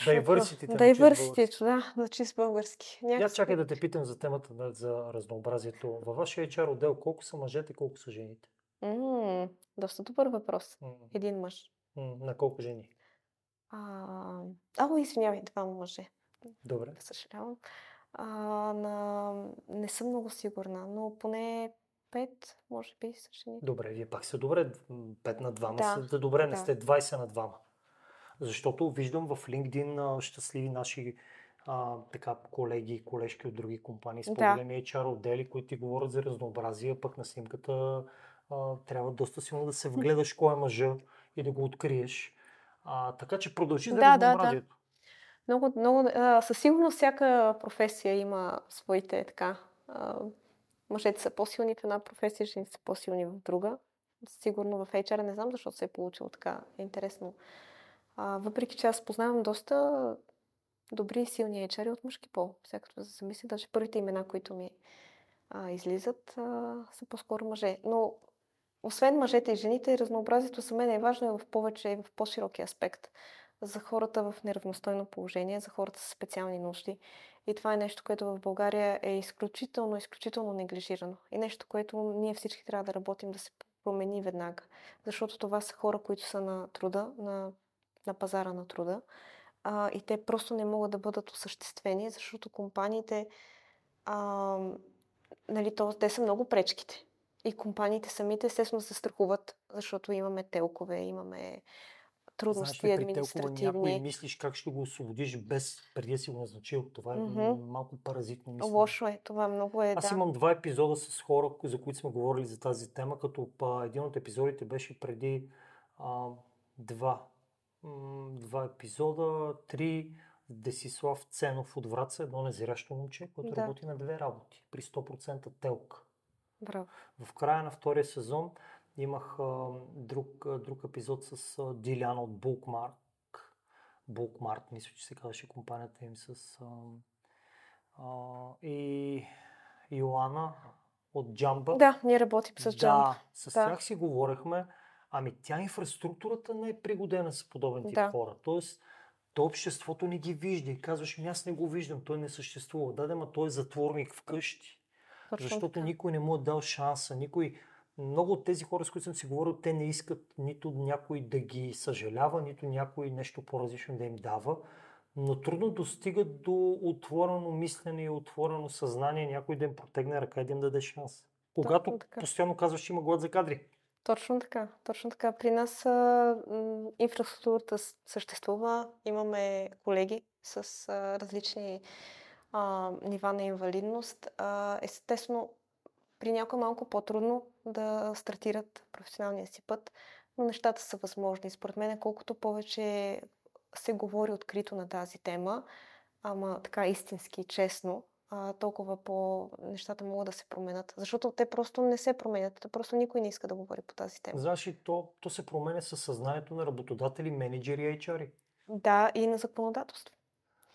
Дайвърситито. 0.05 0.77
Дайвърситито, 0.77 1.65
да, 1.65 1.95
на 1.97 2.09
чист 2.09 2.37
български. 2.37 3.01
Някакъв... 3.03 3.21
Я 3.21 3.35
чакай 3.35 3.57
да 3.57 3.67
те 3.67 3.81
питам 3.81 4.05
за 4.05 4.19
темата 4.19 4.73
за 4.73 5.13
разнообразието. 5.15 6.01
Във 6.07 6.17
вашия 6.17 6.49
HR 6.49 6.69
отдел 6.69 6.95
колко 6.95 7.25
са 7.25 7.37
мъжете, 7.37 7.75
колко 7.75 7.97
са 7.97 8.11
жените? 8.11 8.49
м 8.83 9.49
доста 9.77 10.03
добър 10.03 10.27
въпрос. 10.27 10.79
м 10.81 10.93
Един 11.15 11.41
мъж. 11.41 11.73
м 11.97 12.17
на 12.21 12.37
колко 12.37 12.63
жени? 12.63 12.89
А, 13.71 14.41
Ало, 14.79 14.99
извинявай, 14.99 15.43
два 15.43 15.65
мъже. 15.65 16.11
Добре. 16.65 16.95
Съжалявам. 16.99 17.57
А, 18.13 18.27
на... 18.73 19.33
Не 19.69 19.89
съм 19.89 20.09
много 20.09 20.31
сигурна, 20.31 20.87
но 20.87 21.19
поне 21.19 21.73
Пет, 22.11 22.59
може 22.71 22.93
би, 23.01 23.13
са 23.15 23.29
жени. 23.33 23.59
Добре, 23.63 23.89
вие 23.89 24.07
пак 24.07 24.25
сте 24.25 24.39
добре. 24.39 24.73
5 24.91 25.41
на 25.41 25.53
2 25.53 25.75
да. 25.75 26.07
сте 26.07 26.19
добре, 26.19 26.47
не 26.47 26.51
да. 26.51 26.57
сте 26.57 26.79
20 26.79 27.19
на 27.19 27.29
2. 27.29 27.51
Защото 28.41 28.91
виждам 28.91 29.27
в 29.27 29.47
LinkedIn 29.47 30.21
щастливи 30.21 30.69
наши 30.69 31.17
а, 31.67 31.97
така, 32.13 32.37
колеги 32.51 32.95
и 32.95 33.05
колежки 33.05 33.47
от 33.47 33.55
други 33.55 33.83
компании 33.83 34.25
с 34.25 34.27
по-големи 34.27 34.83
да. 34.83 34.83
HR 34.83 35.05
отдели, 35.05 35.49
които 35.49 35.69
ти 35.69 35.77
говорят 35.77 36.13
за 36.13 36.23
разнообразие, 36.23 37.01
пък 37.01 37.19
на 37.19 37.25
снимката 37.25 38.05
а, 38.51 38.77
трябва 38.87 39.11
доста 39.11 39.41
силно 39.41 39.67
да 39.67 39.73
се 39.73 39.89
вгледаш 39.89 40.33
кой 40.33 40.53
е 40.53 40.57
мъжа 40.57 40.95
и 41.37 41.43
да 41.43 41.53
го 41.53 41.65
откриеш. 41.65 42.35
А, 42.85 43.13
така 43.13 43.39
че 43.39 43.55
продължи 43.55 43.91
да, 43.91 43.97
разнообразието. 43.97 44.67
Да, 44.67 44.75
да. 44.75 44.78
Много, 45.49 45.73
много, 45.77 46.09
със 46.43 46.59
сигурност 46.59 46.97
всяка 46.97 47.55
професия 47.61 48.15
има 48.15 48.61
своите 48.69 49.25
така 49.25 49.57
мъжете 50.91 51.21
са 51.21 51.31
по-силни 51.31 51.75
в 51.75 51.85
една 51.85 51.99
професия, 51.99 52.47
жените 52.47 52.73
са 52.73 52.79
по-силни 52.85 53.27
в 53.27 53.33
друга. 53.33 53.79
Сигурно 54.29 54.85
в 54.85 54.93
HR 54.93 55.23
не 55.23 55.35
знам 55.35 55.51
защо 55.51 55.73
се 55.73 55.85
е 55.85 55.89
получило 55.89 56.29
така. 56.29 56.61
Е 56.79 56.83
интересно. 56.83 57.35
А, 58.17 58.39
въпреки, 58.39 58.77
че 58.77 58.87
аз 58.87 59.05
познавам 59.05 59.43
доста 59.43 60.17
добри 60.93 61.23
и 61.23 61.27
силни 61.27 61.69
HR 61.69 61.93
от 61.93 62.05
мъжки 62.05 62.29
пол. 62.29 62.55
Всякато 62.63 62.95
да 63.01 63.05
се 63.05 63.17
замисли, 63.17 63.49
даже 63.49 63.69
първите 63.73 63.99
имена, 63.99 64.29
които 64.29 64.55
ми 64.55 64.71
а, 65.51 65.71
излизат, 65.71 66.35
а, 66.37 66.75
са 66.93 67.07
по-скоро 67.07 67.45
мъже. 67.45 67.79
Но 67.85 68.15
освен 68.83 69.19
мъжете 69.19 69.53
и 69.53 69.57
жените, 69.57 69.99
разнообразието 69.99 70.61
за 70.61 70.75
мен 70.75 70.91
е 70.91 70.99
важно 70.99 71.35
и 71.35 71.39
в 71.39 71.47
повече 71.47 71.89
и 71.89 71.97
в 71.97 72.13
по-широки 72.17 72.63
аспект. 72.63 73.09
За 73.63 73.81
хората 73.81 74.23
в 74.23 74.45
неравностойно 74.45 75.05
положение, 75.05 75.61
за 75.61 75.71
хората 75.71 76.01
с 76.01 76.09
специални 76.09 76.59
нужди. 76.59 76.99
И 77.47 77.55
това 77.55 77.75
е 77.75 77.77
нещо, 77.77 78.03
което 78.07 78.27
в 78.27 78.41
България 78.41 79.01
е 79.03 79.19
изключително, 79.19 79.97
изключително 79.97 80.53
неглижирано. 80.53 81.17
И 81.33 81.39
нещо, 81.39 81.67
което 81.69 82.03
ние 82.03 82.35
всички 82.35 82.65
трябва 82.65 82.85
да 82.85 82.95
работим 82.95 83.33
да 83.33 83.39
се 83.39 83.51
промени 83.85 84.23
веднага. 84.23 84.63
Защото 85.05 85.39
това 85.39 85.61
са 85.61 85.75
хора, 85.75 85.99
които 85.99 86.29
са 86.29 86.41
на 86.41 86.69
труда, 86.69 87.13
на, 87.19 87.53
на 88.07 88.15
пазара 88.15 88.53
на 88.53 88.67
труда. 88.67 89.01
А, 89.65 89.91
и 89.91 90.03
те 90.03 90.25
просто 90.25 90.55
не 90.55 90.65
могат 90.65 90.91
да 90.91 90.99
бъдат 90.99 91.31
осъществени, 91.31 92.11
защото 92.11 92.51
компаниите, 92.51 93.29
а, 94.05 94.59
нали, 95.49 95.75
то, 95.75 95.93
те 95.93 96.11
са 96.11 96.23
много 96.23 96.49
пречките. 96.49 97.05
И 97.45 97.57
компаниите 97.57 98.09
самите 98.09 98.47
естествено 98.47 98.81
се 98.81 98.95
страхуват, 98.95 99.57
защото 99.75 100.13
имаме 100.13 100.43
телкове, 100.43 100.99
имаме 100.99 101.63
трудности 102.39 102.79
Знаеш 102.81 102.99
ли, 102.99 103.03
административни. 103.03 103.57
При 103.57 103.65
някой 103.65 104.01
мислиш 104.01 104.37
как 104.37 104.55
ще 104.55 104.71
го 104.71 104.81
освободиш 104.83 105.39
без 105.39 105.77
преди 105.95 106.13
да 106.13 106.19
си 106.19 106.31
го 106.31 106.39
назначил. 106.39 106.91
Това 106.91 107.15
е 107.15 107.17
mm-hmm. 107.17 107.65
малко 107.65 107.97
паразитно 107.97 108.53
мислене. 108.53 108.75
Лошо 108.75 109.07
е, 109.07 109.21
това 109.25 109.49
много 109.49 109.83
е, 109.83 109.95
Аз 109.97 110.09
да. 110.09 110.15
имам 110.15 110.33
два 110.33 110.51
епизода 110.51 110.97
с 110.97 111.21
хора, 111.21 111.51
за 111.65 111.81
които 111.81 111.99
сме 111.99 112.11
говорили 112.11 112.47
за 112.47 112.61
тази 112.61 112.95
тема, 112.95 113.19
като 113.19 113.51
па, 113.59 113.83
един 113.87 114.03
от 114.03 114.17
епизодите 114.17 114.65
беше 114.65 115.01
преди 115.01 115.49
а, 115.97 116.29
два. 116.79 117.27
М, 117.83 118.29
два 118.31 118.65
епизода, 118.65 119.55
три. 119.69 120.11
Десислав 120.51 121.27
Ценов 121.31 121.77
от 121.77 121.87
Враца, 121.87 122.23
едно 122.23 122.43
незрящо 122.43 122.95
момче, 122.95 123.31
което 123.35 123.55
Да. 123.55 123.63
работи 123.63 123.87
на 123.87 123.97
две 123.97 124.19
работи, 124.19 124.65
при 124.71 124.83
100% 124.83 125.53
телка. 125.61 126.03
Браво. 126.63 126.87
В 127.25 127.33
края 127.33 127.63
на 127.63 127.71
втория 127.71 128.05
сезон 128.05 128.51
имах 128.99 129.39
а, 129.39 129.69
друг, 129.95 130.47
а, 130.47 130.59
друг 130.59 130.85
епизод 130.85 131.25
с 131.25 131.59
а, 131.59 131.75
Диляна 131.75 132.23
от 132.23 132.31
Bulkmark. 132.31 132.93
Bulkmart, 134.11 134.63
мисля, 134.73 134.93
че 134.97 135.07
се 135.07 135.15
казваше 135.15 135.49
компанията 135.49 136.05
им 136.05 136.17
с... 136.17 136.59
А, 136.61 136.67
а, 137.99 138.51
и 138.63 139.25
Йоана 139.91 140.55
от 141.15 141.35
Джамба. 141.35 141.77
Да, 141.77 142.01
ние 142.05 142.21
работим 142.21 142.55
с 142.59 142.77
Джамп. 142.77 143.05
Да, 143.05 143.23
с 143.35 143.53
Да. 143.53 143.69
тях 143.69 143.83
си 143.83 143.95
говорихме. 143.95 144.67
Ами 145.11 145.35
тя 145.43 145.61
инфраструктурата 145.61 146.55
не 146.55 146.69
е 146.69 146.81
пригодена 146.81 147.31
за 147.31 147.45
подобен 147.49 147.83
тип 147.83 147.95
Да. 147.95 148.11
хора. 148.11 148.35
Тоест, 148.45 148.83
то 149.35 149.45
обществото 149.45 150.07
не 150.07 150.19
ги 150.19 150.35
вижда 150.35 150.71
и 150.71 150.81
казваш, 150.81 151.19
ми 151.19 151.29
аз 151.29 151.47
не 151.47 151.53
го 151.53 151.69
виждам, 151.69 152.05
той 152.05 152.19
не 152.19 152.29
съществува. 152.29 152.93
Да, 152.93 153.07
да, 153.07 153.33
той 153.33 153.47
е 153.47 153.51
затворник 153.51 154.15
вкъщи. 154.15 154.81
Точно 155.31 155.45
Защото 155.49 155.81
никой 155.81 156.13
не 156.13 156.19
му 156.19 156.35
е 156.35 156.39
дал 156.39 156.61
шанса. 156.61 157.17
Никой... 157.17 157.61
Много 157.99 158.33
от 158.33 158.45
тези 158.45 158.65
хора, 158.65 158.85
с 158.85 158.91
които 158.91 159.05
съм 159.05 159.15
си 159.15 159.27
говорил, 159.27 159.57
те 159.57 159.73
не 159.73 159.89
искат 159.89 160.25
нито 160.39 160.71
някой 160.71 161.21
да 161.21 161.39
ги 161.39 161.75
съжалява, 161.75 162.43
нито 162.43 162.67
някой 162.67 163.11
нещо 163.11 163.43
по-различно 163.43 163.97
да 163.97 164.05
им 164.05 164.17
дава. 164.17 164.57
Но 165.17 165.41
трудно 165.41 165.71
достигат 165.71 166.43
до 166.43 166.79
отворено 166.83 167.51
мислене 167.51 168.05
и 168.05 168.09
отворено 168.09 168.69
съзнание, 168.69 169.27
някой 169.27 169.57
да 169.57 169.65
им 169.65 169.77
протегне 169.77 170.21
ръка 170.21 170.41
и 170.41 170.45
да 170.45 170.53
им 170.53 170.61
даде 170.61 170.81
шанс. 170.81 171.25
Когато 171.55 171.99
постоянно 172.21 172.57
казваш, 172.57 172.81
че 172.81 172.93
има 172.93 173.03
глад 173.03 173.21
за 173.21 173.31
кадри. 173.31 173.61
Точно 174.05 174.39
така, 174.39 174.69
точно 174.85 175.11
така. 175.11 175.33
При 175.33 175.51
нас 175.51 175.87
а, 175.87 176.37
м, 176.51 176.91
инфраструктурата 176.99 177.79
съществува. 178.07 178.89
Имаме 179.05 179.71
колеги 179.85 180.23
с 180.43 180.89
а, 180.89 181.21
различни 181.21 181.81
а, 182.53 182.93
нива 183.03 183.33
на 183.33 183.43
инвалидност. 183.43 184.29
А, 184.39 184.79
естествено, 184.83 185.51
при 186.19 186.33
някой 186.33 186.59
малко 186.59 186.85
по-трудно 186.85 187.47
да 187.73 188.13
стартират 188.15 188.87
професионалния 188.93 189.47
си 189.47 189.63
път, 189.67 189.93
но 190.39 190.45
нещата 190.45 190.83
са 190.83 190.97
възможни. 190.97 191.51
Според 191.51 191.77
мен, 191.77 191.99
колкото 191.99 192.35
повече 192.35 193.21
се 193.77 193.93
говори 193.93 194.33
открито 194.33 194.75
на 194.75 194.89
тази 194.89 195.19
тема, 195.19 195.65
ама 196.23 196.61
така 196.63 196.87
истински, 196.87 197.45
честно, 197.45 198.05
а, 198.31 198.53
толкова 198.53 199.05
по 199.05 199.51
нещата 199.63 200.05
могат 200.05 200.27
да 200.27 200.33
се 200.33 200.45
променят. 200.49 200.95
Защото 200.97 201.31
те 201.31 201.51
просто 201.51 201.83
не 201.83 201.97
се 201.97 202.19
променят. 202.19 202.59
Те 202.61 202.69
просто 202.69 202.97
никой 202.97 203.21
не 203.21 203.29
иска 203.29 203.49
да 203.49 203.55
говори 203.55 203.83
по 203.87 203.95
тази 203.95 204.23
тема. 204.23 204.39
Знаеш 204.39 204.67
ли, 204.67 204.77
то, 204.85 205.13
то 205.21 205.31
се 205.31 205.47
променя 205.47 205.81
със 205.81 206.05
съзнанието 206.05 206.55
на 206.55 206.67
работодатели, 206.67 207.31
менеджери 207.31 207.83
и 207.83 207.99
HR. 207.99 208.31
Да, 208.69 209.11
и 209.15 209.27
на 209.27 209.39
законодателство. 209.39 210.18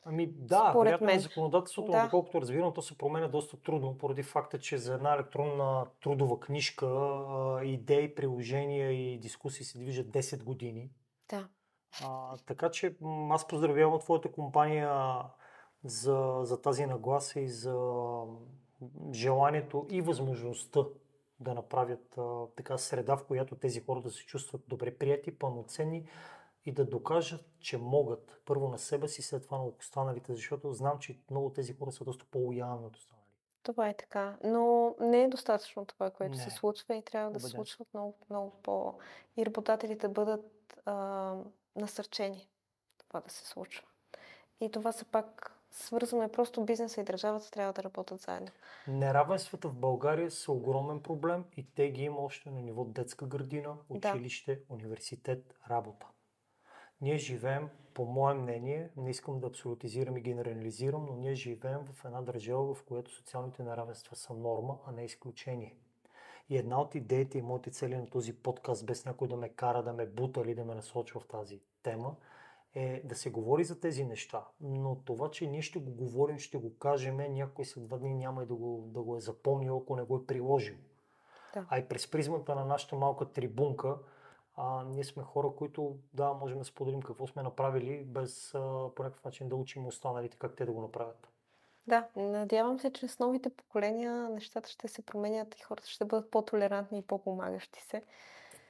Ами 0.05 0.27
да, 0.27 0.69
Според 0.69 0.73
вероятно 0.75 1.07
на 1.07 1.13
мен. 1.13 1.19
законодателството, 1.19 1.91
Да. 1.91 2.03
доколкото 2.03 2.41
разбирам, 2.41 2.73
то 2.73 2.81
се 2.81 2.97
променя 2.97 3.27
доста 3.27 3.57
трудно, 3.61 3.97
поради 3.97 4.23
факта, 4.23 4.59
че 4.59 4.77
за 4.77 4.93
една 4.93 5.13
електронна 5.13 5.85
трудова 6.03 6.39
книжка 6.39 6.87
идеи, 7.63 8.15
приложения 8.15 8.91
и 8.91 9.19
дискусии 9.19 9.65
се 9.65 9.77
движат 9.77 10.07
10 10.07 10.43
години. 10.43 10.89
Да. 11.29 11.47
А, 12.03 12.37
така 12.37 12.71
че 12.71 12.95
аз 13.29 13.47
поздравявам 13.47 13.99
твоята 13.99 14.31
компания 14.31 15.21
за, 15.83 16.39
за 16.43 16.61
тази 16.61 16.85
нагласа 16.85 17.39
и 17.39 17.47
за 17.47 17.75
желанието 19.13 19.87
и 19.89 20.01
възможността 20.01 20.79
да 21.39 21.53
направят 21.53 22.17
а, 22.17 22.45
така 22.55 22.77
среда, 22.77 23.17
в 23.17 23.25
която 23.25 23.55
тези 23.55 23.81
хора 23.81 24.01
да 24.01 24.11
се 24.11 24.25
чувстват 24.25 24.61
добре 24.67 24.97
прияти, 24.97 25.37
пълноценни 25.37 26.05
и 26.65 26.71
да 26.71 26.85
докажат, 26.85 27.45
че 27.59 27.77
могат 27.77 28.41
първо 28.45 28.67
на 28.67 28.79
себе 28.79 29.07
си, 29.07 29.21
след 29.21 29.45
това 29.45 29.57
на 29.57 29.65
останалите, 29.65 30.33
защото 30.33 30.73
знам, 30.73 30.99
че 30.99 31.19
много 31.31 31.49
тези 31.49 31.73
хора 31.73 31.91
са 31.91 32.03
доста 32.03 32.25
по-лоялни 32.31 32.85
от 32.85 32.95
останалите. 32.95 33.23
Това 33.63 33.89
е 33.89 33.93
така. 33.93 34.37
Но 34.43 34.95
не 34.99 35.23
е 35.23 35.27
достатъчно 35.27 35.85
това, 35.85 36.09
което 36.09 36.35
Не. 36.35 36.43
се 36.43 36.49
случва 36.49 36.95
и 36.95 37.01
трябва 37.01 37.31
да 37.31 37.39
се 37.39 37.47
случват 37.47 37.87
много, 37.93 38.15
много 38.29 38.51
по... 38.63 38.93
И 39.37 39.45
работодателите 39.45 40.07
бъдат 40.07 40.77
а, 40.85 41.35
насърчени 41.75 42.49
това 43.13 43.21
да 43.21 43.29
се 43.29 43.47
случва. 43.47 43.85
И 44.61 44.71
това 44.71 44.91
са 44.91 45.05
пак 45.05 45.59
свързано 45.71 46.23
е 46.23 46.31
просто 46.31 46.65
бизнеса 46.65 47.01
и 47.01 47.03
държавата 47.03 47.51
трябва 47.51 47.73
да 47.73 47.83
работят 47.83 48.21
заедно. 48.21 48.51
Неравенствата 48.87 49.67
в 49.69 49.73
България 49.73 50.31
са 50.31 50.51
огромен 50.51 51.03
проблем 51.03 51.45
и 51.57 51.65
те 51.75 51.89
ги 51.89 52.03
има 52.03 52.19
още 52.19 52.51
на 52.51 52.61
ниво 52.61 52.85
детска 52.85 53.25
градина, 53.25 53.75
Да. 53.89 54.09
училище, 54.09 54.59
университет, 54.69 55.55
работа. 55.69 56.07
Ние 57.03 57.17
живеем, 57.17 57.69
по 57.93 58.05
мое 58.05 58.33
мнение, 58.33 58.89
не 58.97 59.09
искам 59.09 59.39
да 59.39 59.47
абсолютизирам 59.47 60.17
и 60.17 60.21
генерализирам, 60.21 61.05
но 61.05 61.15
ние 61.15 61.33
живеем 61.33 61.79
в 61.93 62.05
една 62.05 62.21
държава, 62.21 62.73
в 62.73 62.83
която 62.83 63.11
социалните 63.11 63.63
неравенства 63.63 64.15
са 64.15 64.33
норма, 64.33 64.77
а 64.87 64.91
не 64.91 65.05
изключение. 65.05 65.75
И 66.49 66.57
една 66.57 66.81
от 66.81 66.95
идеите 66.95 67.37
и 67.37 67.41
моите 67.41 67.71
цели 67.71 67.95
на 67.95 68.09
този 68.09 68.33
подкаст, 68.33 68.85
без 68.85 69.05
някой 69.05 69.27
да 69.27 69.35
ме 69.35 69.49
кара, 69.49 69.83
да 69.83 69.93
ме 69.93 70.05
бута 70.05 70.41
или 70.41 70.55
да 70.55 70.65
ме 70.65 70.75
насочва 70.75 71.19
в 71.19 71.27
тази 71.27 71.59
тема, 71.83 72.15
е 72.75 73.01
да 73.05 73.15
се 73.15 73.29
говори 73.29 73.63
за 73.63 73.79
тези 73.79 74.03
неща. 74.03 74.45
Но 74.61 74.95
това, 74.95 75.31
че 75.31 75.47
ние 75.47 75.61
ще 75.61 75.79
го 75.79 75.91
говорим, 75.91 76.39
ще 76.39 76.57
го 76.57 76.77
кажем, 76.77 77.17
някой 77.17 77.65
след 77.65 77.87
два 77.87 77.97
дни 77.97 78.13
няма 78.13 78.43
и 78.43 78.45
да 78.45 78.55
го, 78.55 78.89
да 78.93 79.01
го 79.01 79.17
е 79.17 79.21
запомнил, 79.21 79.77
ако 79.77 79.95
не 79.95 80.03
го 80.03 80.17
е 80.17 80.25
приложил. 80.25 80.75
Да. 81.53 81.65
А 81.69 81.79
и 81.79 81.87
през 81.87 82.11
призмата 82.11 82.55
на 82.55 82.65
нашата 82.65 82.95
малка 82.95 83.31
трибунка, 83.31 83.97
а, 84.55 84.83
ние 84.83 85.03
сме 85.03 85.23
хора, 85.23 85.49
които, 85.57 85.95
да, 86.13 86.33
можем 86.33 86.59
да 86.59 86.65
споделим 86.65 87.01
какво 87.01 87.27
сме 87.27 87.43
направили, 87.43 88.03
без 88.03 88.55
а, 88.55 88.59
по 88.95 89.03
някакъв 89.03 89.25
начин 89.25 89.49
да 89.49 89.55
учим 89.55 89.87
останалите 89.87 90.37
как 90.37 90.55
те 90.55 90.65
да 90.65 90.71
го 90.71 90.81
направят. 90.81 91.27
Да, 91.87 92.07
надявам 92.15 92.79
се, 92.79 92.93
че 92.93 93.07
с 93.07 93.19
новите 93.19 93.49
поколения 93.49 94.29
нещата 94.29 94.69
ще 94.69 94.87
се 94.87 95.05
променят 95.05 95.55
и 95.55 95.61
хората 95.61 95.87
ще 95.87 96.05
бъдат 96.05 96.31
по-толерантни 96.31 96.99
и 96.99 97.01
по-помагащи 97.01 97.81
се. 97.81 98.03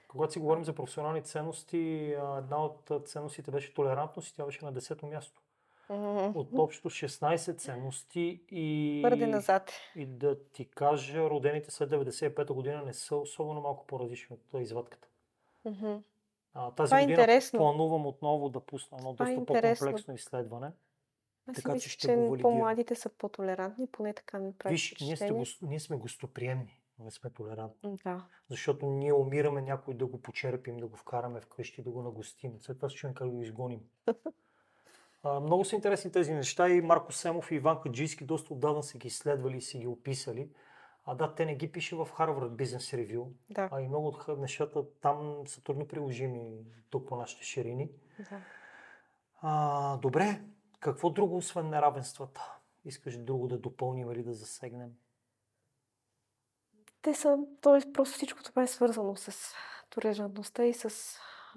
Когато 0.07 0.33
си 0.33 0.39
говорим 0.39 0.63
за 0.63 0.75
професионални 0.75 1.21
ценности, 1.21 2.11
една 2.37 2.65
от 2.65 2.91
ценностите 3.05 3.51
беше 3.51 3.73
толерантност 3.73 4.29
и 4.29 4.35
тя 4.35 4.45
беше 4.45 4.65
на 4.65 4.73
10-то 4.73 5.05
място. 5.05 5.41
От 6.35 6.47
общо 6.57 6.89
16 6.89 7.57
ценности 7.57 8.41
и... 8.51 9.01
Твърде 9.03 9.27
назад. 9.27 9.71
И 9.95 10.05
да 10.05 10.43
ти 10.43 10.65
кажа, 10.65 11.29
родените 11.29 11.71
след 11.71 11.89
95-та 11.89 12.53
година 12.53 12.83
не 12.85 12.93
са 12.93 13.15
особено 13.15 13.61
малко 13.61 13.87
по-различни 13.87 14.35
от 14.35 14.61
извадката. 14.61 15.07
А, 16.53 16.71
тази 16.71 16.89
Това 16.89 16.99
е 16.99 17.03
година 17.03 17.21
интересно. 17.21 17.57
планувам 17.57 18.05
отново 18.05 18.49
да 18.49 18.59
пусна 18.59 18.97
едно 18.97 19.13
Това 19.13 19.25
е 19.25 19.35
доста 19.35 19.39
интересно. 19.39 19.85
по-комплексно 19.85 20.13
изследване. 20.13 20.71
Аз 21.47 21.55
Така 21.55 21.69
че 21.69 21.73
мисля, 21.73 21.89
ще 21.89 22.07
че 22.07 22.15
го 22.15 22.37
по-младите 22.37 22.95
са 22.95 23.09
по-толерантни, 23.09 23.87
поне 23.87 24.13
така 24.13 24.39
ми 24.39 24.53
прави 24.57 24.73
Виж, 24.73 24.95
ние, 25.01 25.15
сте, 25.15 25.43
ние 25.61 25.79
сме 25.79 25.97
гостоприемни, 25.97 26.81
не 26.99 27.11
сме 27.11 27.29
толерантни. 27.29 27.97
Да. 28.03 28.25
Защото 28.49 28.85
ние 28.85 29.13
умираме 29.13 29.61
някой 29.61 29.93
да 29.93 30.05
го 30.05 30.21
почерпим, 30.21 30.77
да 30.77 30.87
го 30.87 30.97
вкараме 30.97 31.41
вкъщи, 31.41 31.83
да 31.83 31.91
го 31.91 32.01
нагостим. 32.01 32.59
След 32.59 32.77
това 32.77 32.89
ще 32.89 32.97
чуем 32.97 33.13
как 33.13 33.29
го 33.29 33.41
изгоним. 33.41 33.81
А, 35.25 35.39
много 35.39 35.65
са 35.65 35.75
интересни 35.75 36.11
тези 36.11 36.33
неща 36.33 36.69
и 36.69 36.81
Марко 36.81 37.11
Семов 37.13 37.51
и 37.51 37.55
Иван 37.55 37.81
Каджийски 37.81 38.25
доста 38.25 38.53
отдавна 38.53 38.83
са 38.83 38.97
ги 38.97 39.07
изследвали 39.07 39.57
и 39.57 39.61
са 39.61 39.77
ги 39.77 39.87
описали. 39.87 40.49
А 41.05 41.15
да, 41.15 41.35
те 41.35 41.45
не 41.45 41.55
ги 41.55 41.71
пише 41.71 41.95
в 41.95 42.05
Harvard 42.05 42.49
Business 42.63 42.97
Review, 42.97 43.27
Да. 43.49 43.69
а 43.71 43.81
и 43.81 43.87
много 43.87 44.07
от 44.07 44.39
нещата 44.39 44.85
там 45.01 45.43
са 45.47 45.63
трудно 45.63 45.87
приложими 45.87 46.65
тук 46.89 47.07
по 47.07 47.15
нашите 47.15 47.43
ширини. 47.45 47.89
да. 48.29 48.41
А, 49.41 49.97
добре, 49.97 50.41
какво 50.79 51.09
друго 51.09 51.37
освен 51.37 51.69
неравенствата? 51.69 52.53
Искаш 52.85 53.17
друго 53.17 53.47
да 53.47 53.57
допълним 53.57 54.11
или 54.11 54.23
да 54.23 54.33
засегнем? 54.33 54.89
Те 57.01 57.13
са, 57.13 57.37
т.е. 57.61 57.93
просто 57.93 58.15
всичко 58.15 58.43
това 58.43 58.63
е 58.63 58.67
свързано 58.67 59.15
с 59.15 59.53
толерантността 59.89 60.65
и 60.65 60.73
с 60.73 60.89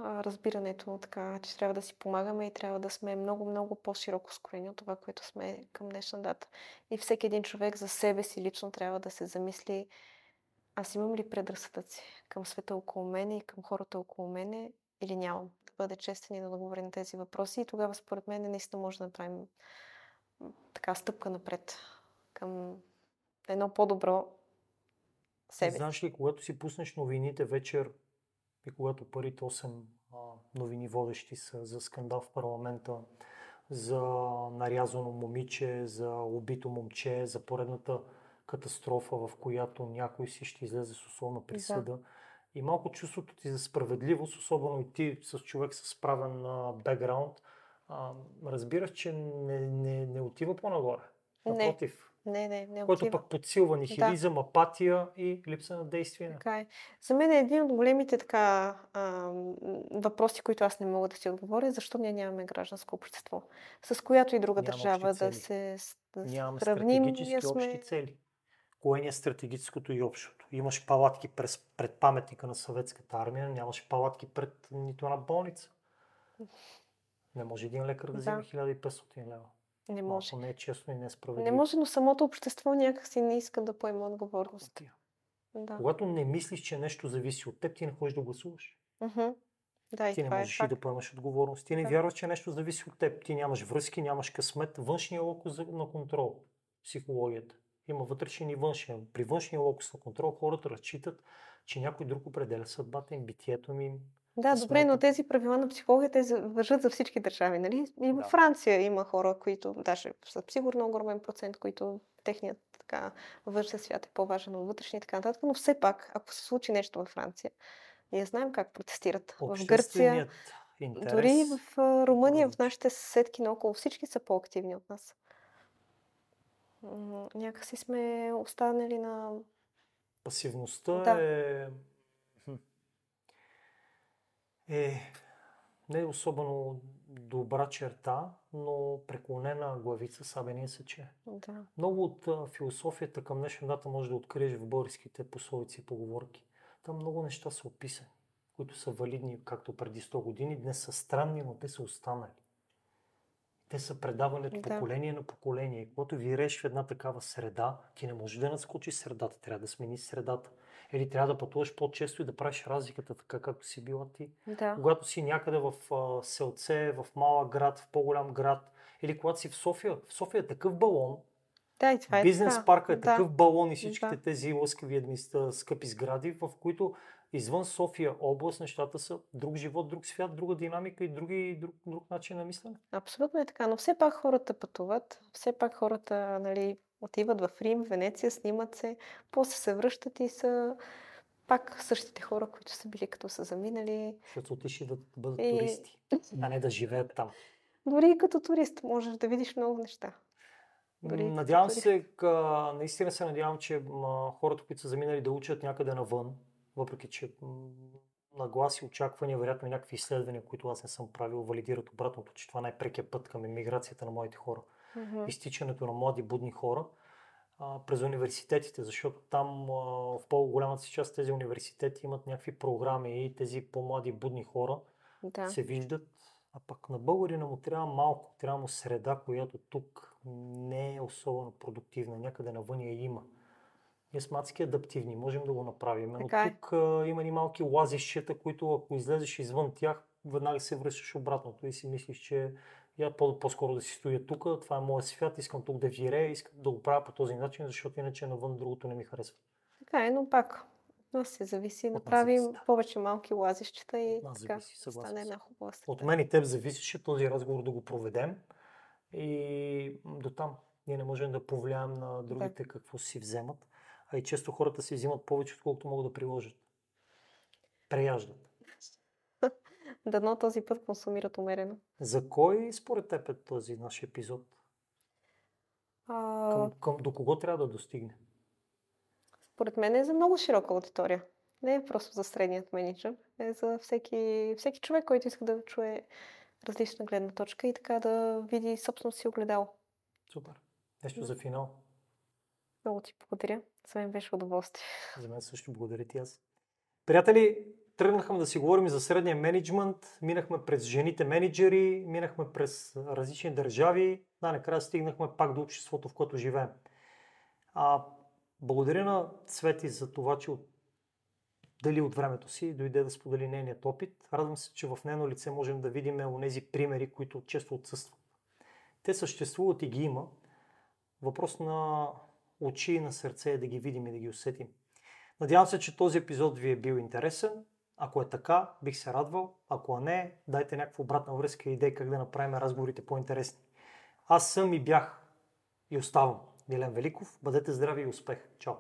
разбирането, 0.01 0.98
така, 1.02 1.39
че 1.43 1.56
трябва 1.56 1.74
да 1.74 1.82
си 1.82 1.94
помагаме 1.94 2.47
и 2.47 2.52
трябва 2.52 2.81
да 2.81 2.90
сме 2.90 3.16
много, 3.16 3.51
много 3.51 3.74
по-широко 3.74 4.35
скроени 4.35 4.70
от 4.70 4.77
това, 4.77 4.97
което 4.97 5.27
сме 5.27 5.64
към 5.73 5.89
днешна 5.89 6.23
дата. 6.23 6.48
И 6.90 6.98
всеки 6.98 7.27
един 7.27 7.43
човек 7.43 7.77
за 7.77 7.89
себе 7.89 8.23
си 8.23 8.43
лично 8.43 8.70
трябва 8.70 9.01
да 9.01 9.10
се 9.10 9.27
замисли 9.27 9.89
аз 10.77 10.94
имам 10.94 11.14
ли 11.14 11.31
предразсъдъци 11.31 12.02
към 12.28 12.47
света 12.47 12.77
около 12.77 13.05
мене 13.05 13.36
и 13.36 13.40
към 13.40 13.62
хората 13.62 13.98
около 13.98 14.28
мене 14.28 14.73
или 15.01 15.16
нямам. 15.16 15.51
Да 15.66 15.73
бъде 15.78 15.97
честен 15.97 16.36
и 16.36 16.40
да 16.40 16.48
отговори 16.48 16.82
на 16.82 16.90
тези 16.90 17.16
въпроси. 17.16 17.60
И 17.60 17.66
тогава, 17.66 17.94
според 17.94 18.27
мен, 18.27 18.51
наистина 18.51 18.82
може 18.82 18.98
да 18.98 19.05
направим 19.05 19.47
така 20.74 20.94
стъпка 20.94 21.31
напред 21.31 21.78
към 22.35 22.77
едно 23.48 23.74
по-добро 23.74 24.28
себе. 25.51 25.77
Знаеш 25.77 26.02
ли, 26.02 26.12
когато 26.12 26.43
си 26.43 26.59
пуснеш 26.59 26.97
новините 26.97 27.44
вечер 27.44 27.90
и 28.66 28.70
когато 28.70 29.10
първите 29.10 29.44
8 29.44 29.70
а, 30.12 30.16
новини 30.55 30.88
водещи 30.88 31.36
са 31.36 31.64
за 31.64 31.80
скандал 31.80 32.20
в 32.20 32.30
парламента, 32.30 32.98
за 33.70 34.01
нарязано 34.52 35.10
момиче, 35.10 35.86
за 35.86 36.10
убито 36.10 36.68
момче, 36.68 37.26
за 37.26 37.47
поредната 37.47 38.01
катастрофа, 38.47 39.16
в 39.16 39.30
която 39.40 39.86
някой 39.86 40.28
си 40.28 40.44
ще 40.44 40.64
излезе 40.64 40.94
с 40.94 41.06
условна 41.06 41.47
присъда. 41.47 41.93
Да. 41.93 41.98
И 42.55 42.62
малко 42.62 42.90
чувството 42.90 43.34
ти 43.36 43.48
за 43.48 43.59
справедливост, 43.59 44.36
особено 44.36 44.80
и 44.80 44.93
ти 44.93 45.18
с 45.22 45.38
човек 45.38 45.74
с 45.74 46.01
правен 46.01 46.43
бекграунд, 46.84 47.34
разбираш, 48.47 48.93
че 48.93 49.12
не, 49.12 49.60
не, 49.60 50.06
не 50.06 50.20
отива 50.20 50.56
по-нагоре. 50.56 51.02
Напротив. 51.47 52.10
Не, 52.27 52.48
не, 52.48 52.66
не 52.66 52.86
Което 52.86 53.11
пък 53.11 53.24
подсилва 53.24 53.77
нихилизъм, 53.77 54.35
да. 54.35 54.40
апатия 54.40 55.09
и 55.16 55.43
липса 55.48 55.77
на 55.77 55.85
действие. 55.85 56.31
Така 56.31 56.59
е. 56.59 56.66
За 57.03 57.15
мен 57.15 57.31
е 57.31 57.39
един 57.39 57.62
от 57.62 57.73
големите 57.73 58.19
така, 58.19 58.77
а, 58.93 59.31
въпроси, 59.90 60.43
които 60.43 60.65
аз 60.65 60.81
не 60.81 60.86
мога 60.86 61.09
да 61.09 61.16
си 61.16 61.31
отговоря, 61.31 61.73
защо 61.73 61.98
ние 61.98 62.12
нямаме 62.12 62.44
гражданско 62.44 62.94
общество, 62.94 63.43
с 63.82 64.05
която 64.05 64.36
и 64.36 64.39
друга 64.39 64.62
Няма 64.62 64.73
държава 64.73 65.15
да 65.15 65.32
се 65.32 65.77
да 66.12 66.24
Нямаме 66.24 66.61
сравним. 66.61 67.05
стратегически 67.05 67.47
сме... 67.47 67.51
общи 67.51 67.82
цели. 67.82 68.16
Кое 68.81 69.01
ни 69.01 69.07
е 69.07 69.12
стратегическото 69.12 69.93
и 69.93 70.03
общото? 70.03 70.47
Имаш 70.53 70.86
палатки 70.86 71.28
през, 71.28 71.59
пред 71.77 71.93
паметника 71.93 72.47
на 72.47 72.55
съветската 72.55 73.16
армия, 73.16 73.48
нямаш 73.48 73.89
палатки 73.89 74.27
пред 74.27 74.69
нито 74.70 75.07
една 75.07 75.16
болница. 75.16 75.70
Не 77.35 77.44
може 77.44 77.66
един 77.66 77.86
лекар 77.86 78.11
да 78.11 78.19
взима 78.19 78.36
да. 78.36 78.43
1500 78.43 79.27
лева. 79.27 79.44
Не 79.88 80.02
може. 80.02 80.36
Малко 80.36 80.46
не 80.46 80.50
е 80.50 80.54
честно 80.54 80.92
и 80.92 80.96
не 80.96 81.06
е 81.06 81.10
справедливо. 81.10 81.44
Не 81.44 81.56
може, 81.56 81.76
но 81.76 81.86
самото 81.86 82.24
общество 82.24 82.74
някакси 82.74 83.20
не 83.20 83.36
иска 83.36 83.64
да 83.64 83.78
поема 83.78 84.06
отговорност. 84.06 84.82
Да. 85.54 85.76
Когато 85.76 86.06
не 86.06 86.24
мислиш, 86.24 86.60
че 86.60 86.78
нещо 86.78 87.08
зависи 87.08 87.48
от 87.48 87.60
теб, 87.60 87.76
ти 87.76 87.86
не 87.86 87.92
ходиш 87.92 88.14
да 88.14 88.20
гласуваш. 88.20 88.78
Uh-huh. 89.02 89.34
Да, 89.92 90.14
ти 90.14 90.22
не 90.22 90.26
е 90.26 90.30
можеш 90.30 90.60
е 90.60 90.64
и 90.64 90.68
да 90.68 90.80
поемаш 90.80 91.12
отговорност. 91.14 91.66
Ти 91.66 91.76
не 91.76 91.82
да. 91.82 91.88
вярваш, 91.88 92.14
че 92.14 92.26
нещо 92.26 92.50
зависи 92.50 92.84
от 92.88 92.98
теб. 92.98 93.24
Ти 93.24 93.34
нямаш 93.34 93.62
връзки, 93.62 94.02
нямаш 94.02 94.30
късмет. 94.30 94.76
Външния 94.78 95.22
локус 95.22 95.58
на 95.58 95.90
контрол. 95.90 96.42
Психологията. 96.84 97.56
Има 97.88 98.04
вътрешен 98.04 98.50
и 98.50 98.54
външен. 98.54 99.06
При 99.12 99.24
външния 99.24 99.60
локус 99.60 99.94
на 99.94 100.00
контрол 100.00 100.30
хората 100.30 100.70
разчитат, 100.70 101.22
че 101.66 101.80
някой 101.80 102.06
друг 102.06 102.26
определя 102.26 102.66
съдбата 102.66 103.14
им, 103.14 103.26
битието 103.26 103.80
им, 103.80 103.98
да, 104.36 104.54
добре, 104.54 104.84
но 104.84 104.98
тези 104.98 105.28
правила 105.28 105.58
на 105.58 105.68
психологията 105.68 106.40
въжат 106.40 106.82
за 106.82 106.90
всички 106.90 107.20
държави, 107.20 107.58
нали? 107.58 107.86
И 108.00 108.12
в 108.12 108.16
да. 108.16 108.22
Франция 108.22 108.82
има 108.82 109.04
хора, 109.04 109.36
които, 109.40 109.74
даже 109.74 110.12
са 110.24 110.42
сигурно 110.50 110.86
огромен 110.86 111.20
процент, 111.20 111.56
които 111.56 112.00
техният 112.24 112.58
така, 112.78 113.12
външен 113.46 113.78
свят 113.78 114.06
е 114.06 114.10
по-важен 114.14 114.54
от 114.54 114.66
вътрешния 114.66 114.98
и 114.98 115.00
така 115.00 115.16
нататък, 115.16 115.42
но 115.42 115.54
все 115.54 115.80
пак, 115.80 116.10
ако 116.14 116.34
се 116.34 116.44
случи 116.44 116.72
нещо 116.72 116.98
във 116.98 117.08
Франция, 117.08 117.50
ние 118.12 118.26
знаем 118.26 118.52
как 118.52 118.72
протестират. 118.72 119.36
В 119.40 119.66
Гърция, 119.66 120.28
интерес... 120.80 121.12
дори 121.12 121.44
в 121.44 121.78
Румъния, 122.06 122.50
в 122.50 122.58
нашите 122.58 122.90
съседки 122.90 123.42
наоколо, 123.42 123.74
всички 123.74 124.06
са 124.06 124.20
по-активни 124.20 124.76
от 124.76 124.90
нас. 124.90 125.14
Някакси 127.34 127.76
сме 127.76 128.32
останали 128.34 128.98
на... 128.98 129.30
Пасивността 130.24 130.92
да. 130.92 131.22
е 131.22 131.66
е 134.68 135.01
не 135.88 136.01
е 136.01 136.05
особено 136.05 136.80
добра 137.09 137.68
черта, 137.68 138.34
но 138.52 139.01
преклонена 139.06 139.78
главица 139.78 140.24
сабения 140.24 140.68
сече. 140.68 141.09
Да. 141.26 141.64
Много 141.78 142.05
от 142.05 142.51
философията 142.51 143.24
към 143.24 143.38
днешна 143.38 143.68
дата 143.68 143.88
може 143.88 144.09
да 144.09 144.16
откриеш 144.16 144.59
в 144.59 144.66
българските 144.66 145.30
пословици 145.30 145.80
и 145.80 145.84
поговорки. 145.84 146.44
Там 146.82 146.97
много 146.97 147.22
неща 147.22 147.51
са 147.51 147.68
описани, 147.68 148.10
които 148.56 148.78
са 148.78 148.90
валидни 148.90 149.44
както 149.44 149.76
преди 149.76 150.01
100 150.01 150.22
години, 150.22 150.56
днес 150.56 150.78
са 150.78 150.93
странни, 150.93 151.43
но 151.43 151.55
те 151.55 151.68
са 151.68 151.82
останали. 151.82 152.30
Те 153.68 153.78
са 153.78 154.01
предавани 154.01 154.47
от 154.47 154.52
да. 154.52 154.62
поколение 154.62 155.12
на 155.12 155.22
поколение. 155.22 155.88
Когато 155.94 156.16
виреш 156.16 156.60
в 156.60 156.64
една 156.64 156.86
такава 156.86 157.22
среда, 157.22 157.80
ти 157.94 158.06
не 158.06 158.12
можеш 158.12 158.38
да 158.38 158.51
наскочиш 158.51 158.94
средата, 158.94 159.40
трябва 159.40 159.59
да 159.59 159.68
смени 159.68 159.98
средата. 159.98 160.51
Или 160.92 161.10
трябва 161.10 161.32
да 161.32 161.38
пътуваш 161.38 161.74
по-често 161.74 162.22
и 162.22 162.24
да 162.24 162.36
правиш 162.36 162.66
разликата 162.66 163.14
така, 163.14 163.40
както 163.40 163.66
си 163.66 163.84
била 163.84 164.06
ти. 164.12 164.30
Да. 164.46 164.74
Когато 164.74 165.08
си 165.08 165.22
някъде 165.22 165.58
в 165.58 165.94
а, 165.94 166.22
селце, 166.22 166.92
в 166.92 167.06
малък 167.16 167.52
град, 167.52 167.78
в 167.78 167.88
по-голям 167.92 168.34
град, 168.34 168.72
или 169.02 169.18
когато 169.18 169.40
си 169.40 169.48
в 169.48 169.56
София. 169.56 169.96
В 170.08 170.12
София 170.12 170.40
е 170.40 170.46
такъв 170.46 170.74
балон. 170.74 171.16
Да, 171.80 171.92
и 171.92 171.98
това 171.98 172.18
е 172.18 172.22
Бизнес 172.22 172.54
така. 172.54 172.64
парка 172.64 172.92
е 172.92 172.96
да. 172.96 173.02
такъв 173.02 173.30
балон 173.30 173.72
и 173.72 173.76
всичките 173.76 174.16
да. 174.16 174.22
тези 174.22 174.52
лъскави 174.52 174.96
администра, 174.96 175.52
скъпи 175.52 175.86
сгради, 175.86 176.32
в 176.32 176.50
които 176.60 176.94
извън 177.32 177.64
София 177.64 178.14
област 178.20 178.60
нещата 178.60 178.98
са 178.98 179.18
друг 179.34 179.56
живот, 179.56 179.88
друг 179.88 180.06
свят, 180.06 180.36
друга 180.36 180.54
динамика 180.54 181.04
и 181.04 181.08
други, 181.08 181.58
друг, 181.60 181.74
друг 181.86 182.10
начин 182.10 182.36
на 182.36 182.44
мислене. 182.44 182.76
Абсолютно 182.92 183.40
е 183.40 183.46
така, 183.46 183.66
но 183.66 183.76
все 183.76 183.98
пак 183.98 184.14
хората 184.14 184.54
пътуват, 184.54 185.20
все 185.32 185.58
пак 185.58 185.74
хората 185.74 186.38
нали, 186.38 186.78
отиват 187.01 187.40
в 187.40 187.51
Рим, 187.62 187.82
Венеция, 187.82 188.31
снимат 188.31 188.74
се, 188.74 188.97
после 189.31 189.52
се 189.52 189.74
връщат 189.74 190.20
и 190.20 190.28
са 190.28 190.77
пак 191.47 191.82
същите 191.82 192.23
хора, 192.23 192.51
които 192.51 192.73
са 192.73 192.89
били 192.89 193.06
като 193.06 193.28
са 193.28 193.44
заминали. 193.44 194.16
Защото 194.23 194.52
отишли 194.52 194.86
да 194.86 194.97
бъдат 195.16 195.40
и... 195.40 195.51
туристи, 195.51 195.98
а 196.43 196.48
не 196.48 196.60
да 196.60 196.70
живеят 196.70 197.12
там. 197.16 197.31
Дори 197.86 198.10
и 198.10 198.18
като 198.18 198.40
турист 198.40 198.82
можеш 198.82 199.16
да 199.16 199.28
видиш 199.28 199.56
много 199.56 199.78
неща. 199.78 200.12
Дори 201.02 201.31
надявам 201.31 201.70
се, 201.70 202.06
къ... 202.16 202.31
наистина 202.77 203.10
се 203.10 203.24
надявам, 203.24 203.59
че 203.59 203.82
хората, 204.40 204.64
които 204.66 204.82
са 204.82 204.89
заминали 204.89 205.20
да 205.20 205.31
учат 205.31 205.62
някъде 205.62 205.94
навън, 205.94 206.35
въпреки 206.77 207.09
че 207.10 207.32
нагласи, 208.39 208.85
очаквания, 208.85 209.39
вероятно 209.39 209.68
и 209.68 209.70
някакви 209.70 209.94
изследвания, 209.94 210.44
които 210.44 210.68
аз 210.68 210.82
не 210.82 210.89
съм 210.89 211.12
правил, 211.12 211.43
валидират 211.43 211.90
обратното, 211.90 212.32
че 212.35 212.48
това 212.48 212.60
най-прекия 212.60 213.10
път 213.10 213.28
към 213.28 213.44
емиграцията 213.44 214.05
на 214.05 214.10
моите 214.10 214.36
хора 214.36 214.62
mm-hmm. 214.97 215.28
изтичането 215.28 215.86
на 215.86 215.93
млади 215.93 216.23
будни 216.23 216.51
хора 216.51 216.85
а, 217.59 217.78
през 217.86 218.02
университетите, 218.02 218.82
защото 218.82 219.20
там 219.31 219.70
а, 219.70 219.74
в 220.18 220.20
по-голямата 220.28 220.82
си 220.82 220.93
част 220.93 221.14
тези 221.14 221.32
университети 221.32 222.06
имат 222.06 222.27
някакви 222.27 222.52
програми 222.52 223.24
и 223.24 223.35
тези 223.35 223.60
по-млади 223.60 224.12
будни 224.12 224.44
хора 224.44 224.81
да. 225.23 225.48
се 225.48 225.62
виждат. 225.62 226.09
А 226.52 226.60
пък 226.66 226.89
на 226.89 226.98
българина 226.98 227.47
му 227.47 227.56
трябва 227.56 227.86
малко, 227.86 228.35
трябва 228.39 228.60
му 228.60 228.68
среда, 228.68 229.20
която 229.24 229.59
тук 229.59 230.16
не 230.24 230.97
е 230.97 231.01
особено 231.01 231.51
продуктивна. 231.51 232.18
Някъде 232.18 232.52
навън 232.52 232.81
я 232.81 233.02
има. 233.02 233.23
Ние 234.12 234.20
сме 234.20 234.39
адски 234.39 234.62
адаптивни, 234.62 235.16
можем 235.16 235.44
да 235.44 235.52
го 235.52 235.64
направим. 235.64 236.12
Но 236.12 236.18
така 236.18 236.43
е. 236.43 236.51
тук 236.51 236.73
а, 236.73 237.05
има 237.06 237.24
ни 237.24 237.31
малки 237.31 237.62
лазищета, 237.62 238.39
които 238.39 238.74
ако 238.74 238.94
излезеш 238.94 239.39
извън 239.39 239.73
тях, 239.74 240.06
веднага 240.24 240.60
се 240.60 240.77
връщаш 240.77 241.14
обратното 241.14 241.66
и 241.66 241.73
си 241.73 241.89
мислиш, 241.89 242.18
че 242.18 242.55
я 242.98 243.16
по-скоро 243.16 243.74
да 243.74 243.81
си 243.81 243.94
стоя 243.94 244.27
тук, 244.27 244.43
това 244.62 244.77
е 244.77 244.81
моят 244.81 245.05
свят, 245.05 245.39
искам 245.39 245.62
тук 245.62 245.78
да 245.78 245.89
вирея, 245.89 246.31
искам 246.31 246.52
да 246.62 246.70
го 246.70 246.82
правя 246.82 247.05
по 247.05 247.12
този 247.12 247.35
начин, 247.35 247.66
защото 247.66 248.01
иначе 248.01 248.27
навън 248.27 248.56
другото 248.56 248.89
не 248.89 248.94
ми 248.94 249.05
харесва. 249.05 249.36
Така 249.78 250.06
е, 250.06 250.10
но 250.10 250.31
пак 250.31 250.66
нас 251.16 251.28
се 251.28 251.44
зависи 251.44 251.90
да 251.90 252.05
правим 252.05 252.43
зависи, 252.43 252.52
да. 252.52 252.62
повече 252.66 252.98
малки 252.98 253.35
лазищета 253.35 253.98
и 253.98 254.20
така 254.23 254.60
зависи, 254.60 254.90
стане 254.90 255.20
една 255.20 255.39
хубава 255.39 255.73
От 255.86 256.02
мен 256.02 256.20
и 256.20 256.28
теб 256.28 256.44
зависеше 256.44 257.05
този 257.05 257.31
разговор 257.31 257.62
да 257.62 257.70
го 257.70 257.85
проведем 257.85 258.36
и 259.12 260.01
до 260.05 260.31
там. 260.31 260.56
Ние 260.86 260.97
не 260.97 261.05
можем 261.05 261.32
да 261.32 261.47
повлияем 261.47 261.98
на 261.98 262.23
другите 262.23 262.62
да. 262.62 262.68
какво 262.68 262.98
си 262.98 263.18
вземат, 263.18 263.66
а 264.09 264.18
и 264.18 264.23
често 264.23 264.52
хората 264.52 264.82
си 264.82 264.94
взимат 264.94 265.27
повече, 265.27 265.55
отколкото 265.55 265.89
могат 265.89 266.06
да 266.06 266.12
приложат. 266.12 266.55
Преяждат. 267.89 268.45
Дано 270.06 270.36
този 270.36 270.60
път 270.60 270.84
консумират 270.84 271.38
умерено. 271.38 271.76
За 272.00 272.28
кой 272.28 272.72
според 272.72 273.08
теб 273.08 273.28
е 273.28 273.34
този 273.34 273.76
наш 273.76 274.02
епизод? 274.02 274.46
А... 276.06 276.50
Към, 276.52 276.72
към, 276.80 276.96
до 276.96 277.12
кого 277.12 277.38
трябва 277.38 277.66
да 277.66 277.72
достигне? 277.72 278.16
Според 279.54 279.76
мен 279.76 279.96
е 279.96 280.04
за 280.04 280.14
много 280.14 280.36
широка 280.36 280.74
аудитория. 280.74 281.24
Не 281.62 281.74
е 281.74 281.84
просто 281.84 282.14
за 282.14 282.24
средният 282.24 282.72
менеджер. 282.72 283.14
Е 283.38 283.52
за 283.52 283.78
всеки, 283.78 284.54
всеки 284.58 284.80
човек, 284.80 285.04
който 285.04 285.28
иска 285.28 285.44
да 285.44 285.62
чуе 285.64 286.06
различна 286.68 287.04
гледна 287.04 287.30
точка 287.30 287.66
и 287.66 287.74
така 287.74 288.00
да 288.00 288.40
види 288.40 288.76
собствено 288.76 289.12
си 289.12 289.28
огледало. 289.28 289.68
Супер. 290.32 290.54
Нещо 291.04 291.24
за 291.24 291.36
финал. 291.36 291.70
Много 292.84 293.00
ти 293.00 293.14
благодаря 293.18 293.62
За 293.92 293.98
мен 293.98 294.12
беше 294.12 294.34
удоволствие. 294.34 294.84
За 295.20 295.28
мен 295.28 295.40
също 295.42 295.72
благодаря 295.72 296.04
ти 296.04 296.18
аз. 296.18 296.40
Приятели, 297.06 297.66
тръгнахме 297.97 298.39
да 298.39 298.47
си 298.47 298.59
говорим 298.59 298.89
за 298.89 299.01
средния 299.01 299.36
менеджмент, 299.36 300.18
минахме 300.23 300.59
през 300.66 300.82
жените 300.82 301.24
менеджери, 301.24 302.05
минахме 302.06 302.44
през 302.52 302.97
различни 302.97 303.55
държави, 303.55 304.24
най-накрая 304.43 304.81
стигнахме 304.81 305.28
пак 305.36 305.55
до 305.55 305.60
обществото, 305.60 306.09
в 306.09 306.14
което 306.14 306.36
живеем. 306.36 306.68
А, 307.74 308.05
благодаря 308.60 309.05
на 309.05 309.28
Цвети 309.47 309.89
за 309.89 310.12
това, 310.12 310.39
че 310.39 310.51
от... 310.51 310.68
дали 311.82 312.01
от 312.01 312.14
времето 312.14 312.48
си 312.48 312.73
дойде 312.73 313.05
да 313.05 313.10
сподели 313.10 313.48
нейният 313.48 313.85
опит. 313.85 314.28
Радвам 314.32 314.56
се, 314.56 314.74
че 314.74 314.86
в 314.86 314.98
нейно 315.05 315.28
лице 315.28 315.51
можем 315.51 315.81
да 315.81 315.90
видим 315.90 316.20
онези 316.20 316.60
примери, 316.60 317.10
които 317.10 317.43
често 317.47 317.74
отсъстват. 317.74 318.18
Те 319.02 319.14
съществуват 319.14 319.82
и 319.82 319.89
ги 319.89 320.02
има. 320.02 320.28
Въпрос 321.23 321.59
на 321.59 322.09
очи 322.60 322.93
и 322.93 323.01
на 323.01 323.12
сърце 323.12 323.52
е 323.52 323.59
да 323.59 323.66
ги 323.66 323.78
видим 323.78 324.06
и 324.06 324.12
да 324.12 324.18
ги 324.18 324.28
усетим. 324.28 324.68
Надявам 325.40 325.66
се, 325.66 325.78
че 325.78 325.97
този 325.97 326.18
епизод 326.18 326.59
ви 326.59 326.70
е 326.70 326.77
бил 326.77 326.94
интересен. 326.94 327.64
Ако 327.97 328.23
е 328.23 328.28
така, 328.28 328.70
бих 328.82 328.97
се 328.97 329.12
радвал. 329.12 329.55
Ако 329.68 330.01
не, 330.01 330.35
дайте 330.48 330.77
някаква 330.77 331.02
обратна 331.02 331.35
връзка 331.35 331.70
и 331.70 331.73
идея 331.73 331.94
как 331.94 332.10
да 332.10 332.18
направим 332.18 332.55
разговорите 332.55 333.06
по-интересни. 333.06 333.59
Аз 334.28 334.51
съм 334.52 334.74
и 334.74 334.81
бях 334.81 335.20
и 335.90 335.98
оставам 335.98 336.40
Милен 336.68 336.93
Великов. 336.93 337.39
Бъдете 337.43 337.73
здрави 337.73 338.02
и 338.02 338.06
успех. 338.06 338.39
Чао! 338.59 338.74